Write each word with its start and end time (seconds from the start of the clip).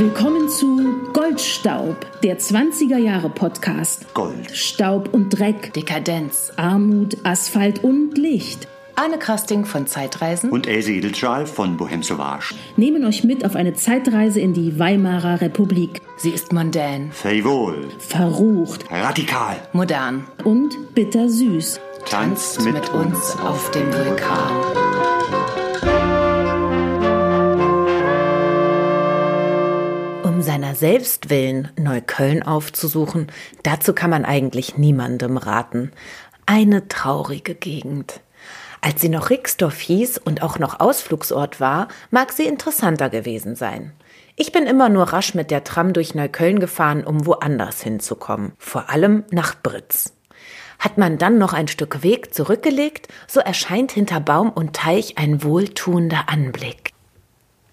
Willkommen 0.00 0.48
zu 0.48 1.10
Goldstaub, 1.12 2.06
der 2.22 2.38
20er 2.38 2.96
Jahre 2.96 3.28
Podcast. 3.28 4.14
Gold. 4.14 4.50
Staub 4.50 5.12
und 5.12 5.28
Dreck, 5.28 5.74
Dekadenz. 5.74 6.54
Armut, 6.56 7.18
Asphalt 7.22 7.84
und 7.84 8.16
Licht. 8.16 8.66
Arne 8.96 9.18
Krasting 9.18 9.66
von 9.66 9.86
Zeitreisen. 9.86 10.48
Und 10.48 10.66
Else 10.66 10.90
Edelschal 10.92 11.44
von 11.44 11.76
Bohem 11.76 12.02
Sauvage. 12.02 12.54
Nehmen 12.78 13.04
euch 13.04 13.24
mit 13.24 13.44
auf 13.44 13.54
eine 13.54 13.74
Zeitreise 13.74 14.40
in 14.40 14.54
die 14.54 14.78
Weimarer 14.78 15.42
Republik. 15.42 16.00
Sie 16.16 16.30
ist 16.30 16.50
mondän, 16.50 17.12
Frivol. 17.12 17.90
Verrucht 17.98 18.90
Radikal. 18.90 19.56
modern. 19.74 20.26
und 20.44 20.94
bittersüß. 20.94 21.78
Tanzt 22.06 22.64
mit, 22.64 22.88
uns 22.94 23.36
auf 23.44 23.70
dem 23.72 23.92
Vulkan. 23.92 24.79
Seiner 30.42 30.74
selbst 30.74 31.30
willen 31.30 31.68
Neukölln 31.76 32.42
aufzusuchen, 32.42 33.30
dazu 33.62 33.92
kann 33.92 34.10
man 34.10 34.24
eigentlich 34.24 34.78
niemandem 34.78 35.36
raten. 35.36 35.92
Eine 36.46 36.88
traurige 36.88 37.54
Gegend. 37.54 38.20
Als 38.80 39.00
sie 39.00 39.08
noch 39.10 39.30
Rixdorf 39.30 39.78
hieß 39.78 40.18
und 40.18 40.42
auch 40.42 40.58
noch 40.58 40.80
Ausflugsort 40.80 41.60
war, 41.60 41.88
mag 42.10 42.32
sie 42.32 42.46
interessanter 42.46 43.10
gewesen 43.10 43.54
sein. 43.54 43.92
Ich 44.36 44.52
bin 44.52 44.66
immer 44.66 44.88
nur 44.88 45.04
rasch 45.04 45.34
mit 45.34 45.50
der 45.50 45.64
Tram 45.64 45.92
durch 45.92 46.14
Neukölln 46.14 46.60
gefahren, 46.60 47.04
um 47.04 47.26
woanders 47.26 47.82
hinzukommen. 47.82 48.52
Vor 48.58 48.88
allem 48.88 49.24
nach 49.30 49.54
Britz. 49.62 50.14
Hat 50.78 50.96
man 50.96 51.18
dann 51.18 51.36
noch 51.36 51.52
ein 51.52 51.68
Stück 51.68 52.02
Weg 52.02 52.32
zurückgelegt, 52.32 53.08
so 53.26 53.40
erscheint 53.40 53.92
hinter 53.92 54.20
Baum 54.20 54.48
und 54.50 54.74
Teich 54.74 55.18
ein 55.18 55.42
wohltuender 55.42 56.24
Anblick. 56.28 56.94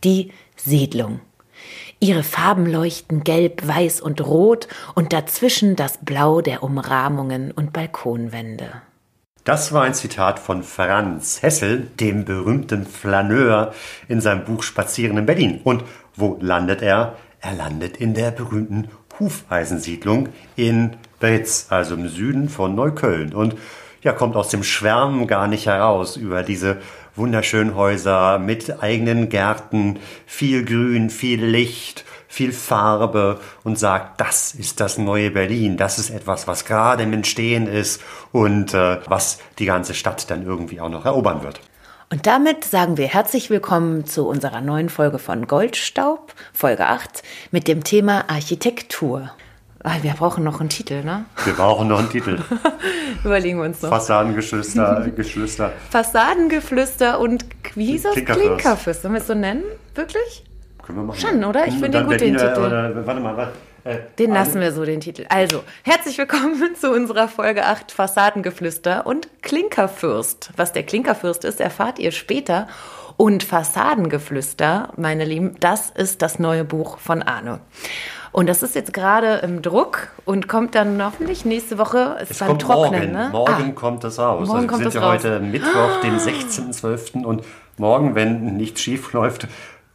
Die 0.03 0.33
Siedlung. 0.57 1.21
Ihre 1.99 2.21
Farben 2.21 2.67
leuchten 2.67 3.23
gelb, 3.23 3.67
weiß 3.67 4.01
und 4.01 4.21
rot 4.25 4.67
und 4.93 5.13
dazwischen 5.13 5.75
das 5.75 5.97
Blau 5.97 6.41
der 6.41 6.61
Umrahmungen 6.61 7.51
und 7.51 7.73
Balkonwände. 7.73 8.83
Das 9.43 9.73
war 9.73 9.83
ein 9.83 9.95
Zitat 9.95 10.39
von 10.39 10.61
Franz 10.61 11.41
Hessel, 11.41 11.87
dem 11.99 12.25
berühmten 12.25 12.85
Flaneur, 12.85 13.73
in 14.07 14.21
seinem 14.21 14.43
Buch 14.43 14.61
Spazieren 14.61 15.17
in 15.17 15.25
Berlin. 15.25 15.61
Und 15.63 15.85
wo 16.15 16.37
landet 16.39 16.81
er? 16.81 17.15
Er 17.39 17.53
landet 17.53 17.97
in 17.97 18.13
der 18.13 18.31
berühmten 18.31 18.89
Hufeisensiedlung 19.19 20.29
in 20.55 20.97
Britz, 21.19 21.67
also 21.69 21.95
im 21.95 22.09
Süden 22.09 22.49
von 22.49 22.75
Neukölln. 22.75 23.33
Und 23.33 23.55
ja, 24.03 24.11
kommt 24.11 24.35
aus 24.35 24.49
dem 24.49 24.63
Schwärmen 24.63 25.25
gar 25.27 25.47
nicht 25.47 25.65
heraus 25.65 26.15
über 26.15 26.43
diese 26.43 26.77
wunderschönen 27.17 27.75
Häuser 27.75 28.39
mit 28.39 28.81
eigenen 28.81 29.29
Gärten, 29.29 29.99
viel 30.25 30.63
Grün, 30.63 31.09
viel 31.09 31.43
Licht, 31.43 32.05
viel 32.27 32.51
Farbe 32.51 33.39
und 33.63 33.79
sagt, 33.79 34.21
das 34.21 34.53
ist 34.53 34.79
das 34.79 34.97
neue 34.97 35.31
Berlin, 35.31 35.77
das 35.77 35.97
ist 35.97 36.09
etwas, 36.09 36.47
was 36.47 36.65
gerade 36.65 37.03
im 37.03 37.13
Entstehen 37.13 37.67
ist 37.67 38.01
und 38.31 38.73
äh, 38.73 38.99
was 39.07 39.39
die 39.59 39.65
ganze 39.65 39.93
Stadt 39.93 40.29
dann 40.29 40.45
irgendwie 40.45 40.79
auch 40.79 40.89
noch 40.89 41.05
erobern 41.05 41.43
wird. 41.43 41.59
Und 42.09 42.25
damit 42.25 42.63
sagen 42.63 42.95
wir 42.97 43.07
herzlich 43.07 43.49
willkommen 43.49 44.05
zu 44.05 44.27
unserer 44.27 44.61
neuen 44.61 44.87
Folge 44.87 45.19
von 45.19 45.45
Goldstaub, 45.45 46.33
Folge 46.53 46.87
8, 46.87 47.21
mit 47.51 47.67
dem 47.67 47.83
Thema 47.83 48.29
Architektur. 48.29 49.31
Ah, 49.89 49.99
wir 50.01 50.11
brauchen 50.15 50.43
noch 50.43 50.59
einen 50.59 50.67
Titel, 50.67 51.01
ne? 51.01 51.23
Wir 51.45 51.53
brauchen 51.53 51.87
noch 51.87 51.99
einen 51.99 52.09
Titel. 52.09 52.39
Überlegen 53.23 53.59
wir 53.59 53.65
uns 53.67 53.81
noch. 53.81 53.89
Fassadengeschwister, 53.89 55.09
Geschwister. 55.15 55.71
Fassadengeflüster 55.91 57.17
und 57.21 57.45
wie 57.75 57.85
hieß 57.85 58.03
das? 58.03 58.15
Klinkerfürst. 58.15 58.47
Klinkerfürst. 58.47 59.01
Sollen 59.03 59.13
wir 59.13 59.21
es 59.21 59.27
so 59.27 59.33
nennen? 59.33 59.63
Wirklich? 59.95 60.43
Können 60.83 60.97
wir 60.97 61.03
machen. 61.05 61.19
Schon, 61.21 61.41
oder? 61.41 61.67
Ich 61.67 61.75
finde 61.75 61.99
den 61.99 62.07
gut, 62.07 62.19
den 62.19 62.35
Titel. 62.35 62.59
Oder, 62.59 63.07
warte 63.07 63.21
mal, 63.21 63.37
warte. 63.37 63.53
Äh, 63.85 63.99
Den 64.19 64.33
lassen 64.33 64.59
wir 64.59 64.73
so, 64.73 64.83
den 64.83 64.99
Titel. 64.99 65.25
Also, 65.29 65.63
herzlich 65.83 66.17
willkommen 66.17 66.75
zu 66.81 66.91
unserer 66.91 67.29
Folge 67.29 67.63
8 67.63 67.89
Fassadengeflüster 67.93 69.07
und 69.07 69.29
Klinkerfürst. 69.41 70.51
Was 70.57 70.73
der 70.73 70.83
Klinkerfürst 70.83 71.45
ist, 71.45 71.61
erfahrt 71.61 71.97
ihr 71.97 72.11
später. 72.11 72.67
Und 73.15 73.41
Fassadengeflüster, 73.41 74.91
meine 74.97 75.23
Lieben, 75.23 75.55
das 75.61 75.91
ist 75.91 76.21
das 76.21 76.39
neue 76.39 76.65
Buch 76.65 76.99
von 76.99 77.23
Arne. 77.23 77.61
Und 78.31 78.47
das 78.47 78.63
ist 78.63 78.75
jetzt 78.75 78.93
gerade 78.93 79.35
im 79.37 79.61
Druck 79.61 80.09
und 80.25 80.47
kommt 80.47 80.75
dann 80.75 81.03
hoffentlich 81.03 81.45
nächste 81.45 81.77
Woche 81.77 82.17
ist 82.21 82.31
Es 82.31 82.39
beim 82.39 82.49
kommt 82.49 82.61
Trocknen. 82.63 82.91
morgen. 83.01 83.11
Ne? 83.13 83.29
Morgen 83.31 83.69
Ah, 83.69 83.79
kommt 83.79 84.03
das 84.03 84.19
raus. 84.19 84.47
morgen 84.47 84.59
also 84.59 84.67
kommt 84.67 84.83
wir 84.83 84.91
sind 84.91 85.01
ja 85.01 85.07
heute 85.09 85.39
Mittwoch, 85.39 86.01
den 86.03 86.17
16.12. 86.19 87.23
Und 87.23 87.43
morgen, 87.77 88.15
wenn 88.15 88.57
nichts 88.57 88.81
schief 88.81 89.13
läuft, 89.13 89.47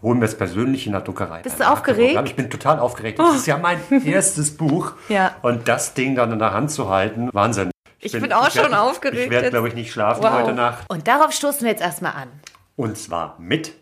holen 0.03 0.21
wir 0.21 0.27
es 0.27 0.37
persönlich 0.37 0.87
in 0.87 0.93
der 0.93 1.03
Druckerei. 1.03 1.43
Bist 1.43 1.61
du 1.61 1.69
aufgeregt? 1.71 2.21
Ich 2.25 2.35
bin 2.35 2.51
total 2.51 2.79
aufgeregt. 2.79 3.19
Das 3.19 3.35
ist 3.37 3.47
ja 3.47 3.57
mein 3.59 3.79
erstes 4.05 4.57
Buch. 4.57 4.93
Ja. 5.09 5.33
Und 5.43 5.69
das 5.69 5.95
Ding 5.95 6.17
dann 6.17 6.33
in 6.33 6.39
der 6.39 6.53
Hand 6.53 6.71
zu 6.71 6.89
halten, 6.89 7.29
Wahnsinn. 7.33 7.71
Ich 8.01 8.13
bin 8.13 8.33
auch 8.33 8.51
schon 8.51 8.65
werd- 8.73 8.75
aufgeregt 8.81 9.25
Ich 9.27 9.31
werde, 9.31 9.51
glaube 9.51 9.69
ich, 9.69 9.75
nicht 9.75 9.93
schlafen 9.93 10.25
wow. 10.25 10.33
heute 10.33 10.55
Nacht. 10.55 10.85
Und 10.89 11.07
darauf 11.07 11.31
stoßen 11.33 11.61
wir 11.63 11.71
jetzt 11.71 11.83
erstmal 11.83 12.13
an. 12.15 12.29
Und 12.75 12.99
zwar 12.99 13.37
mit 13.39 13.75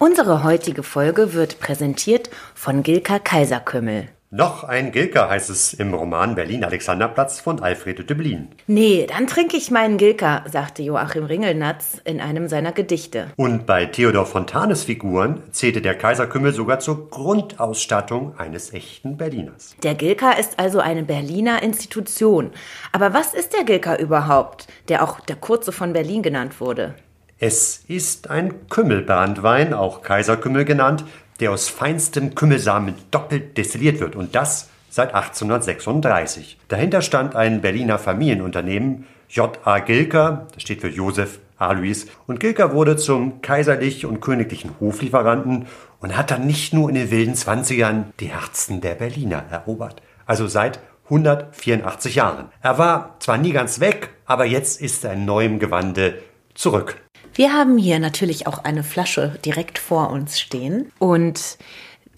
Unsere 0.00 0.44
heutige 0.44 0.84
Folge 0.84 1.34
wird 1.34 1.58
präsentiert 1.58 2.30
von 2.54 2.84
Gilka 2.84 3.18
Kaiserkümmel. 3.18 4.06
noch 4.30 4.62
ein 4.62 4.92
Gilka, 4.92 5.28
heißt 5.28 5.50
es 5.50 5.74
im 5.74 5.92
Roman 5.92 6.36
Berlin-Alexanderplatz 6.36 7.40
von 7.40 7.60
Alfred 7.60 8.08
Döblin. 8.08 8.48
Nee, 8.68 9.06
dann 9.08 9.26
trinke 9.26 9.56
ich 9.56 9.72
meinen 9.72 9.96
Gilka, 9.96 10.44
sagte 10.48 10.82
Joachim 10.82 11.24
Ringelnatz 11.24 12.00
in 12.04 12.20
einem 12.20 12.46
seiner 12.46 12.70
Gedichte. 12.70 13.28
Und 13.36 13.66
bei 13.66 13.86
Theodor 13.86 14.26
Fontanes 14.26 14.84
Figuren 14.84 15.42
zählte 15.50 15.80
der 15.82 15.96
Kaiserkümmel 15.96 16.52
sogar 16.52 16.78
zur 16.78 17.10
Grundausstattung 17.10 18.38
eines 18.38 18.72
echten 18.72 19.16
Berliners. 19.16 19.74
Der 19.82 19.96
Gilka 19.96 20.32
ist 20.32 20.60
also 20.60 20.78
eine 20.78 21.02
Berliner 21.02 21.62
Institution. 21.62 22.52
Aber 22.92 23.14
was 23.14 23.34
ist 23.34 23.52
der 23.52 23.64
Gilka 23.64 23.96
überhaupt, 23.96 24.68
der 24.88 25.02
auch 25.02 25.18
der 25.18 25.36
Kurze 25.36 25.72
von 25.72 25.92
Berlin 25.92 26.22
genannt 26.22 26.60
wurde? 26.60 26.94
Es 27.40 27.84
ist 27.86 28.30
ein 28.30 28.68
Kümmelbrandwein, 28.68 29.72
auch 29.72 30.02
Kaiserkümmel 30.02 30.64
genannt, 30.64 31.04
der 31.38 31.52
aus 31.52 31.68
feinstem 31.68 32.34
Kümmelsamen 32.34 32.96
doppelt 33.12 33.56
destilliert 33.56 34.00
wird 34.00 34.16
und 34.16 34.34
das 34.34 34.70
seit 34.90 35.14
1836. 35.14 36.58
Dahinter 36.66 37.00
stand 37.00 37.36
ein 37.36 37.60
Berliner 37.60 38.00
Familienunternehmen, 38.00 39.06
J.A. 39.28 39.78
Gilker, 39.78 40.48
das 40.52 40.62
steht 40.62 40.80
für 40.80 40.88
Josef 40.88 41.38
Alois, 41.58 42.06
und 42.26 42.40
Gilker 42.40 42.72
wurde 42.72 42.96
zum 42.96 43.40
kaiserlich 43.40 44.04
und 44.04 44.20
königlichen 44.20 44.72
Hoflieferanten 44.80 45.66
und 46.00 46.16
hat 46.16 46.32
dann 46.32 46.44
nicht 46.44 46.74
nur 46.74 46.88
in 46.88 46.96
den 46.96 47.12
wilden 47.12 47.36
Zwanzigern 47.36 48.12
die 48.18 48.32
Herzen 48.32 48.80
der 48.80 48.94
Berliner 48.94 49.44
erobert. 49.48 50.02
Also 50.26 50.48
seit 50.48 50.80
184 51.04 52.16
Jahren. 52.16 52.48
Er 52.62 52.78
war 52.78 53.14
zwar 53.20 53.38
nie 53.38 53.52
ganz 53.52 53.78
weg, 53.78 54.10
aber 54.26 54.44
jetzt 54.44 54.80
ist 54.80 55.04
er 55.04 55.12
in 55.12 55.24
neuem 55.24 55.60
Gewande 55.60 56.18
zurück. 56.54 56.96
Wir 57.38 57.52
haben 57.52 57.78
hier 57.78 58.00
natürlich 58.00 58.48
auch 58.48 58.64
eine 58.64 58.82
Flasche 58.82 59.38
direkt 59.44 59.78
vor 59.78 60.10
uns 60.10 60.40
stehen. 60.40 60.90
Und 60.98 61.56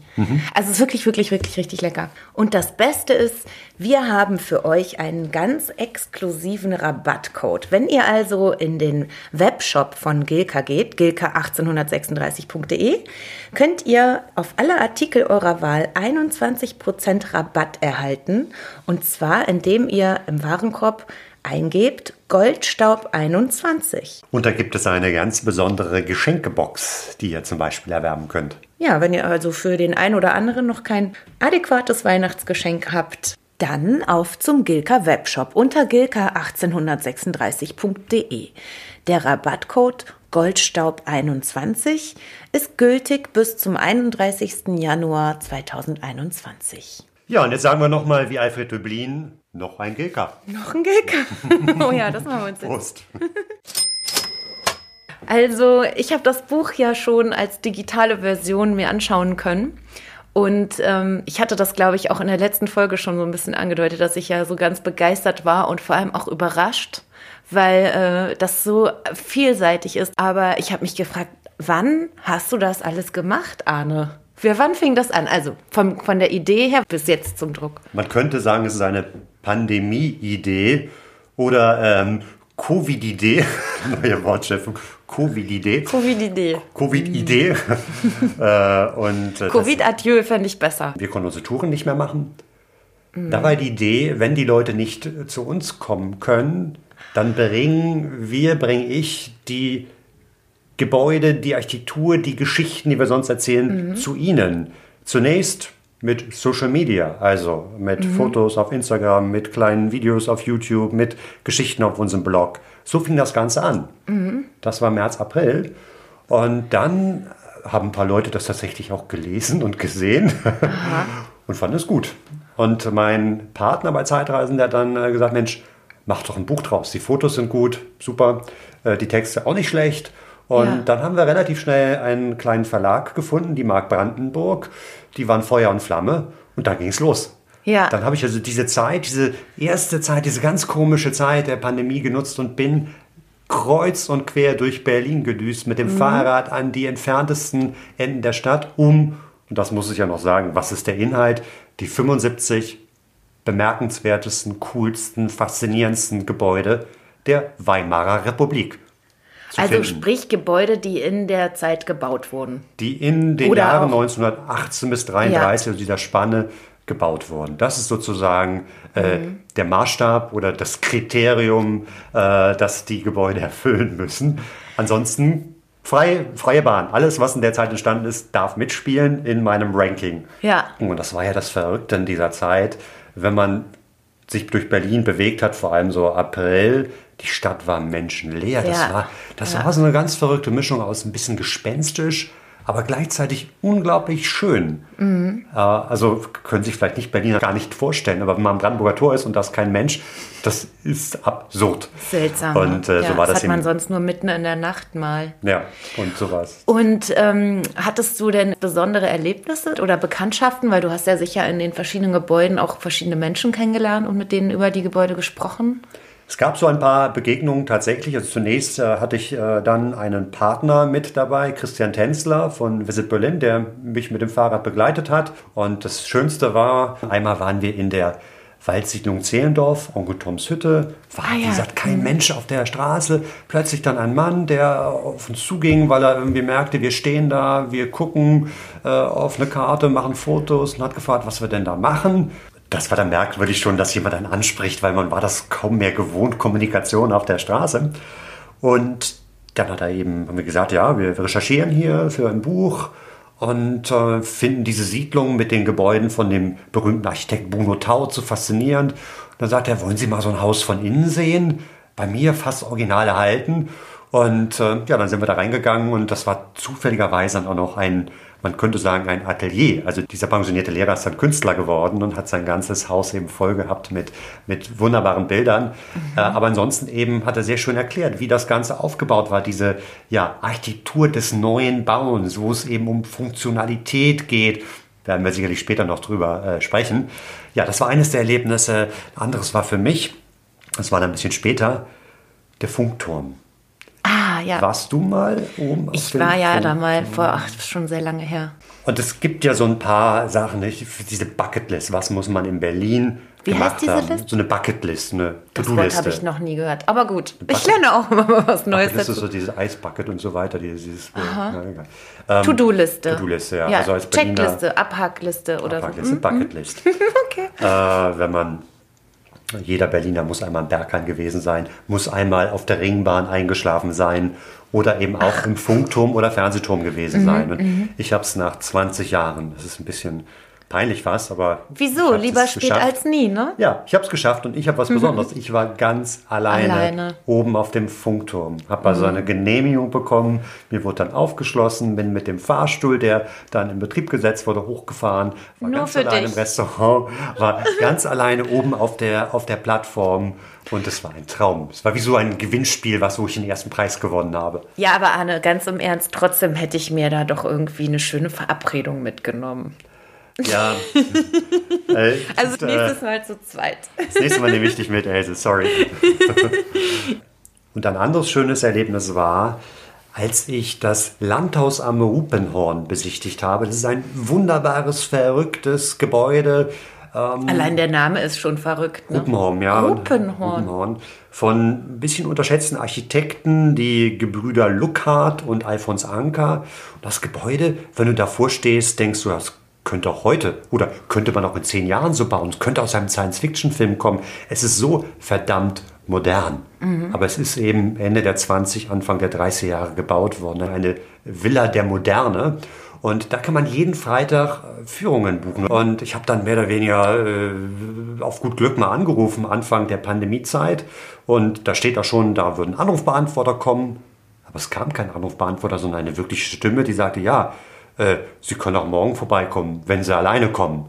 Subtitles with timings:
[0.53, 2.09] Also es ist wirklich, wirklich, wirklich richtig lecker.
[2.33, 3.45] Und das Beste ist,
[3.77, 7.71] wir haben für euch einen ganz exklusiven Rabattcode.
[7.71, 13.03] Wenn ihr also in den Webshop von Gilka geht, gilka1836.de,
[13.53, 18.47] könnt ihr auf alle Artikel eurer Wahl 21% Rabatt erhalten.
[18.85, 21.11] Und zwar, indem ihr im Warenkorb
[21.43, 24.23] eingebt Goldstaub 21.
[24.31, 28.57] Und da gibt es eine ganz besondere Geschenkebox, die ihr zum Beispiel erwerben könnt.
[28.77, 34.03] Ja, wenn ihr also für den einen oder anderen noch kein adäquates Weihnachtsgeschenk habt, dann
[34.03, 38.49] auf zum Gilka Webshop unter gilka1836.de.
[39.07, 42.15] Der Rabattcode Goldstaub21
[42.51, 44.77] ist gültig bis zum 31.
[44.77, 47.05] Januar 2021.
[47.27, 50.33] Ja, und jetzt sagen wir nochmal wie Alfred Döblin, noch ein Gilka.
[50.47, 51.19] Noch ein Gilka.
[51.87, 52.69] oh ja, das machen wir uns jetzt.
[52.69, 53.05] Prost.
[55.27, 59.77] Also, ich habe das Buch ja schon als digitale Version mir anschauen können.
[60.33, 63.31] Und ähm, ich hatte das, glaube ich, auch in der letzten Folge schon so ein
[63.31, 67.03] bisschen angedeutet, dass ich ja so ganz begeistert war und vor allem auch überrascht,
[67.49, 70.11] weil äh, das so vielseitig ist.
[70.17, 74.19] Aber ich habe mich gefragt, wann hast du das alles gemacht, Arne?
[74.35, 75.27] Für wann fing das an?
[75.27, 77.79] Also vom, von der Idee her bis jetzt zum Druck.
[77.93, 79.05] Man könnte sagen, es ist eine
[79.41, 80.89] Pandemie-Idee
[81.37, 82.21] oder ähm,
[82.57, 83.45] Covid-Idee,
[84.01, 84.77] neue Wortschöpfung,
[85.07, 85.81] Covid-Idee.
[85.81, 86.57] Covid-Idee.
[86.73, 87.49] Covid-Idee.
[88.39, 90.93] äh, und äh, Covid-Adieu fände ich besser.
[90.97, 92.35] wir konnten unsere Touren nicht mehr machen.
[93.15, 96.77] Da war die Idee, wenn die Leute nicht äh, zu uns kommen können,
[97.13, 99.87] dann bringen wir, bringe ich die
[100.75, 104.71] Gebäude, die Architektur, die Geschichten, die wir sonst erzählen, zu ihnen.
[105.05, 111.15] Zunächst mit Social Media, also mit Fotos auf Instagram, mit kleinen Videos auf YouTube, mit
[111.45, 112.59] Geschichten auf unserem Blog.
[112.85, 113.89] So fing das Ganze an.
[114.61, 115.75] Das war März, April.
[116.27, 117.27] Und dann
[117.65, 120.31] haben ein paar Leute das tatsächlich auch gelesen und gesehen
[121.47, 122.13] und fanden es gut.
[122.57, 125.61] Und mein Partner bei Zeitreisen, der hat dann äh, gesagt, Mensch,
[126.05, 126.91] mach doch ein Buch draus.
[126.91, 128.43] Die Fotos sind gut, super,
[128.83, 130.11] äh, die Texte auch nicht schlecht.
[130.47, 130.81] Und Ja.
[130.85, 134.69] dann haben wir relativ schnell einen kleinen Verlag gefunden, die Mark Brandenburg.
[135.17, 137.34] Die waren Feuer und Flamme und dann ging es los.
[137.65, 137.89] Ja.
[137.89, 141.99] Dann habe ich also diese Zeit, diese erste Zeit, diese ganz komische Zeit der Pandemie
[142.01, 142.87] genutzt und bin
[143.47, 148.73] kreuz und quer durch Berlin gedüst mit dem Fahrrad an die entferntesten Enden der Stadt,
[148.75, 149.17] um,
[149.49, 151.43] und das muss ich ja noch sagen, was ist der Inhalt,
[151.79, 152.79] die 75
[153.45, 156.87] bemerkenswertesten, coolsten, faszinierendsten Gebäude
[157.25, 158.79] der Weimarer Republik.
[159.57, 162.63] Also finden, sprich Gebäude, die in der Zeit gebaut wurden.
[162.79, 166.49] die in den Oder Jahren auch- 1918 bis 33, also dieser Spanne,
[166.85, 167.57] gebaut wurden.
[167.57, 168.65] Das ist sozusagen
[168.95, 169.39] äh, Mhm.
[169.55, 174.39] der Maßstab oder das Kriterium, äh, das die Gebäude erfüllen müssen.
[174.77, 176.87] Ansonsten frei, freie Bahn.
[176.91, 180.25] Alles, was in der Zeit entstanden ist, darf mitspielen in meinem Ranking.
[180.41, 180.65] Ja.
[180.79, 182.77] Und das war ja das Verrückte in dieser Zeit,
[183.15, 183.65] wenn man
[184.27, 186.89] sich durch Berlin bewegt hat, vor allem so April,
[187.21, 188.61] die Stadt war menschenleer.
[188.63, 188.93] Das, Ja.
[188.93, 189.63] war, das Ja.
[189.65, 192.31] war so eine ganz verrückte Mischung aus ein bisschen gespenstisch,
[192.65, 194.83] aber gleichzeitig unglaublich schön.
[194.97, 195.45] Mhm.
[195.53, 198.95] Äh, also können sich vielleicht nicht Berliner gar nicht vorstellen, aber wenn man am Brandenburger
[198.95, 200.01] Tor ist und da ist kein Mensch,
[200.43, 201.89] das ist absurd.
[202.09, 202.55] Seltsam.
[202.55, 205.33] Und äh, ja, so war das, hat man sonst nur mitten in der Nacht mal.
[205.41, 205.63] Ja,
[205.97, 206.63] und sowas.
[206.65, 210.71] Und ähm, hattest du denn besondere Erlebnisse oder Bekanntschaften?
[210.71, 214.31] Weil du hast ja sicher in den verschiedenen Gebäuden auch verschiedene Menschen kennengelernt und mit
[214.31, 215.81] denen über die Gebäude gesprochen.
[216.27, 218.15] Es gab so ein paar Begegnungen tatsächlich.
[218.15, 223.09] Also zunächst äh, hatte ich äh, dann einen Partner mit dabei, Christian Tänzler von Visit
[223.09, 225.33] Berlin, der mich mit dem Fahrrad begleitet hat.
[225.53, 228.17] Und das Schönste war, einmal waren wir in der
[228.65, 230.95] Waldsiedlung Zehlendorf, Onkel Toms Hütte.
[231.15, 231.49] War, Ah wie ja.
[231.49, 233.21] gesagt, kein Mensch auf der Straße.
[233.47, 237.67] Plötzlich dann ein Mann, der auf uns zuging, weil er irgendwie merkte, wir stehen da,
[237.69, 238.51] wir gucken
[238.83, 242.31] äh, auf eine Karte, machen Fotos und hat gefragt, was wir denn da machen.
[242.75, 245.93] Das war dann merkwürdig schon, dass jemand einen anspricht, weil man war das kaum mehr
[245.93, 247.93] gewohnt, Kommunikation auf der Straße.
[248.59, 249.15] Und
[249.53, 252.89] dann hat er eben haben wir gesagt, ja, wir recherchieren hier für ein Buch
[253.39, 258.21] und äh, finden diese Siedlung mit den Gebäuden von dem berühmten Architekt Bruno Tau zu
[258.21, 258.91] faszinierend.
[258.91, 258.99] Und
[259.37, 261.59] dann sagt er, wollen Sie mal so ein Haus von innen sehen?
[261.95, 263.69] Bei mir fast original erhalten.
[264.11, 267.77] Und äh, ja, dann sind wir da reingegangen und das war zufälligerweise dann auch noch
[267.77, 268.11] ein
[268.45, 269.81] man könnte sagen, ein Atelier.
[269.87, 273.55] Also dieser pensionierte Lehrer ist dann Künstler geworden und hat sein ganzes Haus eben voll
[273.55, 274.11] gehabt mit,
[274.45, 275.69] mit wunderbaren Bildern.
[275.95, 276.01] Mhm.
[276.15, 279.77] Äh, aber ansonsten eben hat er sehr schön erklärt, wie das Ganze aufgebaut war, diese
[280.11, 284.63] ja, Architektur des neuen Bauens, wo es eben um Funktionalität geht.
[285.05, 287.09] Werden wir sicherlich später noch drüber äh, sprechen.
[287.55, 288.89] Ja, das war eines der Erlebnisse.
[289.15, 290.13] Ein anderes war für mich,
[290.77, 291.87] das war dann ein bisschen später,
[292.61, 293.37] der Funkturm.
[294.05, 294.61] Ah, ja.
[294.61, 295.89] Warst du mal oben?
[295.93, 298.51] Ich war ja da mal vor, ach, schon sehr lange her.
[298.85, 300.85] Und es gibt ja so ein paar Sachen, nicht?
[301.09, 301.91] diese Bucketlist.
[301.91, 304.07] Was muss man in Berlin Wie gemacht heißt diese haben?
[304.07, 304.27] Liste?
[304.29, 305.97] So eine Bucketlist, eine Das To-Do-Liste.
[305.97, 306.87] habe ich noch nie gehört.
[306.87, 310.21] Aber gut, ich lerne auch immer mal was Neues Das ist so dieses Eisbucket und
[310.21, 310.59] so weiter.
[310.59, 311.11] Dieses.
[312.29, 313.15] Ähm, To-Do-Liste.
[313.15, 313.69] To-Do-Liste, ja.
[313.69, 316.11] ja Also als Checkliste, Abhackliste oder Bucketlist, so.
[316.11, 316.81] eine Bucketlist.
[317.31, 317.49] Okay.
[317.59, 318.59] äh, wenn man
[319.63, 324.31] jeder Berliner muss einmal im Berghain gewesen sein, muss einmal auf der Ringbahn eingeschlafen sein
[324.71, 327.51] oder eben auch im Funkturm oder Fernsehturm gewesen Mhm, sein.
[327.51, 330.23] Und ich habe es nach 20 Jahren, das ist ein bisschen
[330.69, 332.13] peinlich fast, aber Wieso?
[332.15, 332.81] Lieber es spät geschafft.
[332.83, 333.53] als nie, ne?
[333.57, 335.31] Ja, ich habe es geschafft und ich habe was Besonderes.
[335.33, 337.15] Ich war ganz alleine, Alleine.
[337.25, 338.57] oben auf dem Funkturm.
[338.67, 340.41] Habe also eine Genehmigung bekommen.
[340.69, 345.33] Mir wurde dann aufgeschlossen, bin mit dem Fahrstuhl, der dann in Betrieb gesetzt wurde, hochgefahren.
[345.59, 346.31] War Nur ganz für alleine dich.
[346.33, 350.33] im Restaurant, war ganz alleine oben auf der, auf der Plattform
[350.71, 351.69] und es war ein Traum.
[351.71, 354.61] Es war wie so ein Gewinnspiel, was wo ich den ersten Preis gewonnen habe.
[354.77, 358.29] Ja, aber Arne, ganz im Ernst, trotzdem hätte ich mir da doch irgendwie eine schöne
[358.31, 359.75] Verabredung mitgenommen.
[360.43, 360.73] Ja.
[361.87, 363.77] äh, Also ist, äh, nächstes Mal zu zweit.
[363.97, 365.67] Das nächste Mal nehme ich dich mit, Else, sorry.
[367.73, 369.59] Und ein anderes schönes Erlebnis war,
[370.13, 373.65] als ich das Landhaus am Rupenhorn besichtigt habe.
[373.65, 376.71] Das ist ein wunderbares, verrücktes Gebäude.
[377.11, 379.19] Allein der Name ist schon verrückt, ne?
[379.19, 379.79] Rupenhorn, ja.
[379.79, 380.63] Rupenhorn.
[380.63, 380.97] Rupenhorn.
[381.31, 386.65] Von ein bisschen unterschätzten Architekten, die Gebrüder Luckhard und Alfons Anker.
[387.01, 389.53] Das Gebäude, wenn du davor stehst, denkst du, das
[389.85, 392.49] könnte auch heute oder könnte man auch in zehn Jahren so bauen.
[392.49, 394.19] Es könnte aus einem Science-Fiction-Film kommen.
[394.49, 396.63] Es ist so verdammt modern.
[397.13, 400.63] Aber es ist eben Ende der 20, Anfang der 30er Jahre gebaut worden.
[400.63, 402.57] Eine Villa der Moderne.
[403.01, 405.67] Und da kann man jeden Freitag äh, Führungen buchen.
[405.67, 407.51] Und ich habe dann mehr oder weniger äh,
[408.19, 410.85] auf gut Glück mal angerufen, Anfang der Pandemiezeit.
[411.27, 413.97] Und da steht auch schon, da würden Anrufbeantworter kommen.
[414.47, 417.53] Aber es kam kein Anrufbeantworter, sondern eine wirkliche Stimme, die sagte, ja,
[417.97, 420.85] äh, Sie können auch morgen vorbeikommen, wenn Sie alleine kommen.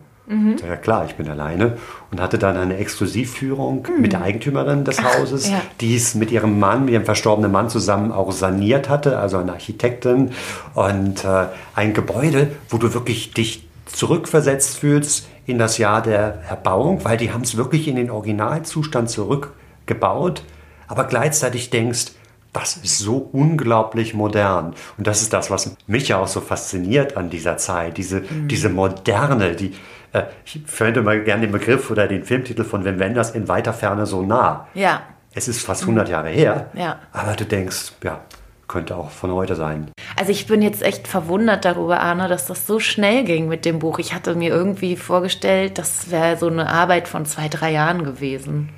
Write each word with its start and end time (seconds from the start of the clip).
Sag, 0.59 0.69
Ja 0.69 0.77
klar, 0.77 1.05
ich 1.07 1.15
bin 1.15 1.29
alleine 1.29 1.77
und 2.11 2.21
hatte 2.21 2.39
dann 2.39 2.57
eine 2.57 2.77
Exklusivführung 2.79 3.87
mit 4.01 4.13
der 4.13 4.23
Eigentümerin 4.23 4.85
des 4.85 5.03
Hauses, 5.03 5.49
ja. 5.49 5.61
die 5.81 5.95
es 5.95 6.17
mit 6.17 6.33
ihrem 6.33 6.59
Mann, 6.59 6.85
mit 6.85 6.95
ihrem 6.95 7.05
verstorbenen 7.05 7.53
Mann 7.53 7.69
zusammen 7.69 8.11
auch 8.11 8.33
saniert 8.33 8.89
hatte, 8.89 9.19
also 9.19 9.39
eine 9.39 9.53
Architektin 9.53 10.33
und 10.75 11.25
äh, 11.25 11.47
ein 11.77 11.95
Gebäude, 11.95 12.51
wo 12.69 12.79
du 12.79 12.93
wirklich 12.93 13.35
dich 13.35 13.69
zurückversetzt 13.87 14.79
fühlst 14.79 15.29
in 15.47 15.59
das 15.59 15.79
Jahr 15.79 16.03
der 16.03 16.43
Erbauung, 16.49 17.05
weil 17.05 17.17
die 17.17 17.33
haben 17.33 17.43
es 17.43 17.57
wirklich 17.57 17.87
in 17.87 17.95
den 17.95 18.11
Originalzustand 18.11 19.09
zurückgebaut, 19.09 20.43
aber 20.89 21.05
gleichzeitig 21.05 21.71
denkst, 21.71 22.13
das 22.59 22.77
ist 22.77 22.99
so 22.99 23.29
unglaublich 23.33 24.15
modern. 24.15 24.75
Und 24.99 25.07
das 25.07 25.23
ist 25.23 25.33
das, 25.33 25.51
was 25.51 25.77
mich 25.87 26.09
ja 26.09 26.19
auch 26.19 26.29
so 26.29 26.41
fasziniert 26.41 27.17
an 27.17 27.31
dieser 27.31 27.57
Zeit. 27.57 27.97
Diese, 27.97 28.21
diese 28.23 28.69
Moderne, 28.69 29.55
die, 29.57 29.75
äh, 30.13 30.23
ich 30.45 30.61
verwende 30.67 31.03
mal 31.03 31.23
gerne 31.23 31.43
den 31.43 31.53
Begriff 31.53 31.91
oder 31.91 32.07
den 32.07 32.25
Filmtitel 32.25 32.65
von 32.65 32.85
Wim 32.85 32.99
Wenders 32.99 33.31
in 33.33 33.49
weiter 33.49 33.73
Ferne 33.73 34.07
so 34.07 34.23
nah. 34.23 34.67
Ja. 34.75 35.03
Es 35.35 35.49
ist 35.49 35.65
fast 35.65 35.83
100 35.83 36.09
Jahre 36.09 36.29
her, 36.31 36.71
Ja. 36.75 36.99
aber 37.13 37.35
du 37.35 37.45
denkst, 37.45 37.93
ja, 38.03 38.21
könnte 38.69 38.97
auch 38.97 39.11
von 39.11 39.31
heute 39.33 39.55
sein. 39.55 39.91
Also 40.19 40.33
ich 40.33 40.47
bin 40.47 40.63
jetzt 40.63 40.83
echt 40.83 41.07
verwundert 41.07 41.65
darüber, 41.67 42.01
Arne, 42.01 42.27
dass 42.29 42.47
das 42.47 42.67
so 42.67 42.81
schnell 42.81 43.23
ging 43.25 43.47
mit 43.47 43.65
dem 43.67 43.79
Buch. 43.79 43.99
Ich 43.99 44.15
hatte 44.15 44.35
mir 44.35 44.49
irgendwie 44.49 44.97
vorgestellt, 44.97 45.77
das 45.79 46.11
wäre 46.11 46.37
so 46.39 46.47
eine 46.49 46.69
Arbeit 46.71 47.07
von 47.07 47.27
zwei, 47.27 47.49
drei 47.49 47.71
Jahren 47.73 48.03
gewesen. 48.05 48.71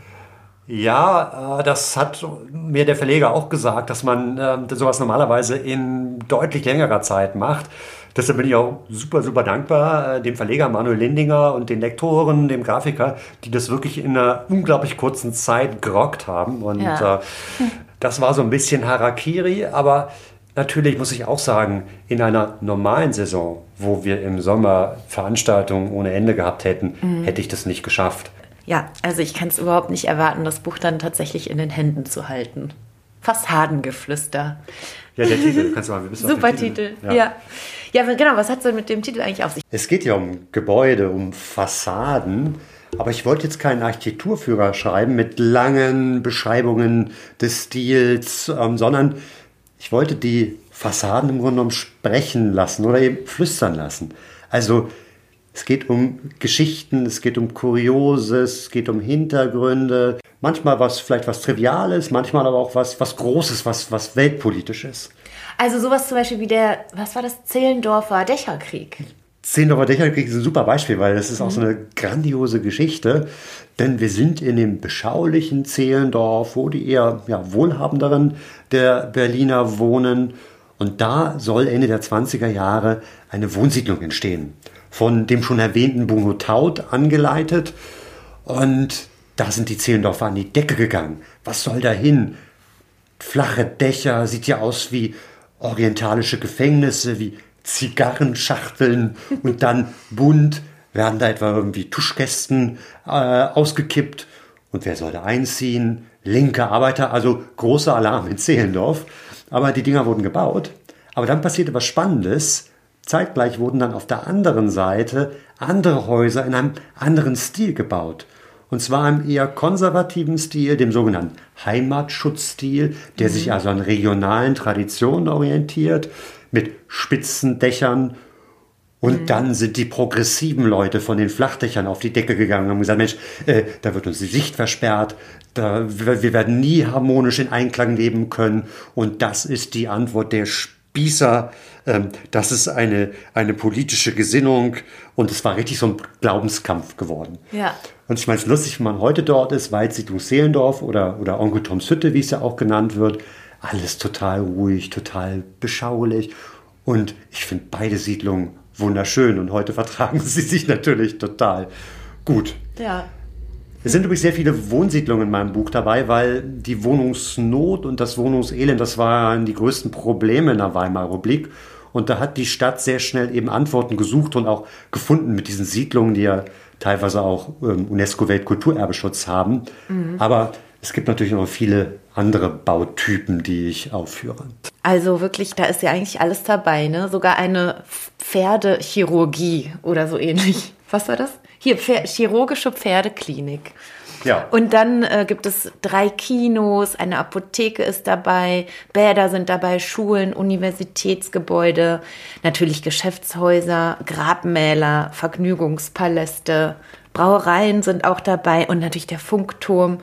Ja, 0.68 1.58
äh, 1.58 1.62
das 1.62 1.96
hat 1.96 2.24
mir 2.52 2.84
der 2.84 2.94
Verleger 2.94 3.32
auch 3.32 3.48
gesagt, 3.48 3.88
dass 3.90 4.02
man 4.02 4.36
äh, 4.38 4.58
sowas 4.74 5.00
normalerweise 5.00 5.56
in 5.56 6.18
deutlich 6.28 6.64
längerer 6.64 7.00
Zeit 7.00 7.34
macht. 7.34 7.66
Deshalb 8.16 8.36
bin 8.38 8.48
ich 8.48 8.54
auch 8.54 8.80
super, 8.90 9.22
super 9.22 9.42
dankbar 9.42 10.16
äh, 10.16 10.20
dem 10.22 10.36
Verleger 10.36 10.68
Manuel 10.68 10.98
Lindinger 10.98 11.54
und 11.54 11.70
den 11.70 11.80
Lektoren, 11.80 12.48
dem 12.48 12.62
Grafiker, 12.64 13.16
die 13.44 13.50
das 13.50 13.70
wirklich 13.70 13.96
in 14.04 14.16
einer 14.16 14.44
unglaublich 14.50 14.98
kurzen 14.98 15.32
Zeit 15.32 15.80
gerockt 15.80 16.26
haben. 16.26 16.62
Und 16.62 16.82
Ja. 16.82 17.16
äh, 17.16 17.18
das 17.98 18.20
war 18.20 18.34
so 18.34 18.42
ein 18.42 18.50
bisschen 18.50 18.86
Harakiri, 18.86 19.64
aber 19.66 20.10
natürlich 20.54 20.98
muss 20.98 21.12
ich 21.12 21.24
auch 21.26 21.38
sagen, 21.38 21.84
in 22.08 22.20
einer 22.20 22.54
normalen 22.60 23.12
Saison, 23.14 23.62
wo 23.78 24.04
wir 24.04 24.20
im 24.22 24.40
Sommer 24.40 24.96
Veranstaltungen 25.08 25.90
ohne 25.92 26.12
Ende 26.12 26.34
gehabt 26.34 26.64
hätten, 26.64 26.94
hätte 27.24 27.40
ich 27.40 27.48
das 27.48 27.64
nicht 27.66 27.82
geschafft. 27.82 28.30
Ja, 28.68 28.90
also 29.00 29.22
ich 29.22 29.32
kann 29.32 29.48
es 29.48 29.58
überhaupt 29.58 29.88
nicht 29.88 30.04
erwarten, 30.04 30.44
das 30.44 30.60
Buch 30.60 30.76
dann 30.76 30.98
tatsächlich 30.98 31.48
in 31.48 31.56
den 31.56 31.70
Händen 31.70 32.04
zu 32.04 32.28
halten. 32.28 32.74
Fassadengeflüster. 33.22 34.58
Ja, 35.16 35.24
der 35.24 35.38
Titel, 35.38 35.72
kannst 35.72 35.88
du 35.88 35.94
mal, 35.94 36.02
wir 36.02 36.10
den 36.10 36.16
Super 36.16 36.54
Titel. 36.54 36.90
Ja. 37.02 37.34
ja. 37.94 38.02
aber 38.02 38.14
genau, 38.14 38.36
was 38.36 38.50
hat 38.50 38.58
es 38.58 38.64
denn 38.64 38.74
mit 38.74 38.90
dem 38.90 39.00
Titel 39.00 39.22
eigentlich 39.22 39.42
auf 39.42 39.54
sich? 39.54 39.62
Es 39.70 39.88
geht 39.88 40.04
ja 40.04 40.12
um 40.12 40.48
Gebäude, 40.52 41.08
um 41.08 41.32
Fassaden. 41.32 42.56
Aber 42.98 43.10
ich 43.10 43.24
wollte 43.24 43.44
jetzt 43.44 43.58
keinen 43.58 43.82
Architekturführer 43.82 44.74
schreiben 44.74 45.16
mit 45.16 45.38
langen 45.38 46.22
Beschreibungen 46.22 47.12
des 47.40 47.64
Stils, 47.64 48.50
ähm, 48.50 48.76
sondern 48.76 49.14
ich 49.78 49.92
wollte 49.92 50.14
die 50.14 50.58
Fassaden 50.70 51.30
im 51.30 51.38
Grunde 51.38 51.52
genommen 51.52 51.70
sprechen 51.70 52.52
lassen 52.52 52.84
oder 52.84 53.00
eben 53.00 53.26
flüstern 53.26 53.74
lassen. 53.74 54.12
Also 54.50 54.90
es 55.58 55.64
geht 55.64 55.90
um 55.90 56.20
Geschichten, 56.38 57.04
es 57.04 57.20
geht 57.20 57.36
um 57.36 57.52
Kurioses, 57.52 58.60
es 58.60 58.70
geht 58.70 58.88
um 58.88 59.00
Hintergründe. 59.00 60.20
Manchmal 60.40 60.78
was, 60.78 61.00
vielleicht 61.00 61.26
was 61.26 61.42
Triviales, 61.42 62.12
manchmal 62.12 62.46
aber 62.46 62.56
auch 62.56 62.76
was, 62.76 63.00
was 63.00 63.16
Großes, 63.16 63.66
was, 63.66 63.90
was 63.90 64.14
Weltpolitisches. 64.14 65.10
Also 65.56 65.80
sowas 65.80 66.06
zum 66.06 66.16
Beispiel 66.16 66.38
wie 66.38 66.46
der, 66.46 66.84
was 66.94 67.16
war 67.16 67.22
das, 67.22 67.44
Zehlendorfer 67.44 68.24
Dächerkrieg. 68.24 68.98
Zehlendorfer 69.42 69.86
Dächerkrieg 69.86 70.28
ist 70.28 70.34
ein 70.34 70.42
super 70.42 70.62
Beispiel, 70.62 71.00
weil 71.00 71.16
das 71.16 71.28
ist 71.28 71.40
auch 71.40 71.50
so 71.50 71.60
eine 71.60 71.76
grandiose 71.96 72.60
Geschichte. 72.60 73.26
Denn 73.80 73.98
wir 73.98 74.10
sind 74.10 74.40
in 74.40 74.54
dem 74.54 74.80
beschaulichen 74.80 75.64
Zehlendorf, 75.64 76.54
wo 76.54 76.68
die 76.68 76.88
eher 76.88 77.22
ja, 77.26 77.52
wohlhabenderen 77.52 78.36
der 78.70 79.06
Berliner 79.06 79.80
wohnen. 79.80 80.34
Und 80.78 81.00
da 81.00 81.34
soll 81.40 81.66
Ende 81.66 81.88
der 81.88 82.00
20er 82.00 82.46
Jahre 82.46 83.02
eine 83.28 83.56
Wohnsiedlung 83.56 84.00
entstehen. 84.02 84.52
Von 84.90 85.26
dem 85.26 85.42
schon 85.42 85.58
erwähnten 85.58 86.06
Bruno 86.06 86.34
Taut 86.34 86.92
angeleitet. 86.92 87.74
Und 88.44 89.08
da 89.36 89.50
sind 89.50 89.68
die 89.68 89.78
Zehlendorfer 89.78 90.26
an 90.26 90.34
die 90.34 90.52
Decke 90.52 90.74
gegangen. 90.74 91.22
Was 91.44 91.62
soll 91.62 91.80
da 91.80 91.92
hin? 91.92 92.36
flache 93.18 93.64
Dächer, 93.64 94.26
sieht 94.26 94.46
ja 94.46 94.58
aus 94.58 94.92
wie 94.92 95.14
orientalische 95.58 96.38
Gefängnisse, 96.38 97.18
wie 97.18 97.38
Zigarrenschachteln 97.64 99.16
und 99.42 99.62
dann 99.62 99.94
bunt 100.10 100.62
werden 100.94 101.18
da 101.18 101.28
etwa 101.28 101.54
irgendwie 101.54 101.90
Tuschkästen 101.90 102.78
äh, 103.06 103.10
ausgekippt. 103.10 104.26
Und 104.72 104.84
wer 104.84 104.96
soll 104.96 105.12
da 105.12 105.22
einziehen? 105.22 106.06
Linke 106.24 106.68
Arbeiter, 106.68 107.12
also 107.12 107.44
großer 107.56 107.94
Alarm 107.94 108.26
in 108.28 108.38
Zehlendorf. 108.38 109.04
Aber 109.50 109.72
die 109.72 109.82
Dinger 109.82 110.06
wurden 110.06 110.22
gebaut. 110.22 110.70
Aber 111.14 111.26
dann 111.26 111.40
passierte 111.40 111.74
was 111.74 111.84
Spannendes. 111.84 112.67
Zeitgleich 113.08 113.58
wurden 113.58 113.78
dann 113.78 113.94
auf 113.94 114.06
der 114.06 114.26
anderen 114.26 114.68
Seite 114.70 115.32
andere 115.58 116.06
Häuser 116.06 116.44
in 116.44 116.54
einem 116.54 116.72
anderen 116.94 117.36
Stil 117.36 117.72
gebaut. 117.72 118.26
Und 118.70 118.82
zwar 118.82 119.08
im 119.08 119.28
eher 119.28 119.46
konservativen 119.46 120.36
Stil, 120.36 120.76
dem 120.76 120.92
sogenannten 120.92 121.36
Heimatschutzstil, 121.64 122.96
der 123.18 123.28
mhm. 123.28 123.32
sich 123.32 123.50
also 123.50 123.70
an 123.70 123.80
regionalen 123.80 124.54
Traditionen 124.54 125.28
orientiert, 125.28 126.10
mit 126.50 126.72
spitzen 126.86 127.58
Dächern. 127.58 128.16
Und 129.00 129.22
mhm. 129.22 129.26
dann 129.26 129.54
sind 129.54 129.78
die 129.78 129.86
progressiven 129.86 130.66
Leute 130.66 131.00
von 131.00 131.16
den 131.16 131.30
Flachdächern 131.30 131.86
auf 131.86 132.00
die 132.00 132.12
Decke 132.12 132.36
gegangen 132.36 132.66
und 132.66 132.72
haben 132.72 132.80
gesagt, 132.80 132.98
Mensch, 132.98 133.16
äh, 133.46 133.62
da 133.80 133.94
wird 133.94 134.06
uns 134.06 134.18
die 134.18 134.26
Sicht 134.26 134.54
versperrt, 134.54 135.14
da, 135.54 135.86
wir 135.88 136.34
werden 136.34 136.60
nie 136.60 136.84
harmonisch 136.84 137.38
in 137.38 137.50
Einklang 137.50 137.96
leben 137.96 138.28
können. 138.28 138.64
Und 138.94 139.22
das 139.22 139.46
ist 139.46 139.72
die 139.72 139.88
Antwort 139.88 140.34
der 140.34 140.44
Spießer, 140.98 141.52
ähm, 141.86 142.08
das 142.32 142.50
ist 142.50 142.66
eine, 142.66 143.12
eine 143.32 143.54
politische 143.54 144.12
Gesinnung 144.12 144.74
und 145.14 145.30
es 145.30 145.44
war 145.44 145.54
richtig 145.54 145.78
so 145.78 145.86
ein 145.86 145.96
Glaubenskampf 146.20 146.96
geworden. 146.96 147.38
Ja. 147.52 147.76
Und 148.08 148.18
ich 148.18 148.26
meine, 148.26 148.38
es 148.38 148.42
ist 148.42 148.48
lustig, 148.48 148.80
wenn 148.80 148.84
man 148.84 148.98
heute 148.98 149.22
dort 149.22 149.52
ist, 149.52 149.70
Waldsiedlung 149.70 150.18
Seelendorf 150.18 150.82
oder, 150.82 151.20
oder 151.20 151.38
Onkel 151.38 151.62
Toms 151.62 151.88
Hütte, 151.88 152.14
wie 152.14 152.18
es 152.18 152.30
ja 152.30 152.40
auch 152.40 152.56
genannt 152.56 152.96
wird, 152.96 153.22
alles 153.60 153.98
total 153.98 154.40
ruhig, 154.40 154.90
total 154.90 155.44
beschaulich. 155.60 156.34
Und 156.84 157.14
ich 157.30 157.44
finde 157.44 157.66
beide 157.70 157.96
Siedlungen 157.96 158.56
wunderschön 158.74 159.38
und 159.38 159.52
heute 159.52 159.72
vertragen 159.74 160.18
sie 160.18 160.40
sich 160.40 160.66
natürlich 160.66 161.18
total 161.18 161.68
gut. 162.24 162.56
Ja. 162.76 163.08
Es 163.84 163.92
sind 163.92 164.04
übrigens 164.04 164.22
sehr 164.22 164.32
viele 164.32 164.70
Wohnsiedlungen 164.70 165.26
in 165.26 165.30
meinem 165.30 165.52
Buch 165.52 165.70
dabei, 165.70 166.08
weil 166.08 166.42
die 166.42 166.82
Wohnungsnot 166.82 167.86
und 167.86 168.00
das 168.00 168.18
Wohnungselend, 168.18 168.80
das 168.80 168.98
waren 168.98 169.46
die 169.46 169.54
größten 169.54 169.90
Probleme 169.90 170.52
in 170.52 170.58
der 170.58 170.74
Weimarer 170.74 171.06
Republik. 171.06 171.48
Und 171.92 172.10
da 172.10 172.18
hat 172.18 172.36
die 172.36 172.46
Stadt 172.46 172.80
sehr 172.80 172.98
schnell 172.98 173.34
eben 173.34 173.48
Antworten 173.48 173.96
gesucht 173.96 174.36
und 174.36 174.46
auch 174.46 174.66
gefunden 174.90 175.34
mit 175.34 175.48
diesen 175.48 175.64
Siedlungen, 175.64 176.14
die 176.14 176.22
ja 176.22 176.44
teilweise 176.80 177.22
auch 177.22 177.50
ähm, 177.62 177.86
UNESCO-Weltkulturerbeschutz 177.88 179.26
haben. 179.26 179.62
Mhm. 179.88 180.16
Aber 180.18 180.52
es 180.82 180.92
gibt 180.92 181.08
natürlich 181.08 181.32
noch 181.32 181.48
viele 181.48 181.98
andere 182.14 182.50
Bautypen, 182.50 183.42
die 183.42 183.68
ich 183.68 183.92
aufführe. 183.92 184.44
Also 184.82 185.20
wirklich, 185.20 185.54
da 185.54 185.64
ist 185.64 185.82
ja 185.82 185.90
eigentlich 185.90 186.20
alles 186.20 186.42
dabei, 186.42 186.88
ne? 186.88 187.08
Sogar 187.08 187.36
eine 187.36 187.82
Pferdechirurgie 188.18 189.72
oder 189.82 190.08
so 190.08 190.18
ähnlich. 190.18 190.72
Was 190.90 191.08
war 191.08 191.16
das? 191.16 191.30
Hier, 191.58 191.76
Pfer 191.76 192.04
chirurgische 192.04 192.72
Pferdeklinik. 192.72 193.72
Ja. 194.24 194.46
Und 194.50 194.72
dann 194.72 195.04
äh, 195.04 195.24
gibt 195.26 195.46
es 195.46 195.70
drei 195.80 196.08
Kinos, 196.08 196.96
eine 196.96 197.18
Apotheke 197.18 197.82
ist 197.82 198.06
dabei, 198.06 198.66
Bäder 198.92 199.28
sind 199.28 199.48
dabei, 199.48 199.78
Schulen, 199.78 200.32
Universitätsgebäude, 200.32 202.00
natürlich 202.42 202.82
Geschäftshäuser, 202.82 203.98
Grabmäler, 204.04 205.10
Vergnügungspaläste, 205.12 206.76
Brauereien 207.12 207.82
sind 207.82 208.04
auch 208.04 208.20
dabei 208.20 208.66
und 208.66 208.78
natürlich 208.78 209.06
der 209.06 209.18
Funkturm. 209.18 209.98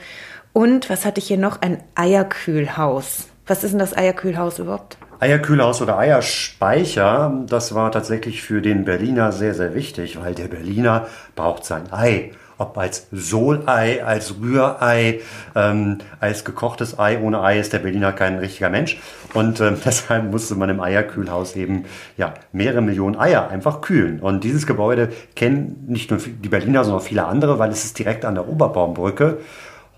Und 0.53 0.89
was 0.89 1.05
hatte 1.05 1.19
ich 1.19 1.27
hier 1.27 1.37
noch? 1.37 1.61
Ein 1.61 1.83
Eierkühlhaus. 1.95 3.27
Was 3.47 3.63
ist 3.63 3.71
denn 3.71 3.79
das 3.79 3.95
Eierkühlhaus 3.95 4.59
überhaupt? 4.59 4.97
Eierkühlhaus 5.19 5.81
oder 5.81 5.97
Eierspeicher, 5.97 7.43
das 7.47 7.73
war 7.73 7.91
tatsächlich 7.91 8.41
für 8.41 8.61
den 8.61 8.85
Berliner 8.85 9.31
sehr, 9.31 9.53
sehr 9.53 9.73
wichtig, 9.73 10.19
weil 10.21 10.35
der 10.35 10.47
Berliner 10.47 11.07
braucht 11.35 11.65
sein 11.65 11.91
Ei 11.91 12.31
ob 12.57 12.77
als 12.77 13.07
Sohlei, 13.11 14.03
als 14.03 14.35
Rührei, 14.39 15.19
ähm, 15.55 15.99
als 16.19 16.45
gekochtes 16.45 16.97
Ei. 16.97 17.19
Ohne 17.19 17.41
Ei 17.41 17.59
ist 17.59 17.73
der 17.73 17.79
Berliner 17.79 18.13
kein 18.13 18.37
richtiger 18.37 18.69
Mensch. 18.69 18.97
Und 19.33 19.59
ähm, 19.59 19.77
deshalb 19.85 20.31
musste 20.31 20.55
man 20.55 20.69
im 20.69 20.79
Eierkühlhaus 20.79 21.55
eben 21.55 21.85
ja, 22.17 22.33
mehrere 22.51 22.81
Millionen 22.81 23.17
Eier 23.17 23.49
einfach 23.49 23.81
kühlen. 23.81 24.19
Und 24.19 24.43
dieses 24.43 24.65
Gebäude 24.65 25.09
kennen 25.35 25.83
nicht 25.87 26.11
nur 26.11 26.19
die 26.19 26.49
Berliner, 26.49 26.83
sondern 26.83 27.01
auch 27.01 27.05
viele 27.05 27.25
andere, 27.25 27.59
weil 27.59 27.71
es 27.71 27.83
ist 27.83 27.99
direkt 27.99 28.25
an 28.25 28.35
der 28.35 28.47
Oberbaumbrücke. 28.47 29.39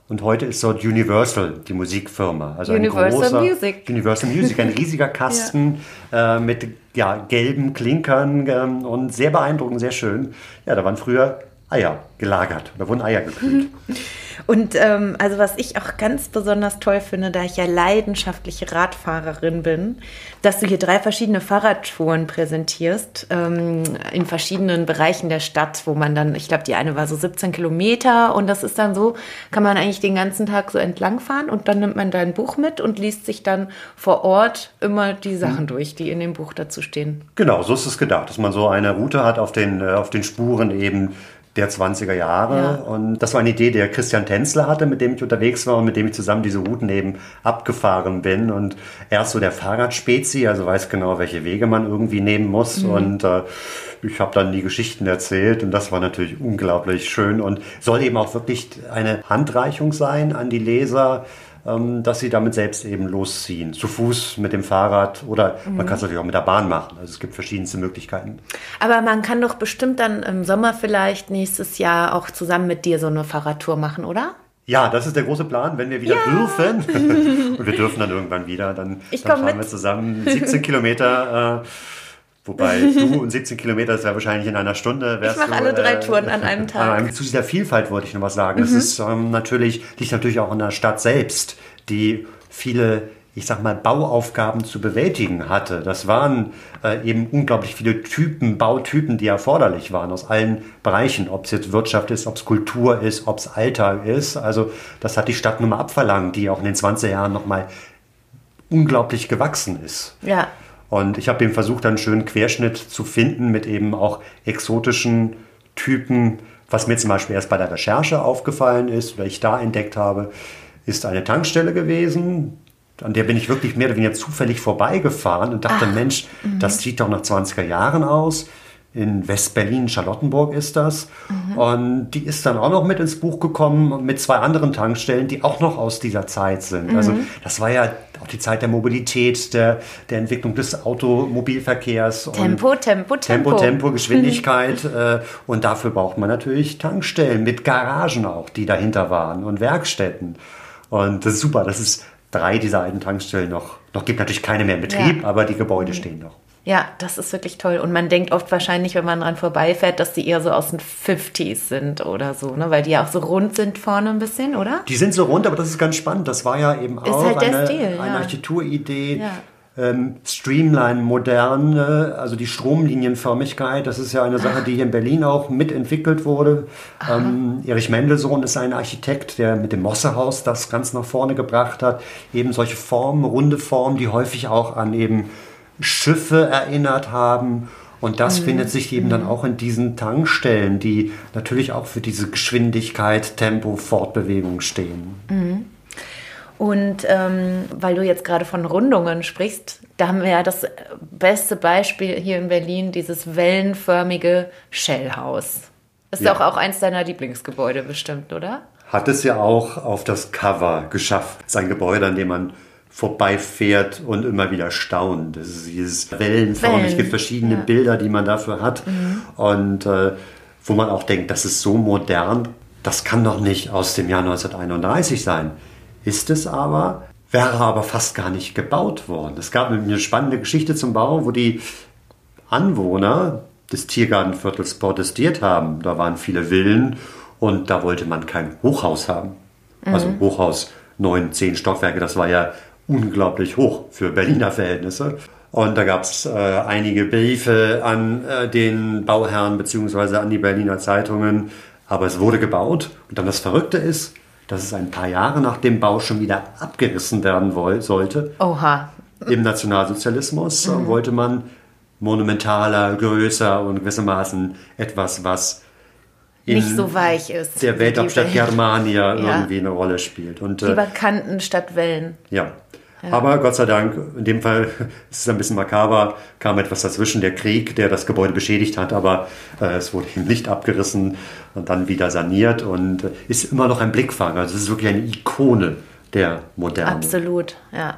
Und 0.09 0.21
heute 0.21 0.45
ist 0.45 0.63
dort 0.63 0.85
Universal, 0.85 1.55
die 1.67 1.73
Musikfirma. 1.73 2.55
Also 2.57 2.73
Universal 2.73 3.05
ein 3.05 3.11
großer, 3.11 3.41
Music. 3.41 3.89
Universal 3.89 4.29
Music, 4.29 4.59
ein 4.59 4.69
riesiger 4.69 5.07
Kasten 5.09 5.81
ja. 6.11 6.37
äh, 6.37 6.39
mit 6.39 6.67
ja, 6.93 7.25
gelben 7.27 7.73
Klinkern 7.73 8.47
ähm, 8.47 8.85
und 8.85 9.13
sehr 9.13 9.31
beeindruckend, 9.31 9.81
sehr 9.81 9.91
schön. 9.91 10.33
Ja, 10.65 10.75
da 10.75 10.85
waren 10.85 10.95
früher 10.95 11.39
Eier 11.69 11.99
gelagert. 12.17 12.71
Da 12.77 12.87
wurden 12.87 13.01
Eier 13.01 13.21
gekühlt. 13.21 13.67
Und 14.45 14.75
ähm, 14.75 15.15
also 15.19 15.37
was 15.37 15.57
ich 15.57 15.77
auch 15.77 15.97
ganz 15.97 16.29
besonders 16.29 16.79
toll 16.79 17.01
finde, 17.01 17.31
da 17.31 17.43
ich 17.43 17.57
ja 17.57 17.65
leidenschaftliche 17.65 18.71
Radfahrerin 18.71 19.63
bin, 19.63 19.97
dass 20.41 20.59
du 20.59 20.67
hier 20.67 20.77
drei 20.77 20.99
verschiedene 20.99 21.41
Fahrradtouren 21.41 22.27
präsentierst 22.27 23.27
ähm, 23.29 23.83
in 24.13 24.25
verschiedenen 24.25 24.85
Bereichen 24.85 25.27
der 25.27 25.41
Stadt, 25.41 25.81
wo 25.85 25.95
man 25.95 26.15
dann, 26.15 26.35
ich 26.35 26.47
glaube, 26.47 26.63
die 26.63 26.75
eine 26.75 26.95
war 26.95 27.07
so 27.07 27.15
17 27.15 27.51
Kilometer 27.51 28.35
und 28.35 28.47
das 28.47 28.63
ist 28.63 28.79
dann 28.79 28.95
so, 28.95 29.15
kann 29.51 29.63
man 29.63 29.75
eigentlich 29.75 29.99
den 29.99 30.15
ganzen 30.15 30.45
Tag 30.45 30.71
so 30.71 30.77
entlangfahren 30.77 31.49
und 31.49 31.67
dann 31.67 31.79
nimmt 31.79 31.97
man 31.97 32.11
dein 32.11 32.33
Buch 32.33 32.55
mit 32.55 32.79
und 32.79 32.99
liest 32.99 33.25
sich 33.25 33.43
dann 33.43 33.67
vor 33.97 34.23
Ort 34.23 34.71
immer 34.79 35.13
die 35.13 35.35
Sachen 35.35 35.63
mhm. 35.63 35.67
durch, 35.67 35.95
die 35.95 36.11
in 36.11 36.19
dem 36.19 36.33
Buch 36.33 36.53
dazu 36.53 36.81
stehen. 36.81 37.23
Genau, 37.35 37.63
so 37.63 37.73
ist 37.73 37.85
es 37.85 37.97
gedacht, 37.97 38.29
dass 38.29 38.37
man 38.37 38.53
so 38.53 38.69
eine 38.69 38.91
Route 38.91 39.25
hat 39.25 39.39
auf 39.39 39.51
den, 39.51 39.81
äh, 39.81 39.91
auf 39.91 40.09
den 40.09 40.23
Spuren 40.23 40.71
eben 40.71 41.15
der 41.57 41.69
20er 41.69 42.13
Jahre. 42.13 42.57
Ja. 42.57 42.75
Und 42.75 43.19
das 43.19 43.33
war 43.33 43.41
eine 43.41 43.49
Idee, 43.49 43.71
die 43.71 43.79
Christian 43.87 44.25
Tänzler 44.25 44.67
hatte, 44.67 44.85
mit 44.85 45.01
dem 45.01 45.15
ich 45.15 45.23
unterwegs 45.23 45.67
war 45.67 45.77
und 45.77 45.85
mit 45.85 45.95
dem 45.95 46.07
ich 46.07 46.13
zusammen 46.13 46.43
diese 46.43 46.59
Routen 46.59 46.89
eben 46.89 47.15
abgefahren 47.43 48.21
bin. 48.21 48.51
Und 48.51 48.77
er 49.09 49.23
ist 49.23 49.31
so 49.31 49.39
der 49.39 49.51
Fahrradspezi, 49.51 50.47
also 50.47 50.65
weiß 50.65 50.89
genau, 50.89 51.19
welche 51.19 51.43
Wege 51.43 51.67
man 51.67 51.87
irgendwie 51.87 52.21
nehmen 52.21 52.47
muss. 52.47 52.83
Mhm. 52.83 52.89
Und 52.89 53.23
äh, 53.23 53.41
ich 54.03 54.19
habe 54.19 54.31
dann 54.33 54.51
die 54.51 54.61
Geschichten 54.61 55.07
erzählt 55.07 55.63
und 55.63 55.71
das 55.71 55.91
war 55.91 55.99
natürlich 55.99 56.39
unglaublich 56.39 57.09
schön 57.09 57.41
und 57.41 57.59
soll 57.79 58.03
eben 58.03 58.17
auch 58.17 58.33
wirklich 58.33 58.69
eine 58.91 59.23
Handreichung 59.27 59.91
sein 59.93 60.35
an 60.35 60.49
die 60.49 60.59
Leser 60.59 61.25
dass 61.67 62.19
sie 62.19 62.29
damit 62.29 62.53
selbst 62.53 62.85
eben 62.85 63.07
losziehen. 63.07 63.73
Zu 63.73 63.87
Fuß, 63.87 64.37
mit 64.37 64.53
dem 64.53 64.63
Fahrrad 64.63 65.23
oder 65.27 65.59
mhm. 65.65 65.77
man 65.77 65.85
kann 65.85 65.97
es 65.97 66.01
natürlich 66.01 66.19
auch 66.19 66.25
mit 66.25 66.33
der 66.33 66.41
Bahn 66.41 66.69
machen. 66.69 66.97
Also 66.99 67.11
es 67.11 67.19
gibt 67.19 67.35
verschiedenste 67.35 67.77
Möglichkeiten. 67.77 68.39
Aber 68.79 69.01
man 69.01 69.21
kann 69.21 69.41
doch 69.41 69.55
bestimmt 69.55 69.99
dann 69.99 70.23
im 70.23 70.45
Sommer 70.45 70.73
vielleicht 70.73 71.29
nächstes 71.29 71.77
Jahr 71.77 72.15
auch 72.15 72.31
zusammen 72.31 72.67
mit 72.67 72.85
dir 72.85 72.99
so 72.99 73.07
eine 73.07 73.25
Fahrradtour 73.25 73.75
machen, 73.75 74.05
oder? 74.05 74.35
Ja, 74.65 74.89
das 74.89 75.07
ist 75.07 75.15
der 75.15 75.23
große 75.23 75.45
Plan, 75.45 75.77
wenn 75.77 75.89
wir 75.89 76.01
wieder 76.01 76.15
ja. 76.15 76.31
dürfen. 76.31 77.55
und 77.57 77.65
wir 77.65 77.75
dürfen 77.75 77.99
dann 77.99 78.11
irgendwann 78.11 78.47
wieder, 78.47 78.73
dann, 78.73 79.01
dann 79.11 79.19
fahren 79.19 79.45
mit. 79.45 79.57
wir 79.57 79.67
zusammen 79.67 80.23
17 80.25 80.61
Kilometer. 80.61 81.63
Äh, 81.63 81.67
Wobei 82.47 82.79
du 82.79 83.19
und 83.21 83.31
17 83.31 83.57
Kilometer 83.57 83.95
ist 83.95 84.05
ja 84.05 84.13
wahrscheinlich 84.13 84.47
in 84.47 84.55
einer 84.55 84.75
Stunde. 84.75 85.19
Ich 85.21 85.37
mache 85.37 85.53
alle 85.53 85.73
drei 85.73 85.93
äh, 85.93 85.99
Touren 85.99 86.29
an 86.29 86.43
einem 86.43 86.67
Tag. 86.67 87.13
Zu 87.13 87.23
dieser 87.23 87.43
Vielfalt 87.43 87.91
wollte 87.91 88.07
ich 88.07 88.13
noch 88.13 88.21
was 88.21 88.33
sagen. 88.33 88.61
Mhm. 88.61 88.77
ist 88.77 88.99
ähm, 88.99 89.31
natürlich, 89.31 89.83
liegt 89.97 90.11
natürlich 90.11 90.39
auch 90.39 90.51
in 90.51 90.59
der 90.59 90.71
Stadt 90.71 91.01
selbst, 91.01 91.57
die 91.89 92.25
viele 92.49 93.09
ich 93.37 93.45
sag 93.45 93.61
mal, 93.61 93.75
Bauaufgaben 93.75 94.63
zu 94.63 94.81
bewältigen 94.81 95.47
hatte. 95.47 95.81
Das 95.81 96.07
waren 96.07 96.53
äh, 96.83 97.07
eben 97.07 97.27
unglaublich 97.27 97.75
viele 97.75 98.01
Typen, 98.01 98.57
Bautypen, 98.57 99.19
die 99.19 99.27
erforderlich 99.27 99.91
waren 99.91 100.11
aus 100.11 100.27
allen 100.27 100.65
Bereichen, 100.81 101.29
ob 101.29 101.45
es 101.45 101.51
jetzt 101.51 101.71
Wirtschaft 101.71 102.09
ist, 102.09 102.25
ob 102.25 102.37
es 102.37 102.45
Kultur 102.45 102.99
ist, 102.99 103.27
ob 103.27 103.37
es 103.37 103.47
Alltag 103.47 104.07
ist. 104.07 104.37
Also 104.37 104.71
das 105.01 105.17
hat 105.17 105.27
die 105.27 105.35
Stadt 105.35 105.61
nun 105.61 105.69
mal 105.69 105.77
abverlangt, 105.77 106.35
die 106.35 106.49
auch 106.49 106.57
in 106.57 106.65
den 106.65 106.73
20er 106.73 107.09
Jahren 107.09 107.31
nochmal 107.31 107.67
unglaublich 108.71 109.27
gewachsen 109.27 109.83
ist. 109.85 110.17
Ja. 110.23 110.47
Und 110.89 111.17
ich 111.17 111.27
habe 111.29 111.43
eben 111.43 111.53
versucht, 111.53 111.85
einen 111.85 111.97
schönen 111.97 112.25
Querschnitt 112.25 112.77
zu 112.77 113.03
finden 113.03 113.49
mit 113.49 113.65
eben 113.65 113.93
auch 113.93 114.21
exotischen 114.45 115.35
Typen. 115.75 116.39
Was 116.69 116.87
mir 116.87 116.97
zum 116.97 117.09
Beispiel 117.09 117.35
erst 117.35 117.49
bei 117.49 117.57
der 117.57 117.71
Recherche 117.71 118.21
aufgefallen 118.21 118.87
ist 118.87 119.15
oder 119.15 119.25
ich 119.25 119.39
da 119.39 119.59
entdeckt 119.59 119.97
habe, 119.97 120.31
ist 120.85 121.05
eine 121.05 121.23
Tankstelle 121.23 121.73
gewesen. 121.73 122.57
An 123.01 123.13
der 123.13 123.23
bin 123.23 123.37
ich 123.37 123.49
wirklich 123.49 123.75
mehr 123.75 123.87
oder 123.87 123.97
weniger 123.97 124.13
zufällig 124.13 124.59
vorbeigefahren 124.59 125.53
und 125.53 125.65
dachte, 125.65 125.85
Ach, 125.89 125.93
Mensch, 125.93 126.27
das 126.59 126.79
sieht 126.79 126.99
doch 126.99 127.09
nach 127.09 127.21
20er 127.21 127.63
Jahren 127.63 128.03
aus 128.03 128.49
in 128.97 129.27
West-Berlin, 129.27 129.87
Charlottenburg 129.87 130.53
ist 130.53 130.75
das. 130.75 131.07
Mhm. 131.29 131.57
Und 131.57 132.11
die 132.11 132.25
ist 132.25 132.45
dann 132.45 132.57
auch 132.57 132.69
noch 132.69 132.83
mit 132.83 132.99
ins 132.99 133.19
Buch 133.19 133.39
gekommen 133.39 134.05
mit 134.05 134.19
zwei 134.19 134.37
anderen 134.37 134.73
Tankstellen, 134.73 135.27
die 135.27 135.43
auch 135.43 135.59
noch 135.59 135.77
aus 135.77 135.99
dieser 135.99 136.27
Zeit 136.27 136.63
sind. 136.63 136.95
Also 136.95 137.11
mhm. 137.11 137.17
Also 137.17 137.27
das 137.43 137.59
war 137.59 137.69
ja 137.69 137.91
auch 138.21 138.27
die 138.27 138.39
Zeit 138.39 138.61
der 138.61 138.69
Mobilität, 138.69 139.53
der, 139.53 139.79
der 140.09 140.19
Entwicklung 140.19 140.55
des 140.55 140.85
Automobilverkehrs. 140.85 142.31
Tempo, 142.33 142.75
Tempo, 142.75 143.15
Tempo. 143.15 143.17
Tempo, 143.17 143.53
Tempo, 143.53 143.91
Geschwindigkeit. 143.91 144.83
äh, 144.85 145.19
und 145.45 145.63
dafür 145.63 145.91
braucht 145.91 146.17
man 146.17 146.29
natürlich 146.29 146.77
Tankstellen 146.77 147.43
mit 147.43 147.63
Garagen 147.63 148.25
auch, 148.25 148.49
die 148.49 148.65
dahinter 148.65 149.09
waren 149.09 149.43
und 149.43 149.59
Werkstätten. 149.59 150.35
Und 150.89 151.25
das 151.25 151.35
ist 151.35 151.41
super, 151.41 151.63
dass 151.63 151.79
es 151.79 152.05
drei 152.31 152.57
dieser 152.57 152.81
alten 152.81 152.99
Tankstellen 152.99 153.49
noch, 153.49 153.77
noch 153.93 154.05
gibt. 154.05 154.19
Natürlich 154.19 154.41
keine 154.41 154.65
mehr 154.65 154.75
in 154.75 154.81
Betrieb, 154.81 155.21
ja. 155.21 155.27
aber 155.27 155.45
die 155.45 155.55
Gebäude 155.55 155.91
mhm. 155.91 155.95
stehen 155.95 156.19
noch. 156.19 156.35
Ja, 156.67 156.83
das 156.97 157.17
ist 157.17 157.31
wirklich 157.31 157.57
toll. 157.57 157.77
Und 157.77 157.93
man 157.93 158.09
denkt 158.09 158.33
oft 158.33 158.51
wahrscheinlich, 158.51 158.93
wenn 158.93 159.05
man 159.05 159.21
dran 159.21 159.37
vorbeifährt, 159.37 160.01
dass 160.01 160.11
die 160.11 160.27
eher 160.27 160.41
so 160.41 160.51
aus 160.51 160.71
den 160.71 160.81
50s 160.81 161.69
sind 161.69 162.05
oder 162.05 162.33
so, 162.33 162.57
ne? 162.57 162.69
Weil 162.69 162.83
die 162.83 162.89
ja 162.89 163.05
auch 163.05 163.07
so 163.07 163.19
rund 163.19 163.55
sind 163.55 163.77
vorne 163.77 164.09
ein 164.09 164.19
bisschen, 164.19 164.53
oder? 164.53 164.81
Die 164.89 164.97
sind 164.97 165.13
so 165.13 165.23
rund, 165.23 165.47
aber 165.47 165.55
das 165.55 165.69
ist 165.69 165.77
ganz 165.77 165.95
spannend. 165.95 166.27
Das 166.27 166.43
war 166.43 166.59
ja 166.59 166.81
eben 166.81 166.99
auch 166.99 167.23
halt 167.23 167.37
eine, 167.37 167.65
Stil, 167.65 167.97
eine 168.01 168.07
ja. 168.07 168.15
Architekturidee. 168.17 169.15
Ja. 169.15 169.31
Ähm, 169.77 170.15
Streamline, 170.25 171.01
moderne, 171.03 172.15
also 172.17 172.35
die 172.35 172.47
Stromlinienförmigkeit, 172.47 173.85
das 173.87 173.99
ist 173.99 174.11
ja 174.11 174.23
eine 174.23 174.39
Sache, 174.39 174.63
die 174.63 174.73
hier 174.73 174.85
in 174.85 174.91
Berlin 174.91 175.23
auch 175.23 175.49
mitentwickelt 175.49 176.25
wurde. 176.25 176.67
Ähm, 177.09 177.61
Erich 177.65 177.87
Mendelssohn 177.87 178.43
ist 178.43 178.57
ein 178.57 178.73
Architekt, 178.73 179.37
der 179.37 179.55
mit 179.55 179.71
dem 179.71 179.83
Mossehaus 179.83 180.43
das 180.43 180.69
ganz 180.69 180.93
nach 180.93 181.05
vorne 181.05 181.33
gebracht 181.33 181.81
hat. 181.81 182.01
Eben 182.33 182.51
solche 182.51 182.75
Formen, 182.75 183.23
runde 183.23 183.57
Formen, 183.57 183.97
die 183.97 184.09
häufig 184.09 184.47
auch 184.47 184.75
an 184.75 184.93
eben 184.93 185.29
Schiffe 185.79 186.47
erinnert 186.51 187.11
haben. 187.11 187.69
Und 187.99 188.11
Mhm. 188.11 188.17
das 188.17 188.39
findet 188.39 188.69
sich 188.69 188.93
eben 188.93 189.09
dann 189.09 189.25
auch 189.25 189.43
in 189.43 189.57
diesen 189.57 189.95
Tankstellen, 189.97 190.79
die 190.79 191.11
natürlich 191.33 191.71
auch 191.71 191.87
für 191.87 191.99
diese 192.01 192.29
Geschwindigkeit, 192.29 193.37
Tempo, 193.37 193.75
Fortbewegung 193.75 194.61
stehen. 194.61 195.15
Und 196.59 196.97
ähm, 197.07 197.65
weil 197.71 197.95
du 197.95 198.01
jetzt 198.03 198.23
gerade 198.25 198.45
von 198.45 198.65
Rundungen 198.65 199.21
sprichst, 199.23 199.81
da 199.97 200.07
haben 200.07 200.21
wir 200.21 200.29
ja 200.29 200.43
das 200.43 200.65
beste 201.11 201.55
Beispiel 201.55 202.15
hier 202.19 202.37
in 202.37 202.47
Berlin, 202.49 202.91
dieses 202.91 203.35
wellenförmige 203.35 204.49
Shellhaus. 204.71 205.61
Ist 206.11 206.21
Ja. 206.23 206.33
doch 206.33 206.41
auch 206.41 206.57
eins 206.57 206.79
deiner 206.79 207.03
Lieblingsgebäude 207.03 207.83
bestimmt, 207.83 208.33
oder? 208.33 208.61
Hat 208.91 209.07
es 209.07 209.23
ja 209.23 209.37
auch 209.37 209.77
auf 209.77 210.03
das 210.03 210.31
Cover 210.31 210.85
geschafft. 210.89 211.39
Es 211.41 211.47
ist 211.53 211.57
ein 211.57 211.67
Gebäude, 211.69 212.05
an 212.07 212.15
dem 212.15 212.29
man 212.29 212.53
vorbeifährt 212.97 214.01
und 214.03 214.25
immer 214.25 214.49
wieder 214.49 214.71
staunt. 214.71 215.37
Das 215.37 215.49
ist 215.49 215.67
dieses 215.67 216.11
wellenförmig, 216.19 216.87
es 216.87 216.97
gibt 216.97 217.11
verschiedene 217.11 217.53
ja. 217.53 217.61
Bilder, 217.61 217.95
die 217.95 218.09
man 218.09 218.25
dafür 218.25 218.59
hat. 218.59 218.81
Und 219.35 219.85
äh, 219.85 220.13
wo 220.65 220.73
man 220.73 220.89
auch 220.89 221.03
denkt, 221.03 221.29
das 221.29 221.45
ist 221.45 221.61
so 221.61 221.75
modern, 221.77 222.47
das 222.81 223.03
kann 223.03 223.23
doch 223.23 223.39
nicht 223.39 223.69
aus 223.69 223.93
dem 223.93 224.09
Jahr 224.09 224.21
1931 224.21 225.23
sein. 225.23 225.51
Ist 226.05 226.31
es 226.31 226.47
aber, 226.47 227.03
wäre 227.29 227.59
aber 227.59 227.83
fast 227.83 228.15
gar 228.15 228.31
nicht 228.31 228.55
gebaut 228.55 229.07
worden. 229.07 229.35
Es 229.37 229.51
gab 229.51 229.69
eine 229.69 229.99
spannende 229.99 230.39
Geschichte 230.39 230.73
zum 230.73 230.93
Bau, 230.93 231.23
wo 231.23 231.29
die 231.29 231.61
Anwohner 232.49 233.43
des 233.71 233.85
Tiergartenviertels 233.85 234.79
protestiert 234.79 235.43
haben. 235.43 235.83
Da 235.83 235.99
waren 235.99 236.17
viele 236.17 236.45
Villen 236.45 236.95
und 237.37 237.69
da 237.69 237.83
wollte 237.83 238.05
man 238.05 238.25
kein 238.25 238.57
Hochhaus 238.63 239.07
haben. 239.07 239.33
Also 239.85 240.11
Hochhaus, 240.19 240.71
neun, 240.97 241.31
zehn 241.31 241.55
Stockwerke, 241.55 241.99
das 241.99 242.15
war 242.15 242.27
ja 242.27 242.53
unglaublich 242.87 243.57
hoch 243.57 243.85
für 243.91 244.11
Berliner 244.11 244.51
Verhältnisse. 244.51 245.17
Und 245.51 245.77
da 245.77 245.83
gab 245.83 246.03
es 246.03 246.25
äh, 246.25 246.29
einige 246.29 247.05
Briefe 247.05 247.81
an 247.83 248.25
äh, 248.25 248.49
den 248.49 249.05
Bauherrn 249.05 249.57
bzw. 249.57 250.17
an 250.17 250.29
die 250.29 250.37
Berliner 250.37 250.77
Zeitungen. 250.77 251.51
Aber 251.87 252.05
es 252.05 252.19
wurde 252.19 252.39
gebaut. 252.39 252.89
Und 253.09 253.17
dann 253.17 253.25
das 253.25 253.39
Verrückte 253.39 253.77
ist, 253.77 254.13
dass 254.47 254.63
es 254.63 254.73
ein 254.73 254.91
paar 254.91 255.07
Jahre 255.07 255.41
nach 255.41 255.57
dem 255.57 255.79
Bau 255.79 255.99
schon 255.99 256.19
wieder 256.19 256.43
abgerissen 256.59 257.23
werden 257.23 257.51
sollte. 257.81 258.33
Oha. 258.39 258.89
Im 259.27 259.41
Nationalsozialismus 259.41 260.67
äh, 260.67 260.85
wollte 260.85 261.11
man 261.11 261.43
monumentaler, 261.99 262.95
größer 262.95 263.61
und 263.61 263.79
gewissermaßen 263.79 264.55
etwas, 264.77 265.23
was 265.23 265.63
Nicht 266.55 266.75
so 266.75 266.93
weich 266.93 267.29
ist. 267.29 267.61
der 267.61 267.77
Welthauptstadt 267.79 268.31
Germania 268.31 269.15
Ja. 269.15 269.35
irgendwie 269.37 269.59
eine 269.59 269.69
Rolle 269.69 269.99
spielt. 269.99 270.41
Und 270.41 270.61
äh, 270.63 270.67
Lieber 270.69 270.85
Kanten 270.85 271.39
statt 271.39 271.75
Wellen. 271.75 272.17
ja. 272.29 272.51
Aber 273.11 273.37
Gott 273.37 273.55
sei 273.55 273.65
Dank, 273.67 273.95
in 274.17 274.25
dem 274.25 274.41
Fall 274.41 274.63
ist 275.11 275.21
es 275.21 275.29
ein 275.29 275.37
bisschen 275.37 275.55
makaber, 275.55 276.17
kam 276.39 276.57
etwas 276.57 276.81
dazwischen, 276.81 277.21
der 277.21 277.35
Krieg, 277.35 277.75
der 277.75 277.89
das 277.89 278.07
Gebäude 278.07 278.33
beschädigt 278.33 278.75
hat, 278.75 278.91
aber 278.91 279.27
äh, 279.61 279.65
es 279.75 279.93
wurde 279.93 280.07
eben 280.15 280.25
nicht 280.27 280.47
abgerissen 280.49 281.15
und 281.53 281.69
dann 281.69 281.87
wieder 281.87 282.09
saniert 282.09 282.63
und 282.63 283.03
äh, 283.03 283.09
ist 283.27 283.51
immer 283.51 283.67
noch 283.67 283.81
ein 283.81 283.91
Blickfang. 283.91 284.37
Also 284.37 284.55
es 284.55 284.63
ist 284.63 284.69
wirklich 284.69 284.89
eine 284.89 285.05
Ikone 285.05 285.75
der 286.13 286.41
Moderne. 286.55 286.91
Absolut, 286.91 287.55
ja. 287.71 287.97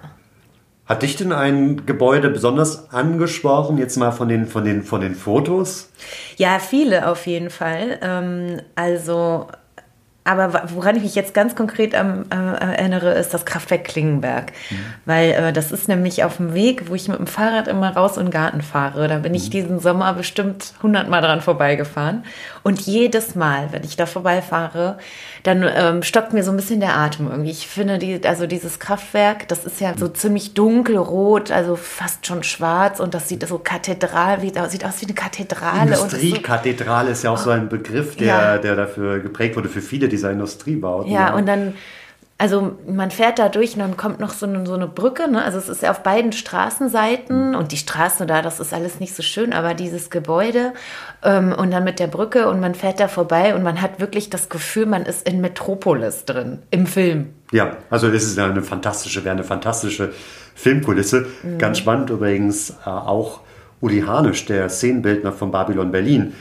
Hat 0.89 1.03
dich 1.03 1.15
denn 1.15 1.31
ein 1.31 1.85
Gebäude 1.85 2.31
besonders 2.31 2.91
angesprochen, 2.91 3.77
jetzt 3.77 3.95
mal 3.95 4.09
von 4.09 4.27
den, 4.27 4.47
von 4.47 4.65
den, 4.65 4.81
von 4.81 5.01
den 5.01 5.13
Fotos? 5.13 5.91
Ja, 6.37 6.57
viele 6.57 7.07
auf 7.07 7.27
jeden 7.27 7.51
Fall. 7.51 7.99
Ähm, 8.01 8.59
also, 8.73 9.45
aber 10.23 10.63
woran 10.73 10.95
ich 10.95 11.03
mich 11.03 11.13
jetzt 11.13 11.35
ganz 11.35 11.55
konkret 11.55 11.93
am, 11.93 12.25
äh, 12.31 12.35
erinnere, 12.35 13.13
ist 13.13 13.35
das 13.35 13.45
Kraftwerk 13.45 13.83
Klingenberg. 13.83 14.51
Weil 15.05 15.31
äh, 15.31 15.53
das 15.53 15.71
ist 15.71 15.87
nämlich 15.89 16.23
auf 16.23 16.37
dem 16.37 16.55
Weg, 16.55 16.89
wo 16.89 16.95
ich 16.95 17.07
mit 17.07 17.19
dem 17.19 17.27
Fahrrad 17.27 17.67
immer 17.67 17.95
raus 17.95 18.17
in 18.17 18.25
den 18.25 18.31
Garten 18.31 18.63
fahre. 18.63 19.07
Da 19.07 19.19
bin 19.19 19.35
ich 19.35 19.51
diesen 19.51 19.79
Sommer 19.79 20.11
bestimmt 20.15 20.73
hundertmal 20.81 21.21
dran 21.21 21.41
vorbeigefahren. 21.41 22.25
Und 22.63 22.81
jedes 22.81 23.35
Mal, 23.35 23.67
wenn 23.71 23.83
ich 23.83 23.95
da 23.95 24.07
vorbeifahre, 24.07 24.97
dann 25.43 25.65
ähm, 25.73 26.03
stockt 26.03 26.33
mir 26.33 26.43
so 26.43 26.51
ein 26.51 26.57
bisschen 26.57 26.79
der 26.79 26.95
Atem 26.97 27.29
irgendwie. 27.29 27.51
Ich 27.51 27.67
finde, 27.67 27.97
die, 27.97 28.19
also 28.25 28.45
dieses 28.47 28.79
Kraftwerk, 28.79 29.47
das 29.47 29.65
ist 29.65 29.79
ja 29.81 29.93
so 29.97 30.07
ziemlich 30.07 30.53
dunkelrot, 30.53 31.51
also 31.51 31.75
fast 31.75 32.25
schon 32.27 32.43
schwarz 32.43 32.99
und 32.99 33.13
das 33.13 33.29
sieht 33.29 33.47
so 33.47 33.57
kathedral, 33.59 34.41
wie, 34.41 34.51
sieht 34.69 34.85
aus 34.85 35.01
wie 35.01 35.05
eine 35.05 35.13
Kathedrale. 35.13 35.91
ist 35.93 35.99
so- 35.99 36.05
Industriekathedrale 36.17 37.11
ist 37.11 37.23
ja 37.23 37.31
auch 37.31 37.37
so 37.37 37.49
ein 37.51 37.69
Begriff, 37.69 38.15
der, 38.15 38.27
Ja. 38.27 38.57
der 38.57 38.75
dafür 38.75 39.19
geprägt 39.19 39.55
wurde 39.55 39.69
für 39.69 39.81
viele 39.81 40.09
dieser 40.09 40.31
Industriebauten. 40.31 41.11
Ja, 41.11 41.33
und 41.33 41.45
dann, 41.47 41.73
also 42.39 42.77
man 42.87 43.11
fährt 43.11 43.37
da 43.37 43.49
durch 43.49 43.73
und 43.73 43.79
dann 43.79 43.97
kommt 43.97 44.21
noch 44.21 44.31
so 44.31 44.45
eine, 44.45 44.65
so 44.65 44.73
eine 44.73 44.87
Brücke, 44.87 45.29
ne? 45.29 45.43
Also 45.43 45.57
es 45.57 45.67
ist 45.67 45.83
ja 45.83 45.91
auf 45.91 46.03
beiden 46.03 46.31
Straßenseiten 46.31 47.53
und 47.53 47.73
die 47.73 47.77
Straßen 47.77 48.25
da, 48.27 48.41
das 48.41 48.61
ist 48.61 48.73
alles 48.73 49.01
nicht 49.01 49.13
so 49.13 49.21
schön, 49.21 49.51
aber 49.51 49.73
dieses 49.73 50.09
Gebäude 50.09 50.73
ähm, 51.21 51.51
und 51.51 51.69
dann 51.71 51.83
mit 51.83 51.99
der 51.99 52.07
Brücke 52.07 52.49
und 52.49 52.61
man 52.61 52.75
fährt 52.75 53.01
da 53.01 53.09
vorbei 53.09 53.53
und 53.53 53.61
man 53.61 53.81
hat 53.81 53.99
wirklich 53.99 54.29
das 54.29 54.47
Gefühl, 54.47 54.85
man 54.85 55.03
ist 55.03 55.27
in 55.27 55.41
Metropolis 55.41 56.23
drin, 56.23 56.59
im 56.71 56.87
Film. 56.87 57.33
Ja, 57.51 57.75
also 57.89 58.07
es 58.07 58.23
ist 58.23 58.39
eine 58.39 58.63
fantastische, 58.63 59.25
wäre 59.25 59.35
eine 59.35 59.43
fantastische 59.43 60.13
Filmkulisse. 60.55 61.27
Mhm. 61.43 61.57
Ganz 61.57 61.79
spannend 61.79 62.09
übrigens 62.09 62.69
äh, 62.85 62.89
auch 62.89 63.41
Uli 63.81 64.01
Hanisch, 64.01 64.45
der 64.45 64.69
Szenenbildner 64.69 65.33
von 65.33 65.51
Babylon 65.51 65.91
Berlin, 65.91 66.33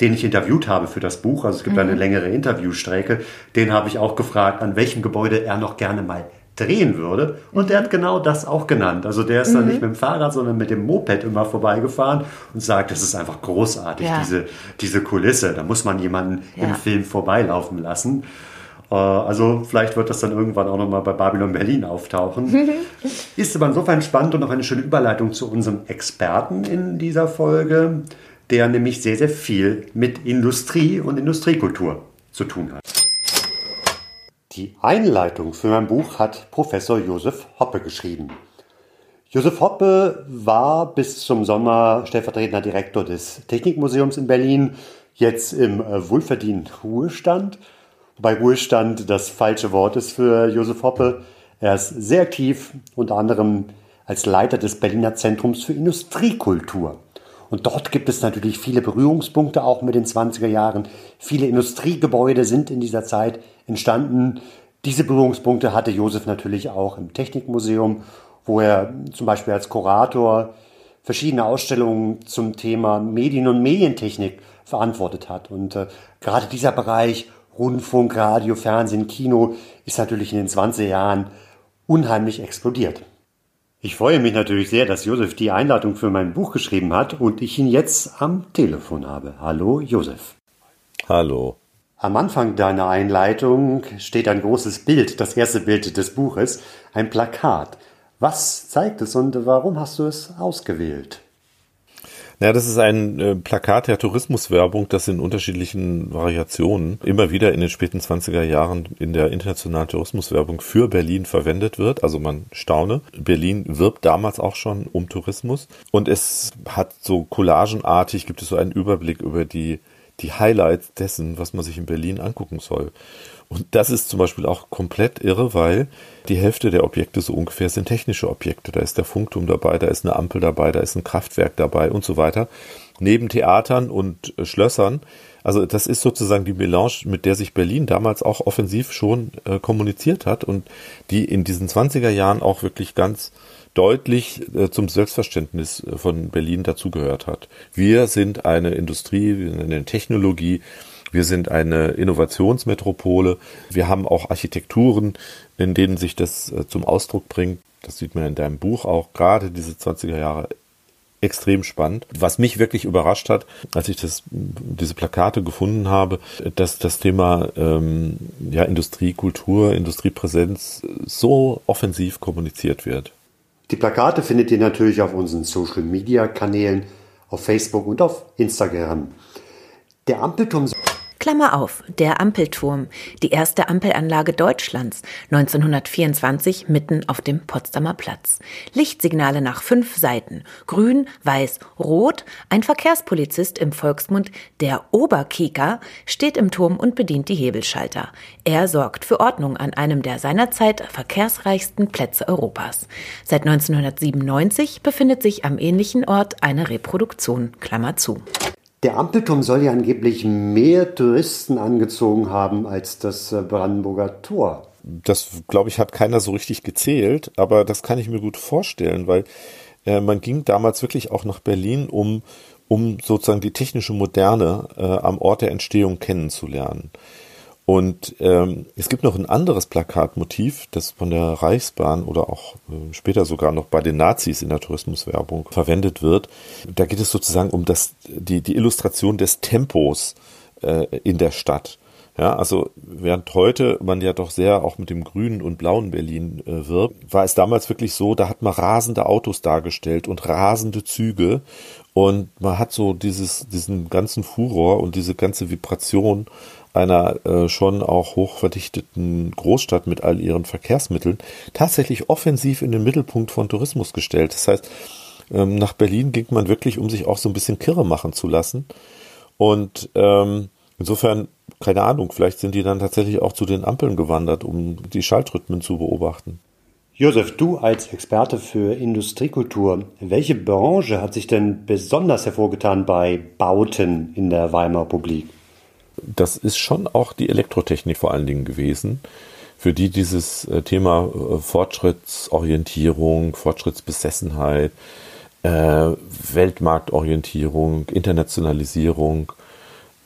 den 0.00 0.14
ich 0.14 0.24
interviewt 0.24 0.68
habe 0.68 0.86
für 0.86 1.00
das 1.00 1.18
Buch. 1.18 1.44
Also 1.44 1.58
es 1.58 1.64
gibt 1.64 1.76
Mhm. 1.76 1.82
eine 1.82 1.94
längere 1.94 2.28
Interviewstrecke. 2.28 3.20
Den 3.56 3.72
habe 3.72 3.88
ich 3.88 3.98
auch 3.98 4.16
gefragt, 4.16 4.62
an 4.62 4.76
welchem 4.76 5.02
Gebäude 5.02 5.44
er 5.44 5.56
noch 5.58 5.76
gerne 5.76 6.02
mal 6.02 6.24
drehen 6.56 6.96
würde. 6.98 7.38
Und 7.52 7.70
er 7.70 7.78
hat 7.78 7.90
genau 7.90 8.18
das 8.18 8.44
auch 8.44 8.66
genannt. 8.66 9.06
Also 9.06 9.22
der 9.22 9.42
ist 9.42 9.54
dann 9.54 9.62
Mhm. 9.62 9.68
nicht 9.68 9.80
mit 9.80 9.90
dem 9.92 9.94
Fahrrad, 9.94 10.32
sondern 10.32 10.56
mit 10.56 10.70
dem 10.70 10.86
Moped 10.86 11.22
immer 11.22 11.44
vorbeigefahren 11.44 12.24
und 12.52 12.60
sagt, 12.60 12.90
das 12.90 13.02
ist 13.02 13.14
einfach 13.14 13.40
großartig, 13.42 14.06
Ja. 14.08 14.18
diese, 14.18 14.46
diese 14.80 15.00
Kulisse. 15.02 15.52
Da 15.54 15.62
muss 15.62 15.84
man 15.84 16.00
jemanden 16.00 16.42
im 16.56 16.70
Ja. 16.70 16.74
Film 16.74 17.04
vorbeilaufen 17.04 17.78
lassen. 17.78 18.24
Äh, 18.90 18.94
Also 18.94 19.62
vielleicht 19.68 19.96
wird 19.96 20.10
das 20.10 20.18
dann 20.20 20.32
irgendwann 20.32 20.66
auch 20.66 20.78
nochmal 20.78 21.02
bei 21.02 21.12
Babylon 21.12 21.52
Berlin 21.52 21.84
auftauchen. 21.84 22.48
Ist 23.36 23.54
aber 23.54 23.66
insofern 23.66 24.02
spannend 24.02 24.34
und 24.34 24.42
auch 24.42 24.50
eine 24.50 24.64
schöne 24.64 24.82
Überleitung 24.82 25.32
zu 25.32 25.50
unserem 25.52 25.80
Experten 25.86 26.64
in 26.64 26.98
dieser 26.98 27.28
Folge, 27.28 28.00
der 28.50 28.68
nämlich 28.68 29.02
sehr, 29.02 29.16
sehr 29.16 29.28
viel 29.28 29.86
mit 29.94 30.24
Industrie 30.24 31.00
und 31.00 31.18
Industriekultur 31.18 32.02
zu 32.32 32.44
tun 32.44 32.72
hat. 32.72 32.82
Die 34.52 34.74
Einleitung 34.80 35.52
für 35.52 35.68
mein 35.68 35.86
Buch 35.86 36.18
hat 36.18 36.50
Professor 36.50 36.98
Josef 36.98 37.46
Hoppe 37.60 37.80
geschrieben. 37.80 38.28
Josef 39.30 39.60
Hoppe 39.60 40.24
war 40.26 40.94
bis 40.94 41.20
zum 41.20 41.44
Sommer 41.44 42.04
stellvertretender 42.06 42.62
Direktor 42.62 43.04
des 43.04 43.46
Technikmuseums 43.46 44.16
in 44.16 44.26
Berlin, 44.26 44.74
jetzt 45.14 45.52
im 45.52 45.80
wohlverdienten 45.80 46.72
Ruhestand. 46.82 47.58
Wobei 48.16 48.34
Ruhestand 48.34 49.10
das 49.10 49.28
falsche 49.28 49.70
Wort 49.70 49.96
ist 49.96 50.12
für 50.12 50.48
Josef 50.48 50.82
Hoppe. 50.82 51.22
Er 51.60 51.74
ist 51.74 51.90
sehr 51.90 52.22
aktiv, 52.22 52.72
unter 52.96 53.16
anderem 53.16 53.66
als 54.06 54.24
Leiter 54.24 54.56
des 54.56 54.80
Berliner 54.80 55.14
Zentrums 55.14 55.62
für 55.62 55.74
Industriekultur. 55.74 56.98
Und 57.50 57.66
dort 57.66 57.92
gibt 57.92 58.08
es 58.08 58.22
natürlich 58.22 58.58
viele 58.58 58.82
Berührungspunkte 58.82 59.64
auch 59.64 59.82
mit 59.82 59.94
den 59.94 60.04
20er 60.04 60.46
Jahren. 60.46 60.86
Viele 61.18 61.46
Industriegebäude 61.46 62.44
sind 62.44 62.70
in 62.70 62.80
dieser 62.80 63.04
Zeit 63.04 63.40
entstanden. 63.66 64.40
Diese 64.84 65.04
Berührungspunkte 65.04 65.72
hatte 65.72 65.90
Josef 65.90 66.26
natürlich 66.26 66.68
auch 66.68 66.98
im 66.98 67.12
Technikmuseum, 67.12 68.02
wo 68.44 68.60
er 68.60 68.92
zum 69.12 69.26
Beispiel 69.26 69.54
als 69.54 69.68
Kurator 69.68 70.54
verschiedene 71.02 71.44
Ausstellungen 71.44 72.26
zum 72.26 72.56
Thema 72.56 73.00
Medien 73.00 73.48
und 73.48 73.62
Medientechnik 73.62 74.40
verantwortet 74.64 75.28
hat. 75.28 75.50
Und 75.50 75.74
äh, 75.74 75.86
gerade 76.20 76.46
dieser 76.46 76.72
Bereich 76.72 77.30
Rundfunk, 77.58 78.14
Radio, 78.14 78.54
Fernsehen, 78.54 79.06
Kino 79.08 79.54
ist 79.84 79.98
natürlich 79.98 80.32
in 80.32 80.38
den 80.38 80.48
20er 80.48 80.86
Jahren 80.86 81.28
unheimlich 81.86 82.42
explodiert. 82.42 83.02
Ich 83.80 83.94
freue 83.94 84.18
mich 84.18 84.34
natürlich 84.34 84.70
sehr, 84.70 84.86
dass 84.86 85.04
Josef 85.04 85.36
die 85.36 85.52
Einladung 85.52 85.94
für 85.94 86.10
mein 86.10 86.34
Buch 86.34 86.50
geschrieben 86.50 86.92
hat 86.92 87.20
und 87.20 87.40
ich 87.40 87.60
ihn 87.60 87.68
jetzt 87.68 88.20
am 88.20 88.52
Telefon 88.52 89.06
habe. 89.06 89.34
Hallo 89.40 89.80
Josef. 89.80 90.34
Hallo. 91.08 91.58
Am 91.96 92.16
Anfang 92.16 92.56
deiner 92.56 92.88
Einleitung 92.88 93.84
steht 93.98 94.26
ein 94.26 94.40
großes 94.40 94.80
Bild, 94.80 95.20
das 95.20 95.36
erste 95.36 95.60
Bild 95.60 95.96
des 95.96 96.16
Buches, 96.16 96.60
ein 96.92 97.08
Plakat. 97.08 97.78
Was 98.18 98.68
zeigt 98.68 99.00
es 99.00 99.14
und 99.14 99.46
warum 99.46 99.78
hast 99.78 100.00
du 100.00 100.06
es 100.06 100.34
ausgewählt? 100.40 101.20
Ja, 102.40 102.52
das 102.52 102.68
ist 102.68 102.78
ein 102.78 103.18
äh, 103.18 103.34
Plakat 103.34 103.88
der 103.88 103.98
Tourismuswerbung, 103.98 104.88
das 104.88 105.08
in 105.08 105.18
unterschiedlichen 105.18 106.14
Variationen 106.14 107.00
immer 107.04 107.32
wieder 107.32 107.52
in 107.52 107.58
den 107.58 107.68
späten 107.68 107.98
20er 107.98 108.42
Jahren 108.42 108.88
in 109.00 109.12
der 109.12 109.32
internationalen 109.32 109.88
Tourismuswerbung 109.88 110.60
für 110.60 110.86
Berlin 110.86 111.26
verwendet 111.26 111.78
wird. 111.78 112.04
Also 112.04 112.20
man 112.20 112.46
staune. 112.52 113.00
Berlin 113.18 113.64
wirbt 113.66 114.04
damals 114.04 114.38
auch 114.38 114.54
schon 114.54 114.86
um 114.86 115.08
Tourismus 115.08 115.66
und 115.90 116.06
es 116.06 116.52
hat 116.68 116.94
so 117.00 117.24
collagenartig, 117.24 118.24
gibt 118.26 118.40
es 118.40 118.48
so 118.48 118.56
einen 118.56 118.70
Überblick 118.70 119.20
über 119.20 119.44
die, 119.44 119.80
die 120.20 120.30
Highlights 120.30 120.94
dessen, 120.94 121.38
was 121.38 121.54
man 121.54 121.64
sich 121.64 121.76
in 121.76 121.86
Berlin 121.86 122.20
angucken 122.20 122.60
soll. 122.60 122.92
Und 123.48 123.66
das 123.70 123.88
ist 123.88 124.10
zum 124.10 124.18
Beispiel 124.18 124.44
auch 124.44 124.68
komplett 124.68 125.24
irre, 125.24 125.54
weil 125.54 125.88
die 126.28 126.36
Hälfte 126.36 126.70
der 126.70 126.84
Objekte 126.84 127.22
so 127.22 127.32
ungefähr 127.32 127.70
sind 127.70 127.88
technische 127.88 128.28
Objekte. 128.28 128.72
Da 128.72 128.80
ist 128.80 128.98
der 128.98 129.04
Funkturm 129.04 129.46
dabei, 129.46 129.78
da 129.78 129.86
ist 129.86 130.04
eine 130.04 130.16
Ampel 130.16 130.40
dabei, 130.40 130.70
da 130.70 130.80
ist 130.80 130.96
ein 130.96 131.04
Kraftwerk 131.04 131.56
dabei 131.56 131.90
und 131.90 132.04
so 132.04 132.18
weiter. 132.18 132.48
Neben 133.00 133.30
Theatern 133.30 133.90
und 133.90 134.36
äh, 134.38 134.44
Schlössern. 134.44 135.00
Also 135.44 135.64
das 135.64 135.86
ist 135.86 136.02
sozusagen 136.02 136.44
die 136.44 136.52
Melange, 136.52 137.04
mit 137.04 137.24
der 137.24 137.34
sich 137.34 137.54
Berlin 137.54 137.86
damals 137.86 138.22
auch 138.22 138.40
offensiv 138.40 138.92
schon 138.92 139.30
äh, 139.44 139.58
kommuniziert 139.58 140.26
hat 140.26 140.44
und 140.44 140.68
die 141.10 141.24
in 141.24 141.44
diesen 141.44 141.68
20er 141.68 142.10
Jahren 142.10 142.42
auch 142.42 142.62
wirklich 142.62 142.94
ganz 142.94 143.32
deutlich 143.72 144.42
äh, 144.54 144.70
zum 144.70 144.88
Selbstverständnis 144.88 145.84
äh, 145.84 145.96
von 145.96 146.30
Berlin 146.30 146.64
dazugehört 146.64 147.26
hat. 147.26 147.48
Wir 147.72 148.08
sind 148.08 148.44
eine 148.44 148.70
Industrie, 148.70 149.38
wir 149.38 149.50
sind 149.52 149.62
eine 149.62 149.84
Technologie, 149.84 150.60
wir 151.12 151.24
sind 151.24 151.50
eine 151.50 151.88
Innovationsmetropole. 151.88 153.38
Wir 153.70 153.88
haben 153.88 154.06
auch 154.06 154.30
Architekturen, 154.30 155.14
in 155.56 155.74
denen 155.74 155.96
sich 155.96 156.16
das 156.16 156.52
äh, 156.52 156.66
zum 156.66 156.84
Ausdruck 156.84 157.28
bringt. 157.28 157.60
Das 157.82 157.98
sieht 157.98 158.14
man 158.14 158.24
in 158.26 158.34
deinem 158.34 158.58
Buch 158.58 158.84
auch, 158.84 159.12
gerade 159.12 159.50
diese 159.50 159.72
20er 159.72 160.18
Jahre 160.18 160.48
extrem 161.20 161.64
spannend. 161.64 162.06
Was 162.16 162.38
mich 162.38 162.58
wirklich 162.58 162.84
überrascht 162.84 163.28
hat, 163.28 163.46
als 163.74 163.88
ich 163.88 163.96
das, 163.96 164.22
diese 164.30 164.94
Plakate 164.94 165.42
gefunden 165.42 165.88
habe, 165.88 166.20
dass 166.54 166.78
das 166.78 166.98
Thema 166.98 167.48
ähm, 167.56 168.18
ja, 168.50 168.64
Industrie, 168.64 169.14
Kultur, 169.14 169.74
Industriepräsenz 169.74 170.82
so 171.06 171.60
offensiv 171.66 172.20
kommuniziert 172.20 172.86
wird. 172.86 173.12
Die 173.70 173.76
Plakate 173.76 174.22
findet 174.22 174.50
ihr 174.50 174.58
natürlich 174.58 175.02
auf 175.02 175.12
unseren 175.12 175.44
Social-Media-Kanälen, 175.44 176.84
auf 177.28 177.44
Facebook 177.44 177.86
und 177.86 178.00
auf 178.00 178.24
Instagram. 178.36 179.08
Der 180.06 180.22
Ampelturm 180.22 180.66
Klammer 181.28 181.60
auf, 181.60 181.84
der 181.88 182.22
Ampelturm, 182.22 182.86
die 183.22 183.28
erste 183.28 183.68
Ampelanlage 183.68 184.32
Deutschlands, 184.32 185.02
1924 185.30 186.70
mitten 186.70 187.06
auf 187.06 187.20
dem 187.20 187.40
Potsdamer 187.40 187.92
Platz. 187.92 188.38
Lichtsignale 188.72 189.42
nach 189.42 189.60
fünf 189.60 189.98
Seiten, 189.98 190.44
grün, 190.66 191.06
weiß, 191.24 191.58
rot, 191.78 192.24
ein 192.48 192.62
Verkehrspolizist 192.62 193.58
im 193.58 193.72
Volksmund, 193.72 194.30
der 194.60 194.86
Oberkieker, 194.90 195.80
steht 196.06 196.38
im 196.38 196.50
Turm 196.50 196.78
und 196.78 196.94
bedient 196.94 197.28
die 197.28 197.34
Hebelschalter. 197.34 198.08
Er 198.44 198.66
sorgt 198.66 199.04
für 199.04 199.20
Ordnung 199.20 199.58
an 199.58 199.74
einem 199.74 200.00
der 200.00 200.18
seinerzeit 200.18 200.80
verkehrsreichsten 200.80 201.88
Plätze 201.88 202.26
Europas. 202.26 202.88
Seit 203.22 203.42
1997 203.42 204.80
befindet 204.80 205.22
sich 205.22 205.44
am 205.44 205.58
ähnlichen 205.58 206.06
Ort 206.06 206.42
eine 206.42 206.70
Reproduktion, 206.70 207.52
Klammer 207.60 207.96
zu. 207.96 208.22
Der 208.82 208.96
Ampelturm 208.96 209.42
soll 209.42 209.64
ja 209.64 209.72
angeblich 209.72 210.24
mehr 210.24 210.94
Touristen 210.94 211.58
angezogen 211.58 212.30
haben 212.30 212.66
als 212.66 212.98
das 212.98 213.32
äh, 213.32 213.42
Brandenburger 213.42 214.22
Tor. 214.22 214.68
Das, 214.84 215.42
glaube 215.48 215.68
ich, 215.68 215.78
hat 215.78 215.92
keiner 215.92 216.20
so 216.20 216.30
richtig 216.30 216.62
gezählt, 216.62 217.32
aber 217.36 217.64
das 217.64 217.82
kann 217.82 217.98
ich 217.98 218.08
mir 218.08 218.20
gut 218.20 218.36
vorstellen, 218.36 219.06
weil 219.08 219.24
äh, 219.84 220.00
man 220.00 220.20
ging 220.20 220.44
damals 220.44 220.80
wirklich 220.82 221.10
auch 221.10 221.24
nach 221.24 221.40
Berlin, 221.40 221.88
um, 221.88 222.22
um 222.68 222.98
sozusagen 223.02 223.40
die 223.40 223.52
technische 223.52 223.92
Moderne 223.92 224.68
äh, 224.76 224.82
am 224.82 225.18
Ort 225.18 225.42
der 225.42 225.50
Entstehung 225.50 225.98
kennenzulernen. 225.98 226.90
Und 227.68 228.16
ähm, 228.20 228.64
es 228.76 228.88
gibt 228.88 229.02
noch 229.02 229.14
ein 229.14 229.26
anderes 229.26 229.66
Plakatmotiv, 229.66 230.68
das 230.70 230.92
von 230.92 231.10
der 231.10 231.20
Reichsbahn 231.20 232.04
oder 232.04 232.30
auch 232.30 232.54
äh, 232.70 232.94
später 232.94 233.26
sogar 233.26 233.52
noch 233.52 233.66
bei 233.66 233.82
den 233.82 233.98
Nazis 233.98 234.40
in 234.40 234.48
der 234.48 234.60
Tourismuswerbung 234.60 235.46
verwendet 235.50 236.00
wird. 236.02 236.30
Da 236.74 236.86
geht 236.86 236.98
es 236.98 237.10
sozusagen 237.10 237.50
um 237.50 237.66
das, 237.66 237.94
die, 238.06 238.40
die 238.40 238.56
Illustration 238.56 239.18
des 239.18 239.40
Tempos 239.42 240.14
äh, 240.62 240.86
in 241.04 241.18
der 241.18 241.30
Stadt. 241.30 241.78
Ja, 242.16 242.34
also 242.34 242.70
während 242.74 243.32
heute 243.34 243.78
man 243.80 244.00
ja 244.00 244.14
doch 244.14 244.30
sehr 244.30 244.64
auch 244.64 244.78
mit 244.78 244.88
dem 244.88 245.04
grünen 245.04 245.42
und 245.42 245.58
blauen 245.58 245.90
Berlin 245.90 246.42
äh, 246.46 246.66
wirbt, 246.66 247.12
war 247.12 247.24
es 247.24 247.34
damals 247.34 247.68
wirklich 247.68 247.92
so, 247.92 248.14
da 248.14 248.30
hat 248.30 248.40
man 248.40 248.54
rasende 248.54 249.04
Autos 249.04 249.42
dargestellt 249.42 250.08
und 250.08 250.26
rasende 250.26 250.82
Züge 250.82 251.42
und 251.92 252.28
man 252.40 252.58
hat 252.58 252.72
so 252.72 252.92
dieses, 252.92 253.46
diesen 253.48 253.88
ganzen 253.90 254.24
Furor 254.24 254.80
und 254.80 254.96
diese 254.96 255.14
ganze 255.14 255.50
Vibration 255.50 256.26
einer 256.78 257.26
äh, 257.26 257.48
schon 257.48 257.82
auch 257.82 258.16
hochverdichteten 258.16 259.32
Großstadt 259.32 259.86
mit 259.86 260.02
all 260.02 260.20
ihren 260.20 260.44
Verkehrsmitteln 260.44 261.18
tatsächlich 261.52 262.08
offensiv 262.08 262.62
in 262.62 262.72
den 262.72 262.84
Mittelpunkt 262.84 263.30
von 263.30 263.48
Tourismus 263.48 263.92
gestellt. 263.92 264.32
Das 264.32 264.48
heißt, 264.48 264.70
ähm, 265.30 265.56
nach 265.56 265.72
Berlin 265.72 266.12
ging 266.12 266.26
man 266.30 266.48
wirklich, 266.48 266.78
um 266.78 266.88
sich 266.88 267.06
auch 267.06 267.18
so 267.18 267.28
ein 267.28 267.32
bisschen 267.34 267.58
kirre 267.58 267.84
machen 267.84 268.12
zu 268.12 268.28
lassen. 268.28 268.66
Und 269.36 269.90
ähm, 269.94 270.48
insofern, 270.78 271.28
keine 271.60 271.82
Ahnung, 271.82 272.12
vielleicht 272.12 272.38
sind 272.38 272.54
die 272.54 272.62
dann 272.62 272.78
tatsächlich 272.78 273.20
auch 273.20 273.32
zu 273.32 273.44
den 273.44 273.64
Ampeln 273.64 273.96
gewandert, 273.96 274.44
um 274.44 274.76
die 274.90 275.02
Schaltrhythmen 275.02 275.60
zu 275.60 275.78
beobachten. 275.78 276.40
Josef, 276.94 277.36
du 277.36 277.58
als 277.58 277.92
Experte 277.92 278.38
für 278.38 278.74
Industriekultur, 278.74 279.84
welche 280.00 280.34
Branche 280.34 281.00
hat 281.00 281.14
sich 281.14 281.28
denn 281.28 281.64
besonders 281.64 282.26
hervorgetan 282.26 282.86
bei 282.86 283.20
Bauten 283.38 284.12
in 284.16 284.30
der 284.30 284.52
Weimarer 284.52 284.86
Republik? 284.86 285.26
Das 286.02 286.36
ist 286.36 286.58
schon 286.58 286.86
auch 286.86 287.12
die 287.12 287.28
Elektrotechnik 287.28 287.96
vor 287.96 288.12
allen 288.12 288.26
Dingen 288.26 288.44
gewesen, 288.44 289.00
für 289.58 289.72
die 289.72 289.90
dieses 289.90 290.44
äh, 290.44 290.62
Thema 290.62 291.08
äh, 291.12 291.38
Fortschrittsorientierung, 291.38 293.34
Fortschrittsbesessenheit, 293.34 294.72
äh, 295.42 295.90
Weltmarktorientierung, 296.32 297.86
Internationalisierung, 297.88 299.32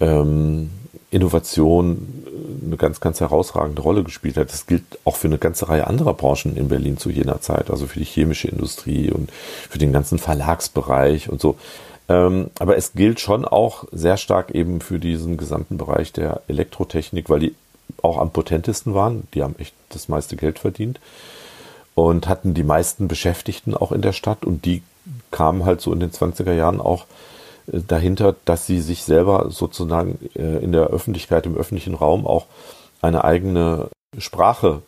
ähm, 0.00 0.70
Innovation 1.10 2.24
eine 2.64 2.76
ganz, 2.78 3.00
ganz 3.00 3.20
herausragende 3.20 3.82
Rolle 3.82 4.02
gespielt 4.02 4.38
hat. 4.38 4.50
Das 4.50 4.66
gilt 4.66 4.84
auch 5.04 5.16
für 5.16 5.28
eine 5.28 5.38
ganze 5.38 5.68
Reihe 5.68 5.86
anderer 5.86 6.14
Branchen 6.14 6.56
in 6.56 6.68
Berlin 6.68 6.96
zu 6.96 7.10
jener 7.10 7.40
Zeit, 7.42 7.70
also 7.70 7.86
für 7.86 7.98
die 7.98 8.06
chemische 8.06 8.48
Industrie 8.48 9.10
und 9.10 9.30
für 9.68 9.78
den 9.78 9.92
ganzen 9.92 10.18
Verlagsbereich 10.18 11.28
und 11.28 11.40
so. 11.40 11.58
Ähm, 12.08 12.50
aber 12.58 12.76
es 12.76 12.92
gilt 12.92 13.20
schon 13.20 13.44
auch 13.44 13.84
sehr 13.92 14.16
stark 14.16 14.50
eben 14.50 14.80
für 14.80 14.98
diesen 14.98 15.36
gesamten 15.36 15.78
Bereich 15.78 16.12
der 16.12 16.42
Elektrotechnik, 16.48 17.30
weil 17.30 17.40
die 17.40 17.54
auch 18.02 18.18
am 18.18 18.30
potentesten 18.30 18.94
waren. 18.94 19.28
Die 19.34 19.42
haben 19.42 19.54
echt 19.58 19.74
das 19.90 20.08
meiste 20.08 20.36
Geld 20.36 20.58
verdient 20.58 21.00
und 21.94 22.28
hatten 22.28 22.54
die 22.54 22.64
meisten 22.64 23.08
Beschäftigten 23.08 23.74
auch 23.74 23.92
in 23.92 24.02
der 24.02 24.12
Stadt 24.12 24.44
und 24.44 24.64
die 24.64 24.82
kamen 25.30 25.64
halt 25.64 25.80
so 25.80 25.92
in 25.92 26.00
den 26.00 26.10
20er 26.10 26.52
Jahren 26.52 26.80
auch 26.80 27.06
äh, 27.70 27.80
dahinter, 27.86 28.34
dass 28.44 28.66
sie 28.66 28.80
sich 28.80 29.04
selber 29.04 29.50
sozusagen 29.50 30.18
äh, 30.34 30.58
in 30.62 30.72
der 30.72 30.86
Öffentlichkeit, 30.88 31.46
im 31.46 31.56
öffentlichen 31.56 31.94
Raum 31.94 32.26
auch 32.26 32.46
eine 33.00 33.24
eigene 33.24 33.88
Sprache 34.18 34.82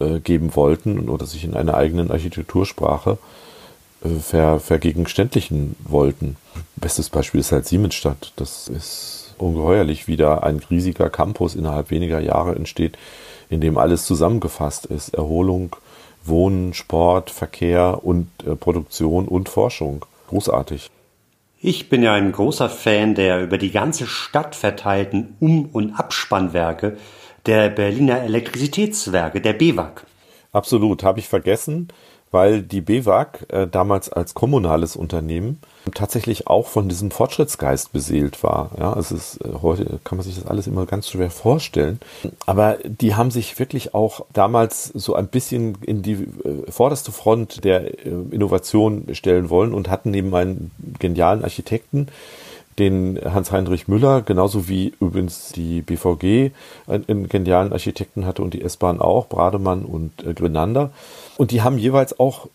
äh, 0.00 0.20
geben 0.20 0.54
wollten 0.56 1.08
oder 1.08 1.26
sich 1.26 1.44
in 1.44 1.54
einer 1.54 1.74
eigenen 1.74 2.10
Architektursprache 2.10 3.18
ver, 4.02 4.60
vergegenständlichen 4.60 5.76
wollten. 5.84 6.36
Bestes 6.76 7.10
Beispiel 7.10 7.40
ist 7.40 7.52
halt 7.52 7.66
Siemensstadt. 7.66 8.32
Das 8.36 8.68
ist 8.68 9.34
ungeheuerlich, 9.38 10.06
wie 10.08 10.16
da 10.16 10.38
ein 10.38 10.60
riesiger 10.70 11.10
Campus 11.10 11.54
innerhalb 11.54 11.90
weniger 11.90 12.20
Jahre 12.20 12.54
entsteht, 12.54 12.98
in 13.48 13.60
dem 13.60 13.78
alles 13.78 14.04
zusammengefasst 14.04 14.86
ist. 14.86 15.14
Erholung, 15.14 15.76
Wohnen, 16.24 16.74
Sport, 16.74 17.30
Verkehr 17.30 18.04
und 18.04 18.28
äh, 18.46 18.54
Produktion 18.54 19.26
und 19.26 19.48
Forschung. 19.48 20.04
Großartig. 20.28 20.90
Ich 21.62 21.88
bin 21.90 22.02
ja 22.02 22.14
ein 22.14 22.32
großer 22.32 22.70
Fan 22.70 23.14
der 23.14 23.42
über 23.42 23.58
die 23.58 23.70
ganze 23.70 24.06
Stadt 24.06 24.54
verteilten 24.54 25.36
Um- 25.40 25.66
und 25.66 25.92
Abspannwerke 25.92 26.96
der 27.46 27.68
Berliner 27.70 28.22
Elektrizitätswerke, 28.22 29.40
der 29.40 29.54
BEWAG. 29.54 30.04
Absolut, 30.52 31.02
habe 31.02 31.20
ich 31.20 31.28
vergessen 31.28 31.88
weil 32.30 32.62
die 32.62 32.80
BEWAG 32.80 33.46
äh, 33.48 33.66
damals 33.66 34.10
als 34.10 34.34
kommunales 34.34 34.96
Unternehmen 34.96 35.60
tatsächlich 35.94 36.46
auch 36.46 36.68
von 36.68 36.88
diesem 36.88 37.10
Fortschrittsgeist 37.10 37.92
beseelt 37.92 38.42
war. 38.42 38.70
Ja, 38.78 38.96
es 38.98 39.10
ist 39.10 39.40
äh, 39.44 39.48
heute 39.62 39.98
kann 40.04 40.18
man 40.18 40.24
sich 40.24 40.36
das 40.36 40.46
alles 40.46 40.66
immer 40.66 40.86
ganz 40.86 41.08
schwer 41.08 41.30
vorstellen, 41.30 42.00
aber 42.46 42.78
die 42.84 43.14
haben 43.14 43.30
sich 43.30 43.58
wirklich 43.58 43.94
auch 43.94 44.26
damals 44.32 44.86
so 44.86 45.14
ein 45.14 45.28
bisschen 45.28 45.78
in 45.82 46.02
die 46.02 46.12
äh, 46.44 46.70
vorderste 46.70 47.12
Front 47.12 47.64
der 47.64 48.06
äh, 48.06 48.10
Innovation 48.30 49.06
stellen 49.12 49.50
wollen 49.50 49.74
und 49.74 49.88
hatten 49.88 50.10
neben 50.10 50.34
einen 50.34 50.70
genialen 50.98 51.42
Architekten 51.42 52.08
den 52.78 53.18
Hans-Heinrich 53.22 53.88
Müller, 53.88 54.22
genauso 54.22 54.68
wie 54.68 54.94
übrigens 55.00 55.52
die 55.52 55.82
BVG 55.82 56.52
einen 56.86 57.28
genialen 57.28 57.72
Architekten 57.72 58.24
hatte 58.26 58.42
und 58.42 58.54
die 58.54 58.62
S-Bahn 58.62 59.00
auch, 59.00 59.28
Brademann 59.28 59.84
und 59.84 60.24
äh, 60.24 60.34
Grenander. 60.34 60.90
Und 61.36 61.50
die 61.50 61.62
haben 61.62 61.78
jeweils 61.78 62.18
auch 62.18 62.48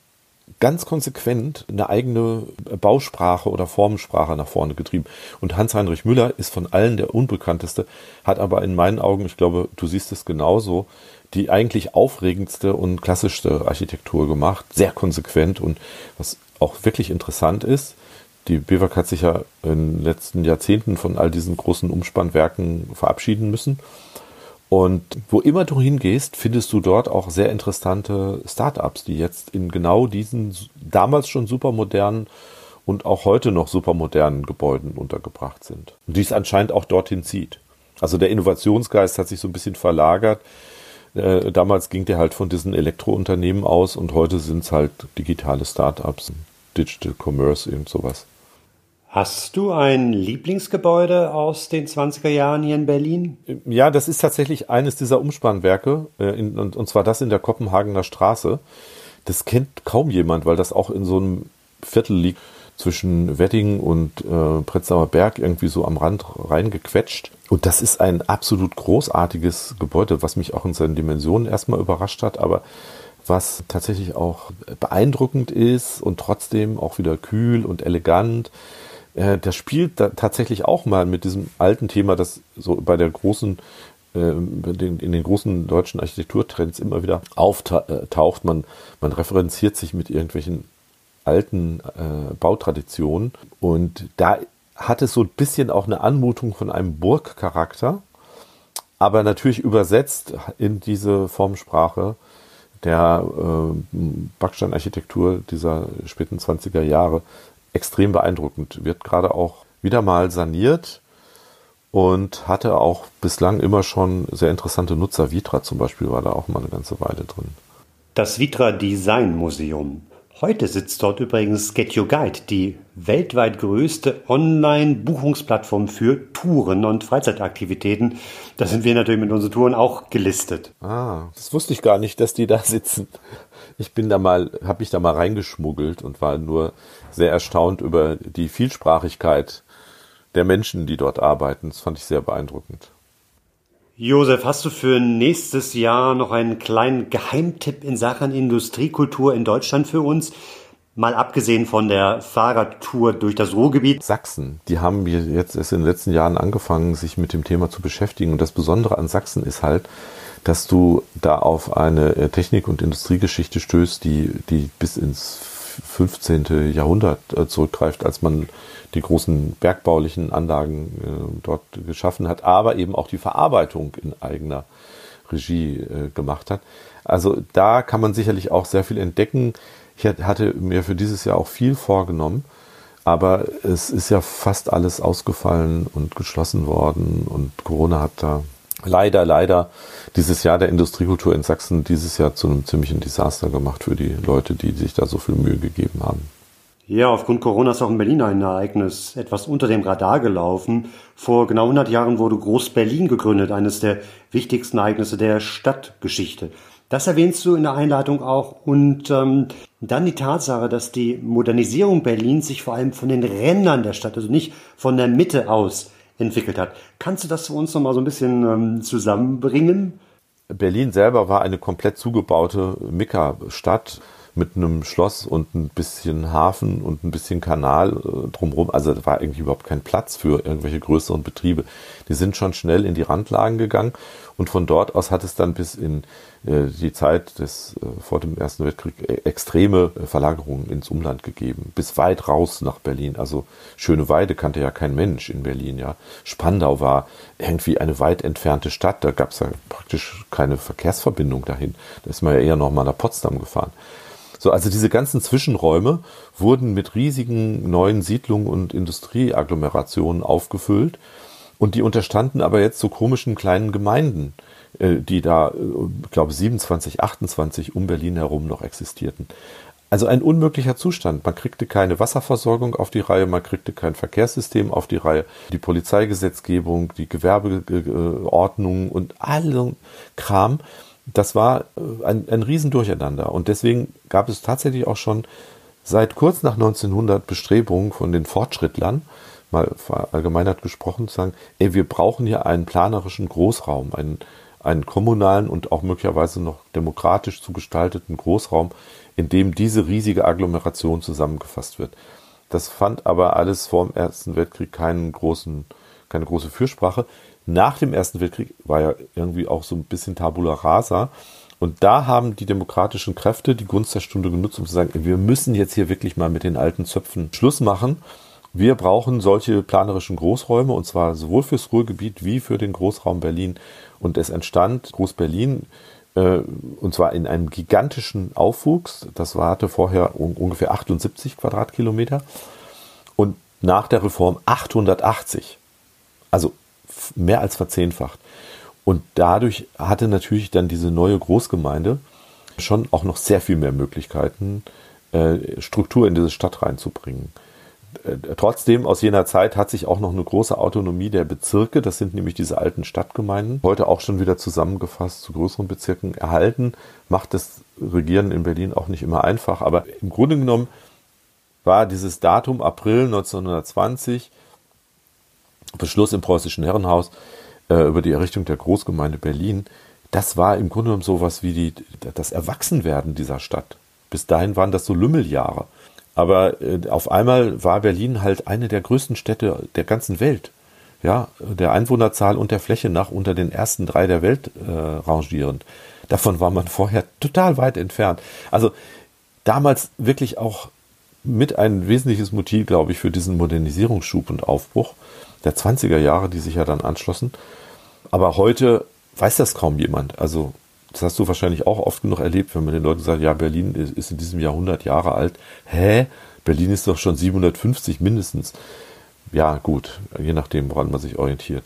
ganz 0.59 0.85
konsequent 0.85 1.65
eine 1.69 1.89
eigene 1.89 2.43
Bausprache 2.79 3.49
oder 3.49 3.67
Formensprache 3.67 4.35
nach 4.35 4.47
vorne 4.47 4.75
getrieben. 4.75 5.05
Und 5.41 5.57
Hans-Heinrich 5.57 6.05
Müller 6.05 6.33
ist 6.37 6.53
von 6.53 6.71
allen 6.71 6.97
der 6.97 7.13
unbekannteste, 7.13 7.87
hat 8.23 8.39
aber 8.39 8.63
in 8.63 8.75
meinen 8.75 8.99
Augen, 8.99 9.25
ich 9.25 9.37
glaube, 9.37 9.69
du 9.75 9.87
siehst 9.87 10.11
es 10.11 10.25
genauso, 10.25 10.85
die 11.33 11.49
eigentlich 11.49 11.95
aufregendste 11.95 12.73
und 12.73 13.01
klassischste 13.01 13.67
Architektur 13.67 14.27
gemacht. 14.27 14.65
Sehr 14.73 14.91
konsequent 14.91 15.59
und 15.59 15.77
was 16.17 16.37
auch 16.59 16.75
wirklich 16.83 17.09
interessant 17.09 17.63
ist, 17.63 17.95
die 18.47 18.59
BWAG 18.59 18.95
hat 18.95 19.07
sich 19.07 19.21
ja 19.21 19.41
in 19.63 19.97
den 19.97 20.03
letzten 20.03 20.43
Jahrzehnten 20.43 20.97
von 20.97 21.17
all 21.17 21.31
diesen 21.31 21.57
großen 21.57 21.89
Umspannwerken 21.89 22.89
verabschieden 22.93 23.49
müssen. 23.49 23.79
Und 24.69 25.03
wo 25.29 25.41
immer 25.41 25.65
du 25.65 25.79
hingehst, 25.79 26.35
findest 26.35 26.73
du 26.73 26.79
dort 26.79 27.07
auch 27.07 27.29
sehr 27.29 27.51
interessante 27.51 28.41
Startups, 28.45 29.03
die 29.03 29.17
jetzt 29.17 29.51
in 29.51 29.69
genau 29.69 30.07
diesen 30.07 30.55
damals 30.75 31.27
schon 31.27 31.47
supermodernen 31.47 32.27
und 32.85 33.05
auch 33.05 33.25
heute 33.25 33.51
noch 33.51 33.67
supermodernen 33.67 34.45
Gebäuden 34.45 34.91
untergebracht 34.91 35.63
sind. 35.63 35.93
Und 36.07 36.17
dies 36.17 36.31
anscheinend 36.31 36.71
auch 36.71 36.85
dorthin 36.85 37.23
zieht. 37.23 37.59
Also 37.99 38.17
der 38.17 38.29
Innovationsgeist 38.29 39.17
hat 39.17 39.27
sich 39.27 39.39
so 39.39 39.47
ein 39.47 39.53
bisschen 39.53 39.75
verlagert. 39.75 40.41
Äh, 41.13 41.51
damals 41.51 41.89
ging 41.89 42.05
der 42.05 42.17
halt 42.17 42.33
von 42.33 42.49
diesen 42.49 42.73
Elektrounternehmen 42.73 43.63
aus 43.63 43.95
und 43.95 44.13
heute 44.13 44.39
sind 44.39 44.63
es 44.63 44.71
halt 44.71 44.91
digitale 45.17 45.65
Startups, 45.65 46.31
Digital 46.77 47.15
Commerce, 47.17 47.69
irgend 47.69 47.89
sowas. 47.89 48.25
Hast 49.15 49.55
du 49.55 49.71
ein 49.71 50.11
Lieblingsgebäude 50.11 51.33
aus 51.33 51.69
den 51.69 51.87
20er 51.87 52.27
Jahren 52.27 52.63
hier 52.63 52.75
in 52.75 52.85
Berlin? 52.85 53.37
Ja, 53.63 53.89
das 53.89 54.09
ist 54.09 54.19
tatsächlich 54.19 54.69
eines 54.69 54.97
dieser 54.97 55.21
Umspannwerke, 55.21 56.07
äh, 56.17 56.33
und 56.33 56.89
zwar 56.89 57.05
das 57.05 57.21
in 57.21 57.29
der 57.29 57.39
Kopenhagener 57.39 58.03
Straße. 58.03 58.59
Das 59.23 59.45
kennt 59.45 59.85
kaum 59.85 60.09
jemand, 60.09 60.45
weil 60.45 60.57
das 60.57 60.73
auch 60.73 60.89
in 60.89 61.05
so 61.05 61.15
einem 61.15 61.45
Viertel 61.81 62.17
liegt 62.17 62.41
zwischen 62.75 63.39
Wedding 63.39 63.79
und 63.79 64.19
äh, 64.25 64.61
Prenzlauer 64.65 65.07
Berg 65.07 65.39
irgendwie 65.39 65.69
so 65.69 65.85
am 65.85 65.95
Rand 65.95 66.25
reingequetscht. 66.37 67.31
Und 67.47 67.65
das 67.65 67.81
ist 67.81 68.01
ein 68.01 68.21
absolut 68.21 68.75
großartiges 68.75 69.77
Gebäude, 69.79 70.23
was 70.23 70.35
mich 70.35 70.53
auch 70.53 70.65
in 70.65 70.73
seinen 70.73 70.95
Dimensionen 70.95 71.47
erstmal 71.47 71.79
überrascht 71.79 72.21
hat, 72.21 72.37
aber 72.37 72.63
was 73.25 73.63
tatsächlich 73.69 74.13
auch 74.13 74.51
beeindruckend 74.81 75.51
ist 75.51 76.01
und 76.01 76.19
trotzdem 76.19 76.77
auch 76.77 76.97
wieder 76.97 77.15
kühl 77.15 77.65
und 77.65 77.81
elegant 77.81 78.51
äh, 79.15 79.37
der 79.37 79.51
spielt 79.51 79.99
da 79.99 80.09
tatsächlich 80.09 80.65
auch 80.65 80.85
mal 80.85 81.05
mit 81.05 81.23
diesem 81.23 81.49
alten 81.57 81.87
Thema, 81.87 82.15
das 82.15 82.41
so 82.55 82.75
bei 82.75 82.97
der 82.97 83.09
großen 83.09 83.57
äh, 84.13 84.19
in 84.19 85.11
den 85.11 85.23
großen 85.23 85.67
deutschen 85.67 85.99
Architekturtrends 85.99 86.79
immer 86.79 87.03
wieder 87.03 87.21
auftaucht. 87.35 88.45
Man, 88.45 88.65
man 89.01 89.11
referenziert 89.11 89.75
sich 89.75 89.93
mit 89.93 90.09
irgendwelchen 90.09 90.65
alten 91.23 91.79
äh, 91.79 92.33
Bautraditionen 92.39 93.31
und 93.59 94.09
da 94.17 94.37
hat 94.75 95.01
es 95.01 95.13
so 95.13 95.23
ein 95.23 95.29
bisschen 95.29 95.69
auch 95.69 95.85
eine 95.85 96.01
Anmutung 96.01 96.53
von 96.53 96.69
einem 96.69 96.99
Burgcharakter, 96.99 98.03
aber 98.99 99.23
natürlich 99.23 99.59
übersetzt 99.59 100.33
in 100.57 100.79
diese 100.81 101.27
Formsprache 101.27 102.15
der 102.83 103.25
äh, 103.25 103.97
Backsteinarchitektur 104.39 105.41
dieser 105.49 105.87
späten 106.05 106.37
20er 106.37 106.81
Jahre 106.81 107.21
extrem 107.75 108.11
beeindruckend. 108.11 108.83
Wird 108.83 109.03
gerade 109.03 109.33
auch 109.33 109.65
wieder 109.81 110.01
mal 110.01 110.31
saniert 110.31 111.01
und 111.91 112.47
hatte 112.47 112.77
auch 112.77 113.05
bislang 113.21 113.59
immer 113.59 113.83
schon 113.83 114.27
sehr 114.31 114.51
interessante 114.51 114.95
Nutzer. 114.95 115.31
Vitra 115.31 115.63
zum 115.63 115.77
Beispiel 115.77 116.09
war 116.09 116.21
da 116.21 116.31
auch 116.31 116.47
mal 116.47 116.59
eine 116.59 116.69
ganze 116.69 116.99
Weile 116.99 117.23
drin. 117.23 117.49
Das 118.15 118.39
Vitra 118.39 118.71
Design 118.71 119.35
Museum. 119.35 120.01
Heute 120.41 120.67
sitzt 120.67 121.01
dort 121.01 121.21
übrigens 121.21 121.73
Get 121.73 121.95
Your 121.95 122.09
Guide, 122.09 122.41
die 122.49 122.77
weltweit 122.93 123.57
größte 123.57 124.23
Online-Buchungsplattform 124.27 125.87
für 125.87 126.33
Touren 126.33 126.83
und 126.83 127.05
Freizeitaktivitäten. 127.05 128.19
Da 128.57 128.65
sind 128.65 128.83
wir 128.83 128.95
natürlich 128.95 129.21
mit 129.21 129.31
unseren 129.31 129.51
Touren 129.51 129.73
auch 129.73 130.09
gelistet. 130.09 130.73
Ah, 130.81 131.29
das 131.35 131.53
wusste 131.53 131.71
ich 131.71 131.81
gar 131.81 131.99
nicht, 131.99 132.19
dass 132.19 132.33
die 132.33 132.47
da 132.47 132.59
sitzen. 132.59 133.07
Ich 133.77 133.93
bin 133.93 134.09
da 134.09 134.17
mal, 134.17 134.51
habe 134.63 134.81
mich 134.81 134.89
da 134.89 134.99
mal 134.99 135.13
reingeschmuggelt 135.13 136.01
und 136.01 136.21
war 136.21 136.37
nur 136.37 136.73
sehr 137.11 137.31
erstaunt 137.31 137.81
über 137.81 138.15
die 138.15 138.47
Vielsprachigkeit 138.47 139.63
der 140.33 140.45
Menschen, 140.45 140.85
die 140.85 140.97
dort 140.97 141.19
arbeiten. 141.19 141.69
Das 141.69 141.79
fand 141.79 141.97
ich 141.97 142.05
sehr 142.05 142.21
beeindruckend. 142.21 142.91
Josef, 143.97 144.43
hast 144.43 144.65
du 144.65 144.69
für 144.69 144.99
nächstes 144.99 145.73
Jahr 145.73 146.15
noch 146.15 146.31
einen 146.31 146.59
kleinen 146.59 147.09
Geheimtipp 147.09 147.83
in 147.83 147.95
Sachen 147.95 148.33
Industriekultur 148.33 149.33
in 149.33 149.45
Deutschland 149.45 149.87
für 149.87 150.01
uns? 150.01 150.33
Mal 150.95 151.13
abgesehen 151.13 151.65
von 151.65 151.87
der 151.87 152.21
Fahrradtour 152.21 153.13
durch 153.13 153.35
das 153.35 153.53
Ruhrgebiet. 153.53 154.03
Sachsen, 154.03 154.61
die 154.67 154.79
haben 154.79 155.05
jetzt 155.07 155.55
erst 155.55 155.73
in 155.73 155.79
den 155.79 155.87
letzten 155.87 156.11
Jahren 156.11 156.37
angefangen, 156.37 156.95
sich 156.95 157.17
mit 157.17 157.33
dem 157.33 157.43
Thema 157.43 157.69
zu 157.69 157.81
beschäftigen. 157.81 158.33
Und 158.33 158.41
das 158.41 158.51
Besondere 158.51 158.97
an 158.97 159.07
Sachsen 159.07 159.43
ist 159.43 159.63
halt, 159.63 159.87
dass 160.45 160.67
du 160.67 161.03
da 161.15 161.39
auf 161.39 161.75
eine 161.75 162.15
äh, 162.15 162.29
Technik- 162.29 162.67
und 162.67 162.81
Industriegeschichte 162.81 163.59
stößt, 163.59 164.03
die, 164.03 164.31
die 164.49 164.69
bis 164.79 164.95
ins 164.95 165.39
15. 165.83 166.71
Jahrhundert 166.71 167.19
äh, 167.35 167.47
zurückgreift, 167.47 168.05
als 168.05 168.21
man 168.21 168.47
die 168.93 169.01
großen 169.01 169.57
bergbaulichen 169.59 170.31
Anlagen 170.31 171.01
äh, 171.03 171.39
dort 171.41 171.63
geschaffen 171.85 172.27
hat, 172.27 172.43
aber 172.43 172.77
eben 172.77 172.95
auch 172.95 173.07
die 173.07 173.17
Verarbeitung 173.17 173.93
in 174.01 174.13
eigener 174.21 174.63
Regie 175.31 175.83
gemacht 176.13 176.51
hat. 176.51 176.61
Also 177.03 177.41
da 177.51 177.81
kann 177.81 177.99
man 177.99 178.13
sicherlich 178.13 178.51
auch 178.51 178.65
sehr 178.65 178.83
viel 178.83 178.99
entdecken. 178.99 179.53
Ich 179.97 180.05
hatte 180.05 180.53
mir 180.53 180.83
für 180.83 180.93
dieses 180.93 181.25
Jahr 181.25 181.37
auch 181.37 181.47
viel 181.47 181.73
vorgenommen, 181.73 182.45
aber 183.05 183.45
es 183.63 183.89
ist 183.89 184.09
ja 184.09 184.21
fast 184.21 184.71
alles 184.71 185.01
ausgefallen 185.01 185.87
und 185.91 186.15
geschlossen 186.15 186.67
worden 186.67 187.25
und 187.27 187.53
Corona 187.63 188.01
hat 188.01 188.11
da 188.17 188.43
leider, 188.85 189.25
leider 189.25 189.69
dieses 190.15 190.43
Jahr 190.43 190.57
der 190.57 190.69
Industriekultur 190.69 191.35
in 191.35 191.43
Sachsen 191.43 191.83
dieses 191.83 192.17
Jahr 192.17 192.35
zu 192.35 192.47
einem 192.47 192.65
ziemlichen 192.65 192.99
Desaster 192.99 193.49
gemacht 193.49 193.83
für 193.83 193.95
die 193.95 194.15
Leute, 194.25 194.55
die 194.55 194.71
sich 194.71 194.93
da 194.93 195.05
so 195.05 195.17
viel 195.17 195.35
Mühe 195.35 195.57
gegeben 195.57 196.01
haben. 196.01 196.21
Ja, 196.87 197.09
aufgrund 197.09 197.41
Corona 197.41 197.71
ist 197.71 197.81
auch 197.81 197.89
in 197.89 197.97
Berlin 197.97 198.21
ein 198.21 198.43
Ereignis 198.43 199.15
etwas 199.15 199.47
unter 199.47 199.67
dem 199.67 199.81
Radar 199.81 200.19
gelaufen. 200.19 200.89
Vor 201.15 201.47
genau 201.47 201.63
100 201.63 201.89
Jahren 201.89 202.19
wurde 202.19 202.37
Groß-Berlin 202.37 203.07
gegründet, 203.07 203.51
eines 203.51 203.79
der 203.79 203.97
wichtigsten 204.29 204.77
Ereignisse 204.77 205.17
der 205.17 205.39
Stadtgeschichte. 205.39 206.51
Das 206.89 207.07
erwähnst 207.07 207.43
du 207.43 207.55
in 207.55 207.63
der 207.63 207.73
Einleitung 207.73 208.21
auch. 208.21 208.57
Und 208.65 209.09
ähm, 209.09 209.47
dann 209.81 210.05
die 210.05 210.13
Tatsache, 210.13 210.69
dass 210.69 210.91
die 210.91 211.17
Modernisierung 211.17 212.03
Berlins 212.03 212.47
sich 212.47 212.61
vor 212.61 212.75
allem 212.75 212.93
von 212.93 213.09
den 213.09 213.23
Rändern 213.23 213.81
der 213.81 213.93
Stadt, 213.93 214.15
also 214.15 214.29
nicht 214.29 214.53
von 214.77 214.95
der 214.95 215.07
Mitte 215.07 215.49
aus, 215.49 215.91
entwickelt 216.17 216.57
hat. 216.57 216.75
Kannst 216.99 217.23
du 217.23 217.27
das 217.27 217.47
für 217.47 217.53
uns 217.53 217.73
nochmal 217.73 217.93
so 217.93 218.01
ein 218.01 218.05
bisschen 218.05 218.43
ähm, 218.43 218.81
zusammenbringen? 218.81 219.99
Berlin 220.47 220.91
selber 220.91 221.27
war 221.27 221.41
eine 221.41 221.57
komplett 221.57 221.97
zugebaute 221.97 222.77
Mika-Stadt 222.91 224.01
mit 224.35 224.55
einem 224.55 224.83
Schloss 224.83 225.25
und 225.25 225.55
ein 225.55 225.69
bisschen 225.69 226.31
Hafen 226.31 226.81
und 226.81 227.03
ein 227.03 227.11
bisschen 227.11 227.41
Kanal 227.41 227.93
äh, 227.93 228.29
drumherum. 228.31 228.69
Also 228.69 228.93
da 228.93 229.05
war 229.05 229.21
irgendwie 229.21 229.41
überhaupt 229.41 229.65
kein 229.65 229.81
Platz 229.81 230.17
für 230.17 230.45
irgendwelche 230.45 230.79
größeren 230.79 231.23
Betriebe. 231.23 231.63
Die 232.09 232.13
sind 232.13 232.35
schon 232.35 232.53
schnell 232.53 232.85
in 232.85 232.95
die 232.95 233.01
Randlagen 233.01 233.57
gegangen 233.57 233.93
und 234.37 234.49
von 234.49 234.65
dort 234.65 234.95
aus 234.95 235.11
hat 235.11 235.23
es 235.23 235.35
dann 235.35 235.53
bis 235.53 235.75
in 235.75 236.03
äh, 236.45 236.65
die 236.65 236.91
Zeit 236.91 237.39
des 237.39 237.75
äh, 237.81 238.01
vor 238.01 238.19
dem 238.19 238.37
Ersten 238.37 238.65
Weltkrieg 238.65 239.09
äh, 239.09 239.21
extreme 239.23 239.91
äh, 239.95 240.05
Verlagerungen 240.05 240.69
ins 240.69 240.89
Umland 240.89 241.23
gegeben, 241.23 241.71
bis 241.75 241.97
weit 241.97 242.27
raus 242.27 242.61
nach 242.61 242.79
Berlin. 242.79 243.15
Also 243.15 243.45
Schöneweide 243.77 244.35
kannte 244.35 244.59
ja 244.59 244.71
kein 244.71 244.93
Mensch 244.93 245.29
in 245.29 245.43
Berlin, 245.43 245.77
ja. 245.77 245.95
Spandau 246.23 246.79
war 246.79 247.07
irgendwie 247.37 247.77
eine 247.77 247.99
weit 247.99 248.23
entfernte 248.23 248.71
Stadt, 248.71 249.03
da 249.03 249.11
gab 249.11 249.31
es 249.31 249.39
ja 249.39 249.47
praktisch 249.69 250.25
keine 250.31 250.57
Verkehrsverbindung 250.57 251.45
dahin. 251.45 251.75
Da 252.03 252.09
ist 252.09 252.21
man 252.21 252.33
ja 252.33 252.41
eher 252.41 252.55
noch 252.55 252.71
mal 252.71 252.83
nach 252.83 252.97
Potsdam 252.97 253.39
gefahren. 253.39 253.71
So, 254.37 254.51
also 254.51 254.69
diese 254.69 254.89
ganzen 254.89 255.21
Zwischenräume 255.21 255.99
wurden 256.37 256.73
mit 256.73 256.93
riesigen 256.93 257.69
neuen 257.69 258.01
Siedlungen 258.01 258.47
und 258.47 258.73
Industrieagglomerationen 258.73 260.21
aufgefüllt 260.21 260.99
und 261.57 261.75
die 261.75 261.81
unterstanden 261.81 262.41
aber 262.41 262.61
jetzt 262.61 262.79
so 262.79 262.89
komischen 262.89 263.35
kleinen 263.35 263.71
Gemeinden, 263.71 264.33
äh, 264.79 264.95
die 264.95 265.21
da, 265.21 265.51
ich 266.03 266.11
glaube 266.11 266.33
27, 266.33 267.01
28 267.01 267.75
um 267.75 267.87
Berlin 267.87 268.17
herum 268.17 268.47
noch 268.47 268.61
existierten. 268.61 269.27
Also 269.89 270.07
ein 270.07 270.21
unmöglicher 270.21 270.75
Zustand. 270.75 271.23
Man 271.23 271.35
kriegte 271.35 271.67
keine 271.67 271.99
Wasserversorgung 271.99 272.75
auf 272.75 272.89
die 272.89 272.99
Reihe, 272.99 273.27
man 273.27 273.43
kriegte 273.43 273.71
kein 273.71 273.95
Verkehrssystem 273.95 274.73
auf 274.73 274.87
die 274.87 274.97
Reihe, 274.97 275.25
die 275.51 275.59
Polizeigesetzgebung, 275.59 276.91
die 276.97 277.07
Gewerbeordnung 277.07 278.89
und 278.89 279.13
all 279.19 279.73
Kram 280.15 280.59
das 281.13 281.35
war 281.35 281.65
äh, 281.77 282.05
ein, 282.05 282.27
ein 282.29 282.43
Riesendurcheinander. 282.43 283.31
Und 283.31 283.47
deswegen 283.47 283.93
gab 284.09 284.29
es 284.29 284.41
tatsächlich 284.41 284.87
auch 284.87 284.97
schon 284.97 285.25
seit 285.83 286.15
kurz 286.15 286.43
nach 286.43 286.53
1900 286.53 287.25
Bestrebungen 287.27 287.91
von 287.91 288.11
den 288.11 288.25
Fortschrittlern, 288.25 289.03
mal 289.51 289.71
verallgemeinert 289.75 290.61
gesprochen, 290.61 291.07
zu 291.07 291.15
sagen, 291.15 291.33
ey, 291.59 291.73
wir 291.73 291.87
brauchen 291.87 292.25
hier 292.25 292.45
einen 292.45 292.65
planerischen 292.65 293.29
Großraum, 293.29 293.93
einen, 293.93 294.19
einen 294.59 294.85
kommunalen 294.85 295.49
und 295.49 295.71
auch 295.71 295.81
möglicherweise 295.81 296.41
noch 296.41 296.59
demokratisch 296.75 297.41
zu 297.41 297.53
gestalteten 297.53 298.17
Großraum, 298.17 298.71
in 299.15 299.29
dem 299.29 299.55
diese 299.55 299.87
riesige 299.87 300.25
Agglomeration 300.25 301.01
zusammengefasst 301.01 301.79
wird. 301.79 301.95
Das 302.49 302.67
fand 302.67 303.05
aber 303.05 303.35
alles 303.35 303.67
vor 303.67 303.87
dem 303.87 303.95
Ersten 303.95 304.35
Weltkrieg 304.35 304.71
keinen 304.71 305.11
großen, 305.11 305.65
keine 306.09 306.25
große 306.25 306.49
Fürsprache. 306.49 307.05
Nach 307.45 307.77
dem 307.77 307.93
Ersten 307.93 308.19
Weltkrieg 308.19 308.53
war 308.63 308.81
ja 308.81 308.93
irgendwie 309.15 309.47
auch 309.47 309.63
so 309.63 309.75
ein 309.75 309.83
bisschen 309.83 310.15
Tabula 310.15 310.53
rasa. 310.53 311.09
Und 311.59 311.83
da 311.83 312.05
haben 312.05 312.35
die 312.35 312.45
demokratischen 312.45 313.15
Kräfte 313.15 313.55
die 313.55 313.65
Gunst 313.65 313.95
der 313.95 314.01
Stunde 314.01 314.29
genutzt, 314.29 314.59
um 314.59 314.65
zu 314.65 314.73
sagen, 314.73 314.91
wir 314.93 315.17
müssen 315.17 315.55
jetzt 315.55 315.73
hier 315.73 315.89
wirklich 315.89 316.17
mal 316.17 316.29
mit 316.29 316.43
den 316.43 316.57
alten 316.57 316.85
Zöpfen 316.85 317.29
Schluss 317.33 317.61
machen. 317.61 317.97
Wir 318.57 318.75
brauchen 318.75 319.19
solche 319.19 319.61
planerischen 319.63 320.15
Großräume 320.15 320.71
und 320.71 320.85
zwar 320.85 321.15
sowohl 321.15 321.43
fürs 321.43 321.73
Ruhrgebiet 321.73 322.23
wie 322.23 322.39
für 322.39 322.57
den 322.57 322.71
Großraum 322.71 323.19
Berlin. 323.19 323.57
Und 323.99 324.17
es 324.17 324.29
entstand 324.29 324.93
Groß-Berlin 324.93 325.65
äh, 326.15 326.37
und 326.79 326.93
zwar 326.93 327.11
in 327.11 327.27
einem 327.27 327.49
gigantischen 327.49 328.31
Aufwuchs. 328.33 329.07
Das 329.13 329.35
war, 329.35 329.49
hatte 329.49 329.67
vorher 329.67 330.17
un 330.17 330.35
ungefähr 330.35 330.71
78 330.71 331.35
Quadratkilometer 331.35 332.23
und 333.17 333.35
nach 333.59 333.89
der 333.89 334.03
Reform 334.03 334.37
880. 334.45 335.57
Also 336.31 336.53
mehr 337.15 337.41
als 337.41 337.57
verzehnfacht. 337.57 338.19
Und 338.85 339.01
dadurch 339.15 339.67
hatte 339.77 340.07
natürlich 340.07 340.49
dann 340.49 340.69
diese 340.69 340.91
neue 340.91 341.19
Großgemeinde 341.19 341.97
schon 342.57 342.87
auch 342.91 343.03
noch 343.03 343.17
sehr 343.17 343.41
viel 343.41 343.57
mehr 343.57 343.73
Möglichkeiten, 343.73 344.63
äh, 345.11 345.59
Struktur 345.59 346.07
in 346.07 346.15
diese 346.15 346.29
Stadt 346.29 346.61
reinzubringen. 346.61 347.33
Äh, 348.03 348.17
trotzdem, 348.35 348.85
aus 348.85 349.01
jener 349.01 349.25
Zeit 349.25 349.55
hat 349.55 349.69
sich 349.69 349.85
auch 349.85 349.99
noch 349.99 350.11
eine 350.11 350.23
große 350.23 350.57
Autonomie 350.57 351.09
der 351.09 351.23
Bezirke, 351.23 351.81
das 351.81 351.97
sind 351.97 352.13
nämlich 352.13 352.33
diese 352.33 352.57
alten 352.57 352.83
Stadtgemeinden, 352.83 353.59
heute 353.63 353.87
auch 353.87 354.01
schon 354.01 354.19
wieder 354.19 354.37
zusammengefasst 354.37 355.21
zu 355.21 355.33
größeren 355.33 355.67
Bezirken 355.67 356.15
erhalten, 356.15 356.73
macht 357.09 357.33
das 357.33 357.61
Regieren 357.79 358.31
in 358.31 358.43
Berlin 358.43 358.73
auch 358.73 358.87
nicht 358.87 359.03
immer 359.03 359.23
einfach. 359.23 359.61
Aber 359.61 359.85
im 360.01 360.09
Grunde 360.09 360.37
genommen 360.37 360.67
war 361.63 361.85
dieses 361.85 362.19
Datum 362.19 362.61
April 362.61 363.05
1920, 363.05 364.31
Beschluss 365.77 366.13
im 366.13 366.21
Preußischen 366.21 366.63
Herrenhaus 366.63 367.11
äh, 367.69 367.87
über 367.87 368.01
die 368.01 368.11
Errichtung 368.11 368.45
der 368.45 368.55
Großgemeinde 368.55 369.17
Berlin, 369.17 369.65
das 370.11 370.37
war 370.37 370.57
im 370.57 370.69
Grunde 370.69 370.89
genommen 370.89 371.03
sowas 371.03 371.43
wie 371.43 371.51
die, 371.51 371.73
das 372.13 372.31
Erwachsenwerden 372.31 373.15
dieser 373.15 373.39
Stadt. 373.39 373.75
Bis 374.09 374.25
dahin 374.25 374.55
waren 374.55 374.71
das 374.71 374.85
so 374.85 374.93
Lümmeljahre. 374.93 375.65
Aber 376.15 376.61
äh, 376.61 376.89
auf 376.89 377.11
einmal 377.11 377.63
war 377.63 377.81
Berlin 377.81 378.21
halt 378.21 378.47
eine 378.47 378.67
der 378.67 378.81
größten 378.81 379.15
Städte 379.15 379.67
der 379.75 379.83
ganzen 379.83 380.19
Welt. 380.19 380.51
Ja, 381.03 381.27
der 381.39 381.71
Einwohnerzahl 381.71 382.35
und 382.35 382.49
der 382.49 382.59
Fläche 382.59 382.89
nach 382.89 383.11
unter 383.11 383.35
den 383.35 383.51
ersten 383.51 383.85
drei 383.85 384.07
der 384.07 384.23
Welt 384.23 384.49
äh, 384.65 384.71
rangierend. 384.71 385.63
Davon 386.07 386.39
war 386.39 386.49
man 386.49 386.67
vorher 386.67 387.03
total 387.19 387.57
weit 387.57 387.77
entfernt. 387.77 388.21
Also 388.49 388.71
damals 389.43 389.89
wirklich 389.97 390.37
auch 390.37 390.69
mit 391.23 391.59
ein 391.59 391.87
wesentliches 391.87 392.31
Motiv, 392.31 392.65
glaube 392.65 392.91
ich, 392.91 392.99
für 392.99 393.11
diesen 393.11 393.37
Modernisierungsschub 393.37 394.29
und 394.29 394.43
Aufbruch 394.43 394.93
der 395.43 395.55
20er 395.55 395.97
Jahre, 395.97 396.29
die 396.29 396.39
sich 396.39 396.55
ja 396.55 396.65
dann 396.65 396.81
anschlossen. 396.81 397.31
Aber 398.11 398.37
heute 398.37 398.85
weiß 399.17 399.37
das 399.37 399.53
kaum 399.53 399.79
jemand. 399.79 400.19
Also 400.19 400.53
das 400.95 401.01
hast 401.01 401.19
du 401.19 401.27
wahrscheinlich 401.27 401.67
auch 401.67 401.79
oft 401.79 402.03
genug 402.03 402.19
erlebt, 402.19 402.55
wenn 402.55 402.63
man 402.63 402.73
den 402.73 402.83
Leuten 402.83 403.01
sagt, 403.01 403.21
ja, 403.21 403.33
Berlin 403.33 403.75
ist 403.75 404.11
in 404.11 404.17
diesem 404.17 404.39
Jahr 404.39 404.53
100 404.53 404.85
Jahre 404.85 405.13
alt. 405.13 405.33
Hä? 405.65 406.07
Berlin 406.45 406.71
ist 406.71 406.87
doch 406.87 406.97
schon 406.97 407.17
750 407.17 407.99
mindestens. 407.99 408.53
Ja, 409.33 409.57
gut, 409.57 409.99
je 410.17 410.31
nachdem, 410.31 410.69
woran 410.69 410.91
man 410.91 411.01
sich 411.01 411.19
orientiert. 411.19 411.65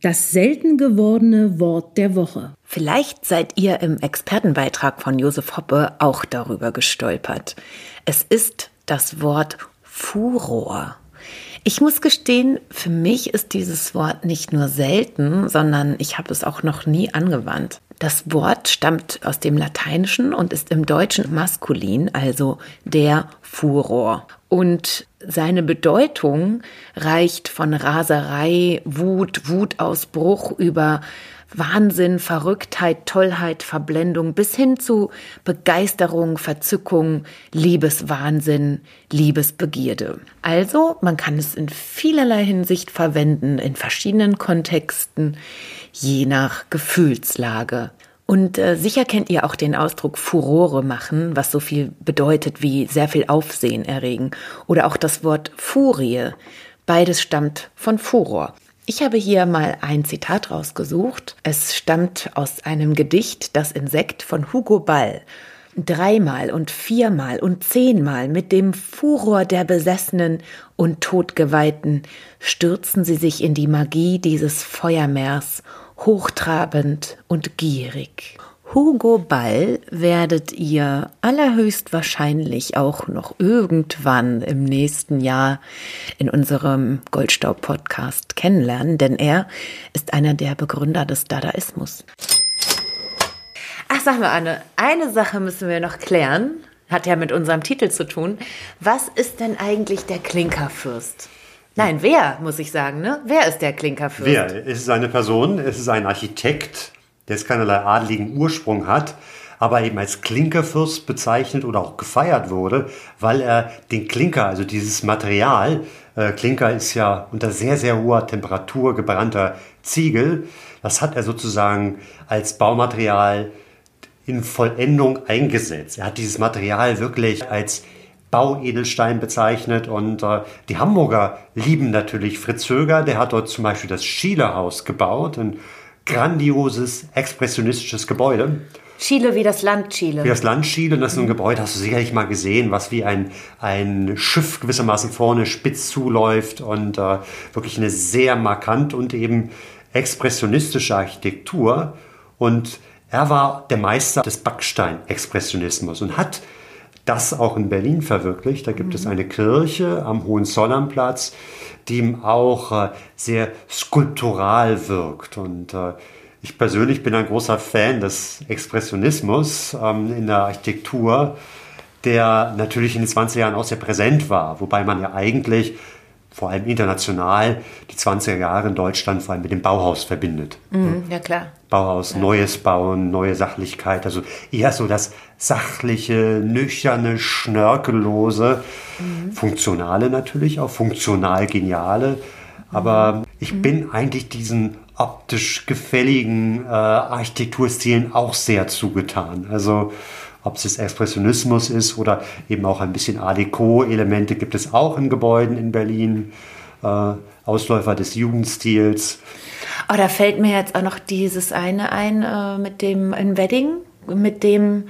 Das 0.00 0.32
selten 0.32 0.78
gewordene 0.78 1.60
Wort 1.60 1.98
der 1.98 2.14
Woche. 2.14 2.54
Vielleicht 2.64 3.26
seid 3.26 3.60
ihr 3.60 3.80
im 3.80 3.98
Expertenbeitrag 3.98 5.02
von 5.02 5.18
Josef 5.18 5.56
Hoppe 5.56 5.92
auch 5.98 6.24
darüber 6.24 6.72
gestolpert. 6.72 7.56
Es 8.06 8.22
ist 8.22 8.70
das 8.86 9.20
Wort 9.20 9.58
Furor. 9.82 10.96
Ich 11.64 11.80
muss 11.80 12.00
gestehen, 12.00 12.58
für 12.70 12.90
mich 12.90 13.34
ist 13.34 13.52
dieses 13.52 13.94
Wort 13.94 14.24
nicht 14.24 14.52
nur 14.52 14.66
selten, 14.68 15.48
sondern 15.48 15.94
ich 15.98 16.18
habe 16.18 16.32
es 16.32 16.42
auch 16.42 16.64
noch 16.64 16.86
nie 16.86 17.14
angewandt. 17.14 17.80
Das 18.00 18.24
Wort 18.32 18.66
stammt 18.66 19.20
aus 19.24 19.38
dem 19.38 19.56
Lateinischen 19.56 20.34
und 20.34 20.52
ist 20.52 20.72
im 20.72 20.86
Deutschen 20.86 21.32
maskulin, 21.32 22.12
also 22.12 22.58
der 22.84 23.28
Furor. 23.42 24.26
Und 24.48 25.06
seine 25.24 25.62
Bedeutung 25.62 26.62
reicht 26.96 27.48
von 27.48 27.74
Raserei, 27.74 28.82
Wut, 28.84 29.48
Wutausbruch 29.48 30.58
über 30.58 31.00
Wahnsinn, 31.58 32.18
Verrücktheit, 32.18 33.06
Tollheit, 33.06 33.62
Verblendung 33.62 34.34
bis 34.34 34.54
hin 34.54 34.78
zu 34.78 35.10
Begeisterung, 35.44 36.38
Verzückung, 36.38 37.24
Liebeswahnsinn, 37.52 38.80
Liebesbegierde. 39.10 40.20
Also, 40.42 40.96
man 41.00 41.16
kann 41.16 41.38
es 41.38 41.54
in 41.54 41.68
vielerlei 41.68 42.44
Hinsicht 42.44 42.90
verwenden, 42.90 43.58
in 43.58 43.76
verschiedenen 43.76 44.38
Kontexten, 44.38 45.36
je 45.92 46.26
nach 46.26 46.64
Gefühlslage. 46.70 47.90
Und 48.26 48.56
äh, 48.56 48.76
sicher 48.76 49.04
kennt 49.04 49.28
ihr 49.28 49.44
auch 49.44 49.56
den 49.56 49.74
Ausdruck 49.74 50.16
Furore 50.16 50.82
machen, 50.82 51.36
was 51.36 51.50
so 51.50 51.60
viel 51.60 51.92
bedeutet 52.00 52.62
wie 52.62 52.86
sehr 52.86 53.08
viel 53.08 53.26
Aufsehen 53.26 53.84
erregen. 53.84 54.30
Oder 54.66 54.86
auch 54.86 54.96
das 54.96 55.22
Wort 55.22 55.52
Furie. 55.56 56.30
Beides 56.86 57.20
stammt 57.20 57.70
von 57.74 57.98
Furor. 57.98 58.54
Ich 58.84 59.00
habe 59.00 59.16
hier 59.16 59.46
mal 59.46 59.76
ein 59.80 60.04
Zitat 60.04 60.50
rausgesucht. 60.50 61.36
Es 61.44 61.76
stammt 61.76 62.30
aus 62.34 62.64
einem 62.64 62.94
Gedicht 62.94 63.54
Das 63.54 63.70
Insekt 63.70 64.24
von 64.24 64.52
Hugo 64.52 64.80
Ball. 64.80 65.22
Dreimal 65.76 66.50
und 66.50 66.72
viermal 66.72 67.38
und 67.38 67.62
zehnmal 67.62 68.26
mit 68.26 68.50
dem 68.50 68.74
Furor 68.74 69.44
der 69.44 69.62
Besessenen 69.62 70.42
und 70.74 71.00
Todgeweihten 71.00 72.02
stürzen 72.40 73.04
sie 73.04 73.14
sich 73.14 73.44
in 73.44 73.54
die 73.54 73.68
Magie 73.68 74.18
dieses 74.18 74.64
Feuermeers, 74.64 75.62
hochtrabend 75.98 77.18
und 77.28 77.56
gierig. 77.56 78.36
Hugo 78.74 79.18
Ball 79.18 79.80
werdet 79.90 80.52
ihr 80.52 81.10
allerhöchstwahrscheinlich 81.20 82.74
auch 82.74 83.06
noch 83.06 83.34
irgendwann 83.38 84.40
im 84.40 84.64
nächsten 84.64 85.20
Jahr 85.20 85.60
in 86.16 86.30
unserem 86.30 87.02
Goldstaub-Podcast 87.10 88.34
kennenlernen, 88.34 88.96
denn 88.96 89.16
er 89.16 89.46
ist 89.92 90.14
einer 90.14 90.32
der 90.32 90.54
Begründer 90.54 91.04
des 91.04 91.24
Dadaismus. 91.24 92.06
Ach, 93.88 94.00
sag 94.02 94.18
mal, 94.18 94.30
Anne, 94.30 94.62
eine 94.76 95.12
Sache 95.12 95.38
müssen 95.38 95.68
wir 95.68 95.80
noch 95.80 95.98
klären. 95.98 96.52
Hat 96.88 97.04
ja 97.04 97.16
mit 97.16 97.30
unserem 97.30 97.62
Titel 97.62 97.90
zu 97.90 98.04
tun. 98.04 98.38
Was 98.80 99.08
ist 99.14 99.40
denn 99.40 99.58
eigentlich 99.58 100.06
der 100.06 100.18
Klinkerfürst? 100.18 101.28
Nein, 101.76 101.98
wer, 102.00 102.38
muss 102.42 102.58
ich 102.58 102.72
sagen, 102.72 103.02
ne? 103.02 103.20
Wer 103.26 103.46
ist 103.48 103.58
der 103.58 103.74
Klinkerfürst? 103.74 104.30
Wer? 104.30 104.66
Es 104.66 104.80
ist 104.80 104.88
eine 104.88 105.10
Person, 105.10 105.58
es 105.58 105.78
ist 105.78 105.90
ein 105.90 106.06
Architekt, 106.06 106.92
jetzt 107.32 107.48
keinerlei 107.48 107.78
adligen 107.78 108.36
Ursprung 108.36 108.86
hat, 108.86 109.14
aber 109.58 109.82
eben 109.82 109.98
als 109.98 110.22
Klinkerfürst 110.22 111.06
bezeichnet 111.06 111.64
oder 111.64 111.80
auch 111.80 111.96
gefeiert 111.96 112.50
wurde, 112.50 112.90
weil 113.20 113.40
er 113.40 113.70
den 113.92 114.08
Klinker, 114.08 114.46
also 114.46 114.64
dieses 114.64 115.02
Material, 115.02 115.82
äh, 116.16 116.32
Klinker 116.32 116.72
ist 116.72 116.94
ja 116.94 117.28
unter 117.30 117.52
sehr, 117.52 117.76
sehr 117.76 117.96
hoher 117.96 118.26
Temperatur 118.26 118.96
gebrannter 118.96 119.56
Ziegel, 119.82 120.48
das 120.82 121.00
hat 121.00 121.14
er 121.14 121.22
sozusagen 121.22 122.00
als 122.26 122.58
Baumaterial 122.58 123.52
in 124.26 124.42
Vollendung 124.42 125.26
eingesetzt. 125.28 125.98
Er 125.98 126.06
hat 126.06 126.18
dieses 126.18 126.38
Material 126.38 126.98
wirklich 126.98 127.48
als 127.48 127.84
Bauedelstein 128.32 129.20
bezeichnet 129.20 129.88
und 129.88 130.22
äh, 130.22 130.40
die 130.68 130.78
Hamburger 130.78 131.38
lieben 131.54 131.90
natürlich 131.90 132.38
Fritz 132.38 132.68
Höger, 132.68 133.02
der 133.02 133.18
hat 133.18 133.32
dort 133.32 133.48
zum 133.48 133.62
Beispiel 133.62 133.90
das 133.90 134.04
Schielehaus 134.04 134.84
gebaut, 134.84 135.38
ein 135.38 135.58
grandioses, 136.04 137.06
expressionistisches 137.14 138.06
Gebäude. 138.06 138.60
Chile 138.98 139.34
wie 139.34 139.42
das 139.42 139.62
Land 139.62 139.90
Chile. 139.90 140.22
Wie 140.22 140.28
das 140.28 140.44
Land 140.44 140.64
Chile. 140.64 140.94
Und 140.94 141.00
das 141.00 141.14
ist 141.14 141.18
ein 141.18 141.26
Gebäude, 141.26 141.60
hast 141.60 141.74
du 141.74 141.80
sicherlich 141.80 142.12
mal 142.12 142.26
gesehen, 142.26 142.70
was 142.70 142.92
wie 142.92 143.04
ein, 143.04 143.32
ein 143.60 144.16
Schiff 144.16 144.60
gewissermaßen 144.60 145.10
vorne 145.10 145.44
spitz 145.44 145.88
zuläuft 145.88 146.60
und 146.60 146.98
äh, 146.98 147.18
wirklich 147.52 147.78
eine 147.78 147.90
sehr 147.90 148.36
markant 148.36 148.94
und 148.94 149.12
eben 149.12 149.50
expressionistische 149.92 150.96
Architektur. 150.96 151.96
Und 152.38 152.78
er 153.10 153.28
war 153.28 153.66
der 153.70 153.78
Meister 153.78 154.22
des 154.22 154.38
Backstein-Expressionismus 154.38 156.00
und 156.00 156.16
hat 156.16 156.40
das 157.04 157.38
auch 157.38 157.56
in 157.56 157.68
Berlin 157.68 158.02
verwirklicht. 158.02 158.66
Da 158.66 158.72
gibt 158.72 158.90
mhm. 158.90 158.94
es 158.94 159.06
eine 159.06 159.24
Kirche 159.24 160.04
am 160.04 160.24
Hohenzollernplatz, 160.24 161.34
die 161.88 161.98
ihm 161.98 162.24
auch 162.24 162.72
äh, 162.72 162.88
sehr 163.16 163.48
skulptural 163.68 164.88
wirkt. 164.88 165.36
Und 165.36 165.74
äh, 165.74 165.94
ich 166.42 166.58
persönlich 166.58 167.02
bin 167.02 167.14
ein 167.14 167.26
großer 167.26 167.58
Fan 167.58 168.00
des 168.00 168.44
Expressionismus 168.48 169.76
ähm, 169.80 170.16
in 170.16 170.26
der 170.26 170.38
Architektur, 170.38 171.36
der 172.04 172.54
natürlich 172.56 172.96
in 172.96 173.02
den 173.02 173.08
20er 173.08 173.38
Jahren 173.38 173.54
auch 173.54 173.64
sehr 173.64 173.78
präsent 173.78 174.28
war, 174.28 174.60
wobei 174.60 174.84
man 174.84 175.00
ja 175.00 175.12
eigentlich 175.12 175.74
vor 176.32 176.50
allem 176.50 176.66
international 176.66 177.60
die 177.90 177.94
20er 177.94 178.38
Jahre 178.38 178.68
in 178.68 178.74
Deutschland 178.74 179.22
vor 179.22 179.34
allem 179.34 179.42
mit 179.42 179.52
dem 179.52 179.62
Bauhaus 179.62 180.04
verbindet. 180.04 180.58
Mhm, 180.70 181.04
ja, 181.10 181.18
klar. 181.18 181.48
Bauhaus, 181.68 182.16
Neues 182.16 182.58
Bauen, 182.58 183.10
neue 183.10 183.34
Sachlichkeit, 183.34 184.04
also 184.06 184.22
eher 184.50 184.72
so 184.72 184.86
das 184.86 185.12
sachliche, 185.42 186.40
nüchterne, 186.44 187.18
schnörkellose, 187.18 188.62
funktionale 189.34 190.08
natürlich 190.08 190.60
auch, 190.60 190.70
funktional 190.70 191.46
geniale. 191.48 192.18
Aber 192.70 193.24
ich 193.40 193.60
bin 193.60 193.90
eigentlich 193.90 194.28
diesen 194.28 194.76
optisch 194.96 195.66
gefälligen 195.66 196.64
äh, 196.64 196.68
Architekturstilen 196.68 198.12
auch 198.12 198.34
sehr 198.34 198.68
zugetan. 198.68 199.48
Also 199.50 199.92
ob 200.44 200.56
es 200.56 200.64
jetzt 200.64 200.78
Expressionismus 200.78 201.70
ist 201.70 201.98
oder 201.98 202.22
eben 202.48 202.64
auch 202.64 202.80
ein 202.80 202.92
bisschen 202.92 203.18
Art 203.18 203.38
Deco-Elemente 203.38 204.36
gibt 204.36 204.54
es 204.54 204.72
auch 204.72 204.96
in 204.96 205.10
Gebäuden 205.10 205.58
in 205.58 205.72
Berlin. 205.72 206.32
Äh, 206.84 207.14
Ausläufer 207.44 207.96
des 207.96 208.14
Jugendstils. 208.14 209.18
Oh, 209.92 209.96
da 209.96 210.06
fällt 210.06 210.38
mir 210.38 210.56
jetzt 210.56 210.76
auch 210.76 210.82
noch 210.82 211.00
dieses 211.00 211.50
eine 211.50 211.90
ein 211.90 212.22
äh, 212.22 212.58
mit 212.58 212.82
dem 212.82 213.12
in 213.12 213.36
Wedding, 213.36 213.78
mit 214.06 214.44
dem 214.44 214.84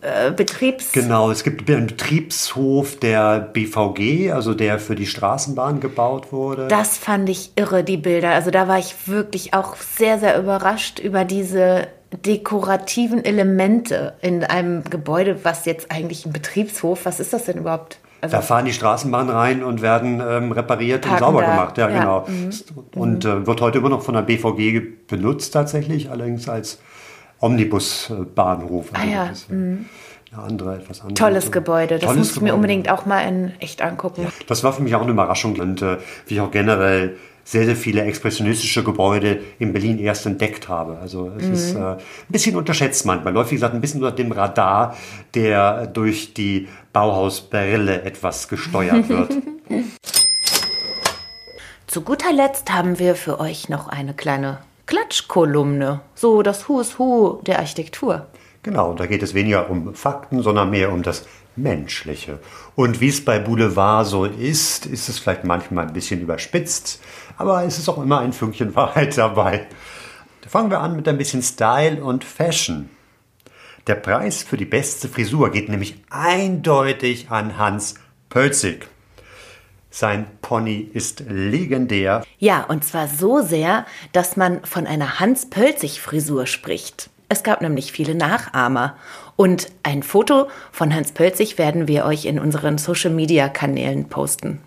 äh, 0.00 0.30
Betriebs... 0.30 0.92
Genau, 0.92 1.30
es 1.30 1.42
gibt 1.42 1.68
einen 1.70 1.88
Betriebshof 1.88 2.98
der 2.98 3.40
BVG, 3.40 4.32
also 4.32 4.54
der 4.54 4.78
für 4.78 4.94
die 4.94 5.06
Straßenbahn 5.06 5.80
gebaut 5.80 6.32
wurde. 6.32 6.68
Das 6.68 6.96
fand 6.96 7.28
ich 7.28 7.52
irre, 7.56 7.84
die 7.84 7.96
Bilder. 7.96 8.30
Also 8.30 8.50
da 8.50 8.68
war 8.68 8.78
ich 8.78 9.08
wirklich 9.08 9.54
auch 9.54 9.76
sehr, 9.76 10.18
sehr 10.18 10.38
überrascht 10.38 10.98
über 10.98 11.24
diese 11.24 11.88
dekorativen 12.24 13.24
Elemente 13.24 14.14
in 14.22 14.44
einem 14.44 14.84
Gebäude, 14.84 15.40
was 15.44 15.64
jetzt 15.66 15.90
eigentlich 15.90 16.24
ein 16.24 16.32
Betriebshof, 16.32 17.04
was 17.04 17.20
ist 17.20 17.32
das 17.32 17.44
denn 17.44 17.58
überhaupt? 17.58 17.98
Also 18.20 18.36
da 18.36 18.42
fahren 18.42 18.64
die 18.64 18.72
Straßenbahnen 18.72 19.30
rein 19.30 19.62
und 19.62 19.80
werden 19.80 20.20
ähm, 20.26 20.50
repariert 20.50 21.06
und 21.06 21.18
sauber 21.18 21.42
da. 21.42 21.50
gemacht. 21.50 21.78
Ja, 21.78 21.88
Ja. 21.88 21.98
genau. 21.98 22.26
Mhm. 22.26 22.50
Und 23.00 23.24
äh, 23.24 23.46
wird 23.46 23.60
heute 23.60 23.78
immer 23.78 23.90
noch 23.90 24.02
von 24.02 24.14
der 24.14 24.22
BVG 24.22 25.06
benutzt 25.06 25.52
tatsächlich, 25.52 26.10
allerdings 26.10 26.48
als 26.48 26.80
Omnibusbahnhof. 27.40 28.86
Ah 28.92 29.04
ja, 29.04 29.26
ist, 29.26 29.50
äh, 29.50 29.54
eine 29.54 30.42
andere, 30.42 30.76
etwas 30.76 31.00
andere. 31.00 31.14
Tolles 31.14 31.52
Gebäude. 31.52 31.98
Das 31.98 32.04
Tolles 32.10 32.18
muss 32.18 32.36
ich 32.36 32.42
mir 32.42 32.54
unbedingt 32.54 32.90
auch 32.90 33.06
mal 33.06 33.20
in 33.22 33.52
echt 33.60 33.80
angucken. 33.82 34.26
Das 34.46 34.62
war 34.64 34.72
für 34.72 34.82
mich 34.82 34.94
auch 34.94 35.02
eine 35.02 35.12
Überraschung 35.12 35.58
und 35.58 35.80
äh, 35.82 35.98
wie 36.26 36.34
ich 36.34 36.40
auch 36.40 36.50
generell 36.50 37.16
sehr, 37.44 37.64
sehr 37.64 37.76
viele 37.76 38.02
expressionistische 38.02 38.84
Gebäude 38.84 39.40
in 39.58 39.72
Berlin 39.72 39.98
erst 39.98 40.26
entdeckt 40.26 40.68
habe. 40.68 40.98
Also 41.00 41.32
es 41.38 41.44
ist 41.48 41.74
Mhm. 41.74 41.80
äh, 41.82 41.86
ein 41.92 41.96
bisschen 42.28 42.56
unterschätzt 42.56 43.06
manchmal. 43.06 43.32
Läuft, 43.32 43.52
wie 43.52 43.54
gesagt, 43.54 43.72
ein 43.74 43.80
bisschen 43.80 44.02
unter 44.02 44.14
dem 44.14 44.30
Radar, 44.32 44.94
der 45.34 45.86
durch 45.86 46.34
die 46.34 46.68
Bauhausbrille 46.92 48.02
etwas 48.02 48.48
gesteuert 48.48 49.08
wird. 49.08 49.32
Zu 51.86 52.02
guter 52.02 52.34
Letzt 52.34 52.70
haben 52.70 52.98
wir 52.98 53.14
für 53.14 53.40
euch 53.40 53.70
noch 53.70 53.88
eine 53.88 54.12
kleine 54.12 54.58
Klatschkolumne. 54.88 56.00
So 56.14 56.40
das 56.40 56.66
Who 56.66 56.80
is 56.80 56.98
Who 56.98 57.42
der 57.46 57.58
Architektur. 57.58 58.26
Genau, 58.62 58.94
da 58.94 59.04
geht 59.04 59.22
es 59.22 59.34
weniger 59.34 59.68
um 59.68 59.94
Fakten, 59.94 60.42
sondern 60.42 60.70
mehr 60.70 60.90
um 60.90 61.02
das 61.02 61.26
Menschliche. 61.56 62.38
Und 62.74 62.98
wie 63.02 63.08
es 63.08 63.22
bei 63.22 63.38
Boulevard 63.38 64.06
so 64.06 64.24
ist, 64.24 64.86
ist 64.86 65.10
es 65.10 65.18
vielleicht 65.18 65.44
manchmal 65.44 65.86
ein 65.86 65.92
bisschen 65.92 66.22
überspitzt, 66.22 67.02
aber 67.36 67.64
es 67.64 67.78
ist 67.78 67.90
auch 67.90 68.02
immer 68.02 68.20
ein 68.20 68.32
Fünkchen 68.32 68.74
Wahrheit 68.74 69.18
dabei. 69.18 69.66
Da 70.40 70.48
fangen 70.48 70.70
wir 70.70 70.80
an 70.80 70.96
mit 70.96 71.06
ein 71.06 71.18
bisschen 71.18 71.42
Style 71.42 72.02
und 72.02 72.24
Fashion. 72.24 72.88
Der 73.86 73.96
Preis 73.96 74.42
für 74.42 74.56
die 74.56 74.64
beste 74.64 75.08
Frisur 75.08 75.50
geht 75.50 75.68
nämlich 75.68 76.02
eindeutig 76.08 77.30
an 77.30 77.58
Hans 77.58 77.96
Pölzig. 78.30 78.88
Sein 79.98 80.26
Pony 80.42 80.88
ist 80.94 81.24
legendär. 81.28 82.22
Ja, 82.38 82.62
und 82.62 82.84
zwar 82.84 83.08
so 83.08 83.42
sehr, 83.42 83.84
dass 84.12 84.36
man 84.36 84.64
von 84.64 84.86
einer 84.86 85.18
Hans-Pölzig-Frisur 85.18 86.46
spricht. 86.46 87.10
Es 87.28 87.42
gab 87.42 87.62
nämlich 87.62 87.90
viele 87.90 88.14
Nachahmer. 88.14 88.94
Und 89.34 89.66
ein 89.82 90.04
Foto 90.04 90.46
von 90.70 90.94
Hans 90.94 91.10
Pölzig 91.10 91.58
werden 91.58 91.88
wir 91.88 92.04
euch 92.04 92.26
in 92.26 92.38
unseren 92.38 92.78
Social-Media-Kanälen 92.78 94.08
posten. 94.08 94.60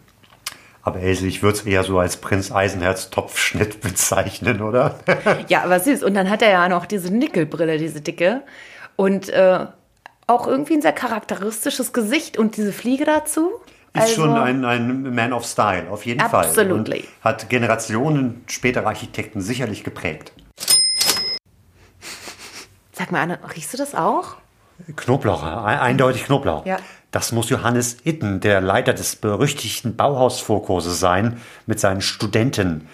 Aber 0.81 0.99
Else, 0.99 1.25
ich 1.25 1.41
würde 1.41 1.59
es 1.59 1.65
eher 1.65 1.85
so 1.85 1.97
als 1.97 2.17
Prinz 2.17 2.51
Eisenherz 2.51 3.09
Topfschnitt 3.09 3.79
bezeichnen, 3.81 4.61
oder? 4.61 4.99
Ja, 5.47 5.63
aber 5.63 5.79
süß. 5.79 6.03
Und 6.03 6.13
dann 6.13 6.29
hat 6.29 6.41
er 6.41 6.49
ja 6.49 6.67
noch 6.67 6.85
diese 6.85 7.09
Nickelbrille, 7.09 7.77
diese 7.77 8.01
dicke. 8.01 8.41
Und 8.97 9.29
äh, 9.29 9.65
auch 10.27 10.45
irgendwie 10.45 10.73
ein 10.73 10.81
sehr 10.81 10.91
charakteristisches 10.91 11.93
Gesicht 11.93 12.37
und 12.37 12.57
diese 12.57 12.73
Fliege 12.73 13.05
dazu. 13.05 13.61
Ist 13.93 14.01
Also- 14.03 14.15
schon 14.15 14.33
ein, 14.37 14.63
ein 14.63 15.13
Man 15.13 15.33
of 15.33 15.45
Style, 15.45 15.89
auf 15.89 16.05
jeden 16.05 16.21
Fall. 16.21 16.45
Absolutely. 16.45 16.99
Und 17.01 17.25
hat 17.25 17.49
Generationen 17.49 18.43
späterer 18.47 18.87
Architekten 18.87 19.41
sicherlich 19.41 19.83
geprägt. 19.83 20.31
Sag 22.93 23.11
mal, 23.11 23.21
Anne, 23.21 23.39
riechst 23.55 23.73
du 23.73 23.77
das 23.77 23.95
auch? 23.95 24.35
Knoblauch, 24.95 25.43
eindeutig 25.43 26.23
Knoblauch. 26.25 26.65
Ja. 26.65 26.77
Das 27.11 27.31
muss 27.33 27.49
Johannes 27.49 27.97
Itten, 28.05 28.39
der 28.39 28.61
Leiter 28.61 28.93
des 28.93 29.15
berüchtigten 29.17 29.95
Bauhausvorkurses 29.97 30.99
sein, 30.99 31.41
mit 31.65 31.79
seinen 31.79 32.01
Studenten. 32.01 32.87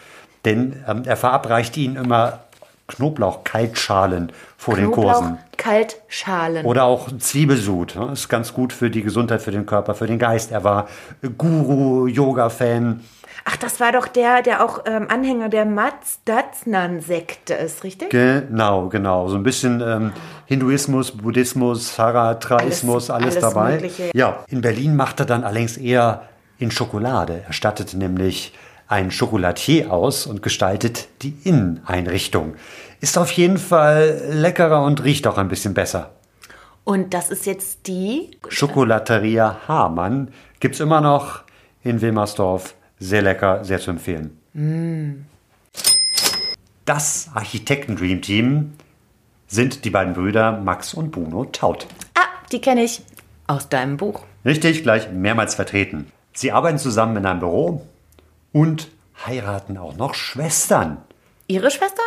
Denn 0.45 0.83
ähm, 0.87 1.03
er 1.05 1.17
verabreicht 1.17 1.77
ihnen 1.77 1.95
immer 1.97 2.39
Knoblauch-Kaltschalen 2.87 4.31
vor 4.57 4.75
den 4.75 4.91
Kursen. 4.91 5.37
Kaltschalen. 5.57 6.65
Oder 6.65 6.83
auch 6.85 7.09
Zwiebelsud. 7.17 7.95
ne? 7.95 8.11
Ist 8.13 8.29
ganz 8.29 8.53
gut 8.53 8.73
für 8.73 8.89
die 8.89 9.01
Gesundheit, 9.03 9.41
für 9.41 9.51
den 9.51 9.65
Körper, 9.65 9.93
für 9.95 10.07
den 10.07 10.19
Geist. 10.19 10.51
Er 10.51 10.63
war 10.63 10.87
Guru, 11.37 12.07
Yoga-Fan. 12.07 13.01
Ach, 13.45 13.55
das 13.57 13.79
war 13.79 13.91
doch 13.93 14.07
der, 14.07 14.41
der 14.41 14.63
auch 14.63 14.83
ähm, 14.85 15.07
Anhänger 15.09 15.47
der 15.49 15.65
Mazdaznan-Sekte 15.65 17.53
ist, 17.53 17.83
richtig? 17.83 18.09
Genau, 18.09 18.89
genau. 18.89 19.27
So 19.27 19.35
ein 19.35 19.43
bisschen 19.43 19.81
ähm, 19.81 20.11
Hinduismus, 20.45 21.11
Buddhismus, 21.11 21.93
Zarathraismus, 21.95 23.09
alles, 23.09 23.35
Alles- 23.37 23.43
alles 23.43 23.53
dabei. 23.53 23.71
Mögliche. 23.73 24.11
Ja, 24.13 24.43
in 24.47 24.61
Berlin 24.61 24.95
macht 24.95 25.19
er 25.19 25.25
dann 25.25 25.43
allerdings 25.43 25.77
eher 25.77 26.23
in 26.59 26.71
Schokolade. 26.71 27.43
Er 27.47 27.53
stattet 27.53 27.93
nämlich 27.93 28.53
einen 28.87 29.11
Chocolatier 29.11 29.91
aus 29.91 30.25
und 30.25 30.41
gestaltet 30.41 31.07
die 31.21 31.35
Inneneinrichtung. 31.43 32.55
Ist 33.01 33.17
auf 33.17 33.31
jeden 33.31 33.57
Fall 33.57 34.21
leckerer 34.31 34.83
und 34.83 35.03
riecht 35.03 35.27
auch 35.27 35.37
ein 35.37 35.49
bisschen 35.49 35.73
besser. 35.73 36.11
Und 36.83 37.13
das 37.13 37.29
ist 37.29 37.45
jetzt 37.45 37.87
die. 37.87 38.31
Chocolateria 38.41 39.61
Hamann 39.67 40.31
gibt's 40.59 40.79
immer 40.79 41.01
noch 41.01 41.43
in 41.83 42.01
Wilmersdorf. 42.01 42.75
Sehr 42.99 43.21
lecker, 43.21 43.63
sehr 43.63 43.79
zu 43.79 43.91
empfehlen. 43.91 44.37
Das 46.85 47.29
Architekten-Dream 47.33 48.21
Team 48.21 48.73
sind 49.47 49.85
die 49.85 49.89
beiden 49.89 50.13
Brüder 50.13 50.53
Max 50.53 50.93
und 50.93 51.11
Bruno 51.11 51.45
Taut. 51.45 51.87
Ah, 52.15 52.21
die 52.51 52.61
kenne 52.61 52.83
ich. 52.83 53.01
Aus 53.45 53.69
deinem 53.69 53.97
Buch. 53.97 54.23
Richtig, 54.45 54.83
gleich 54.83 55.11
mehrmals 55.11 55.55
vertreten. 55.55 56.11
Sie 56.33 56.51
arbeiten 56.51 56.77
zusammen 56.77 57.17
in 57.17 57.25
einem 57.25 57.39
Büro 57.39 57.85
und 58.57 58.89
heiraten 59.23 59.77
auch 59.77 59.97
noch 59.97 60.15
Schwestern. 60.15 60.97
Ihre 61.45 61.69
Schwestern? 61.69 62.05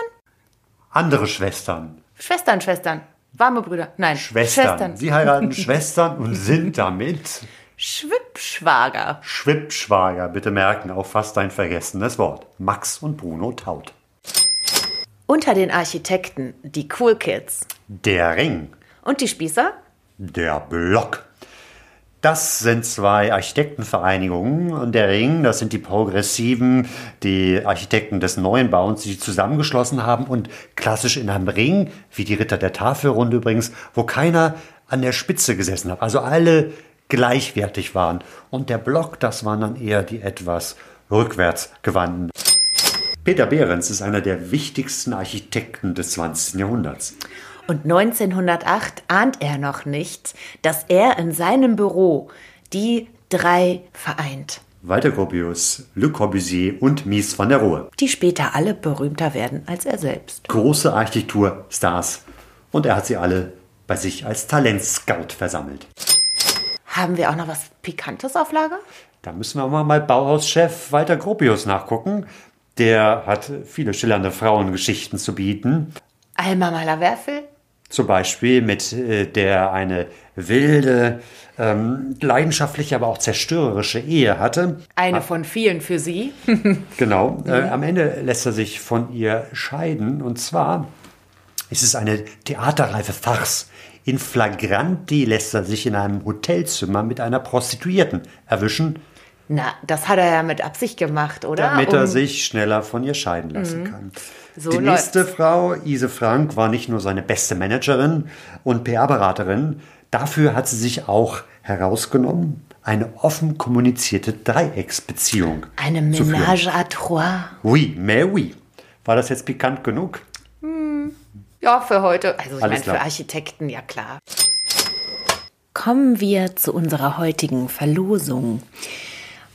Andere 0.90 1.28
Schwestern. 1.28 2.02
Schwestern, 2.18 2.60
Schwestern. 2.60 3.02
Warme 3.34 3.62
Brüder. 3.62 3.92
Nein, 3.98 4.16
Schwestern. 4.16 4.96
Sie 4.96 5.12
heiraten 5.12 5.52
Schwestern 5.64 6.18
und 6.18 6.34
sind 6.34 6.76
damit 6.76 7.42
Schwippschwager. 7.76 9.20
Schwippschwager. 9.22 10.28
Bitte 10.28 10.50
merken, 10.50 10.90
auch 10.90 11.06
fast 11.06 11.38
ein 11.38 11.52
vergessenes 11.52 12.18
Wort. 12.18 12.48
Max 12.58 12.98
und 12.98 13.16
Bruno 13.16 13.52
Taut. 13.52 13.94
Unter 15.26 15.54
den 15.54 15.70
Architekten 15.70 16.54
die 16.64 16.88
Cool 16.98 17.14
Kids. 17.14 17.60
Der 17.86 18.36
Ring. 18.36 18.72
Und 19.02 19.20
die 19.20 19.28
Spießer? 19.28 19.72
Der 20.18 20.58
Block. 20.58 21.24
Das 22.20 22.58
sind 22.58 22.84
zwei 22.84 23.32
Architektenvereinigungen 23.32 24.74
und 24.74 24.92
der 24.92 25.08
Ring, 25.08 25.42
das 25.42 25.58
sind 25.58 25.72
die 25.72 25.78
Progressiven, 25.78 26.86
die 27.22 27.62
Architekten 27.64 28.20
des 28.20 28.36
neuen 28.36 28.68
Bauens, 28.68 29.04
die 29.04 29.18
zusammengeschlossen 29.18 30.04
haben 30.04 30.26
und 30.26 30.50
klassisch 30.76 31.16
in 31.16 31.30
einem 31.30 31.48
Ring, 31.48 31.90
wie 32.12 32.24
die 32.24 32.34
Ritter 32.34 32.58
der 32.58 32.74
Tafelrunde 32.74 33.38
übrigens, 33.38 33.72
wo 33.94 34.02
keiner 34.02 34.56
an 34.86 35.00
der 35.00 35.12
Spitze 35.12 35.56
gesessen 35.56 35.90
hat, 35.90 36.02
also 36.02 36.20
alle 36.20 36.72
gleichwertig 37.08 37.94
waren. 37.94 38.22
Und 38.50 38.68
der 38.68 38.78
Block, 38.78 39.18
das 39.18 39.46
waren 39.46 39.62
dann 39.62 39.80
eher 39.80 40.02
die 40.02 40.20
etwas 40.20 40.76
rückwärts 41.10 41.72
gewandten. 41.82 42.30
Peter 43.24 43.46
Behrens 43.46 43.88
ist 43.90 44.02
einer 44.02 44.20
der 44.20 44.50
wichtigsten 44.50 45.14
Architekten 45.14 45.94
des 45.94 46.12
20. 46.12 46.60
Jahrhunderts. 46.60 47.14
Und 47.70 47.84
1908 47.84 49.04
ahnt 49.06 49.40
er 49.40 49.56
noch 49.56 49.84
nicht, 49.84 50.34
dass 50.62 50.86
er 50.88 51.20
in 51.20 51.30
seinem 51.30 51.76
Büro 51.76 52.28
die 52.72 53.06
drei 53.28 53.82
vereint, 53.92 54.60
Walter 54.82 55.12
Gropius, 55.12 55.84
Le 55.94 56.10
Corbusier 56.10 56.82
und 56.82 57.06
Mies 57.06 57.38
van 57.38 57.48
der 57.48 57.58
Rohe. 57.58 57.88
die 58.00 58.08
später 58.08 58.56
alle 58.56 58.74
berühmter 58.74 59.34
werden 59.34 59.62
als 59.66 59.86
er 59.86 59.98
selbst. 59.98 60.48
Große 60.48 60.92
Architekturstars. 60.92 62.24
Und 62.72 62.86
er 62.86 62.96
hat 62.96 63.06
sie 63.06 63.16
alle 63.16 63.52
bei 63.86 63.94
sich 63.94 64.26
als 64.26 64.48
Talentscout 64.48 65.32
versammelt. 65.38 65.86
Haben 66.86 67.16
wir 67.16 67.30
auch 67.30 67.36
noch 67.36 67.46
was 67.46 67.70
Pikantes 67.82 68.34
auf 68.34 68.50
Lager? 68.50 68.80
Da 69.22 69.30
müssen 69.30 69.60
wir 69.60 69.68
mal 69.68 69.84
bei 69.84 70.00
Bauhauschef 70.00 70.90
Walter 70.90 71.16
Gropius 71.16 71.66
nachgucken. 71.66 72.26
Der 72.78 73.22
hat 73.26 73.48
viele 73.64 73.94
schillernde 73.94 74.32
Frauengeschichten 74.32 75.20
zu 75.20 75.36
bieten. 75.36 75.94
Alma 76.34 76.72
Mahler-Werfel? 76.72 77.44
Zum 77.90 78.06
Beispiel 78.06 78.62
mit 78.62 78.92
äh, 78.94 79.26
der 79.26 79.72
eine 79.72 80.06
wilde, 80.36 81.20
ähm, 81.58 82.16
leidenschaftliche, 82.20 82.94
aber 82.94 83.08
auch 83.08 83.18
zerstörerische 83.18 83.98
Ehe 84.00 84.38
hatte. 84.38 84.78
Eine 84.96 85.20
von 85.20 85.44
vielen 85.44 85.80
für 85.82 85.98
sie. 85.98 86.32
Genau. 86.96 87.42
Äh, 87.46 87.68
am 87.68 87.82
Ende 87.82 88.22
lässt 88.24 88.46
er 88.46 88.52
sich 88.52 88.80
von 88.80 89.12
ihr 89.12 89.46
scheiden. 89.52 90.22
Und 90.22 90.38
zwar 90.38 90.86
ist 91.68 91.82
es 91.82 91.94
eine 91.94 92.24
theaterreife 92.44 93.12
Farce. 93.12 93.68
In 94.04 94.18
flagranti 94.18 95.24
lässt 95.26 95.52
er 95.52 95.64
sich 95.64 95.84
in 95.86 95.94
einem 95.94 96.24
Hotelzimmer 96.24 97.02
mit 97.02 97.20
einer 97.20 97.38
Prostituierten 97.40 98.22
erwischen, 98.46 98.98
Na, 99.48 99.74
das 99.86 100.08
hat 100.08 100.18
er 100.18 100.32
ja 100.32 100.42
mit 100.42 100.62
Absicht 100.64 100.96
gemacht, 100.96 101.44
oder? 101.44 101.64
damit 101.64 101.92
er 101.92 102.02
Um- 102.02 102.06
sich 102.06 102.44
schneller 102.46 102.82
von 102.82 103.02
ihr 103.04 103.14
scheiden 103.14 103.50
lassen 103.50 103.84
kann. 103.84 104.12
So 104.60 104.70
Die 104.70 104.76
läuft's. 104.76 105.14
nächste 105.14 105.24
Frau, 105.24 105.74
Ise 105.86 106.08
Frank, 106.10 106.54
war 106.56 106.68
nicht 106.68 106.88
nur 106.90 107.00
seine 107.00 107.22
beste 107.22 107.54
Managerin 107.54 108.24
und 108.62 108.84
PR-Beraterin, 108.84 109.80
dafür 110.10 110.54
hat 110.54 110.68
sie 110.68 110.76
sich 110.76 111.08
auch 111.08 111.40
herausgenommen, 111.62 112.62
eine 112.82 113.08
offen 113.16 113.56
kommunizierte 113.56 114.32
Dreiecksbeziehung 114.34 115.66
Eine. 115.76 116.00
Ménage 116.02 116.68
à 116.68 116.84
trois. 116.88 117.44
Oui, 117.62 117.94
mais 117.98 118.24
oui. 118.24 118.54
War 119.06 119.16
das 119.16 119.30
jetzt 119.30 119.46
pikant 119.46 119.82
genug? 119.82 120.20
Ja, 121.62 121.80
für 121.80 122.02
heute. 122.02 122.38
Also 122.38 122.56
ich 122.56 122.60
meine, 122.62 122.76
für. 122.76 123.00
Architekten, 123.00 123.68
ja 123.68 123.80
klar. 123.82 124.18
Kommen 125.72 126.20
wir 126.20 126.56
zu 126.56 126.74
unserer 126.74 127.16
heutigen 127.18 127.68
Verlosung. 127.68 128.62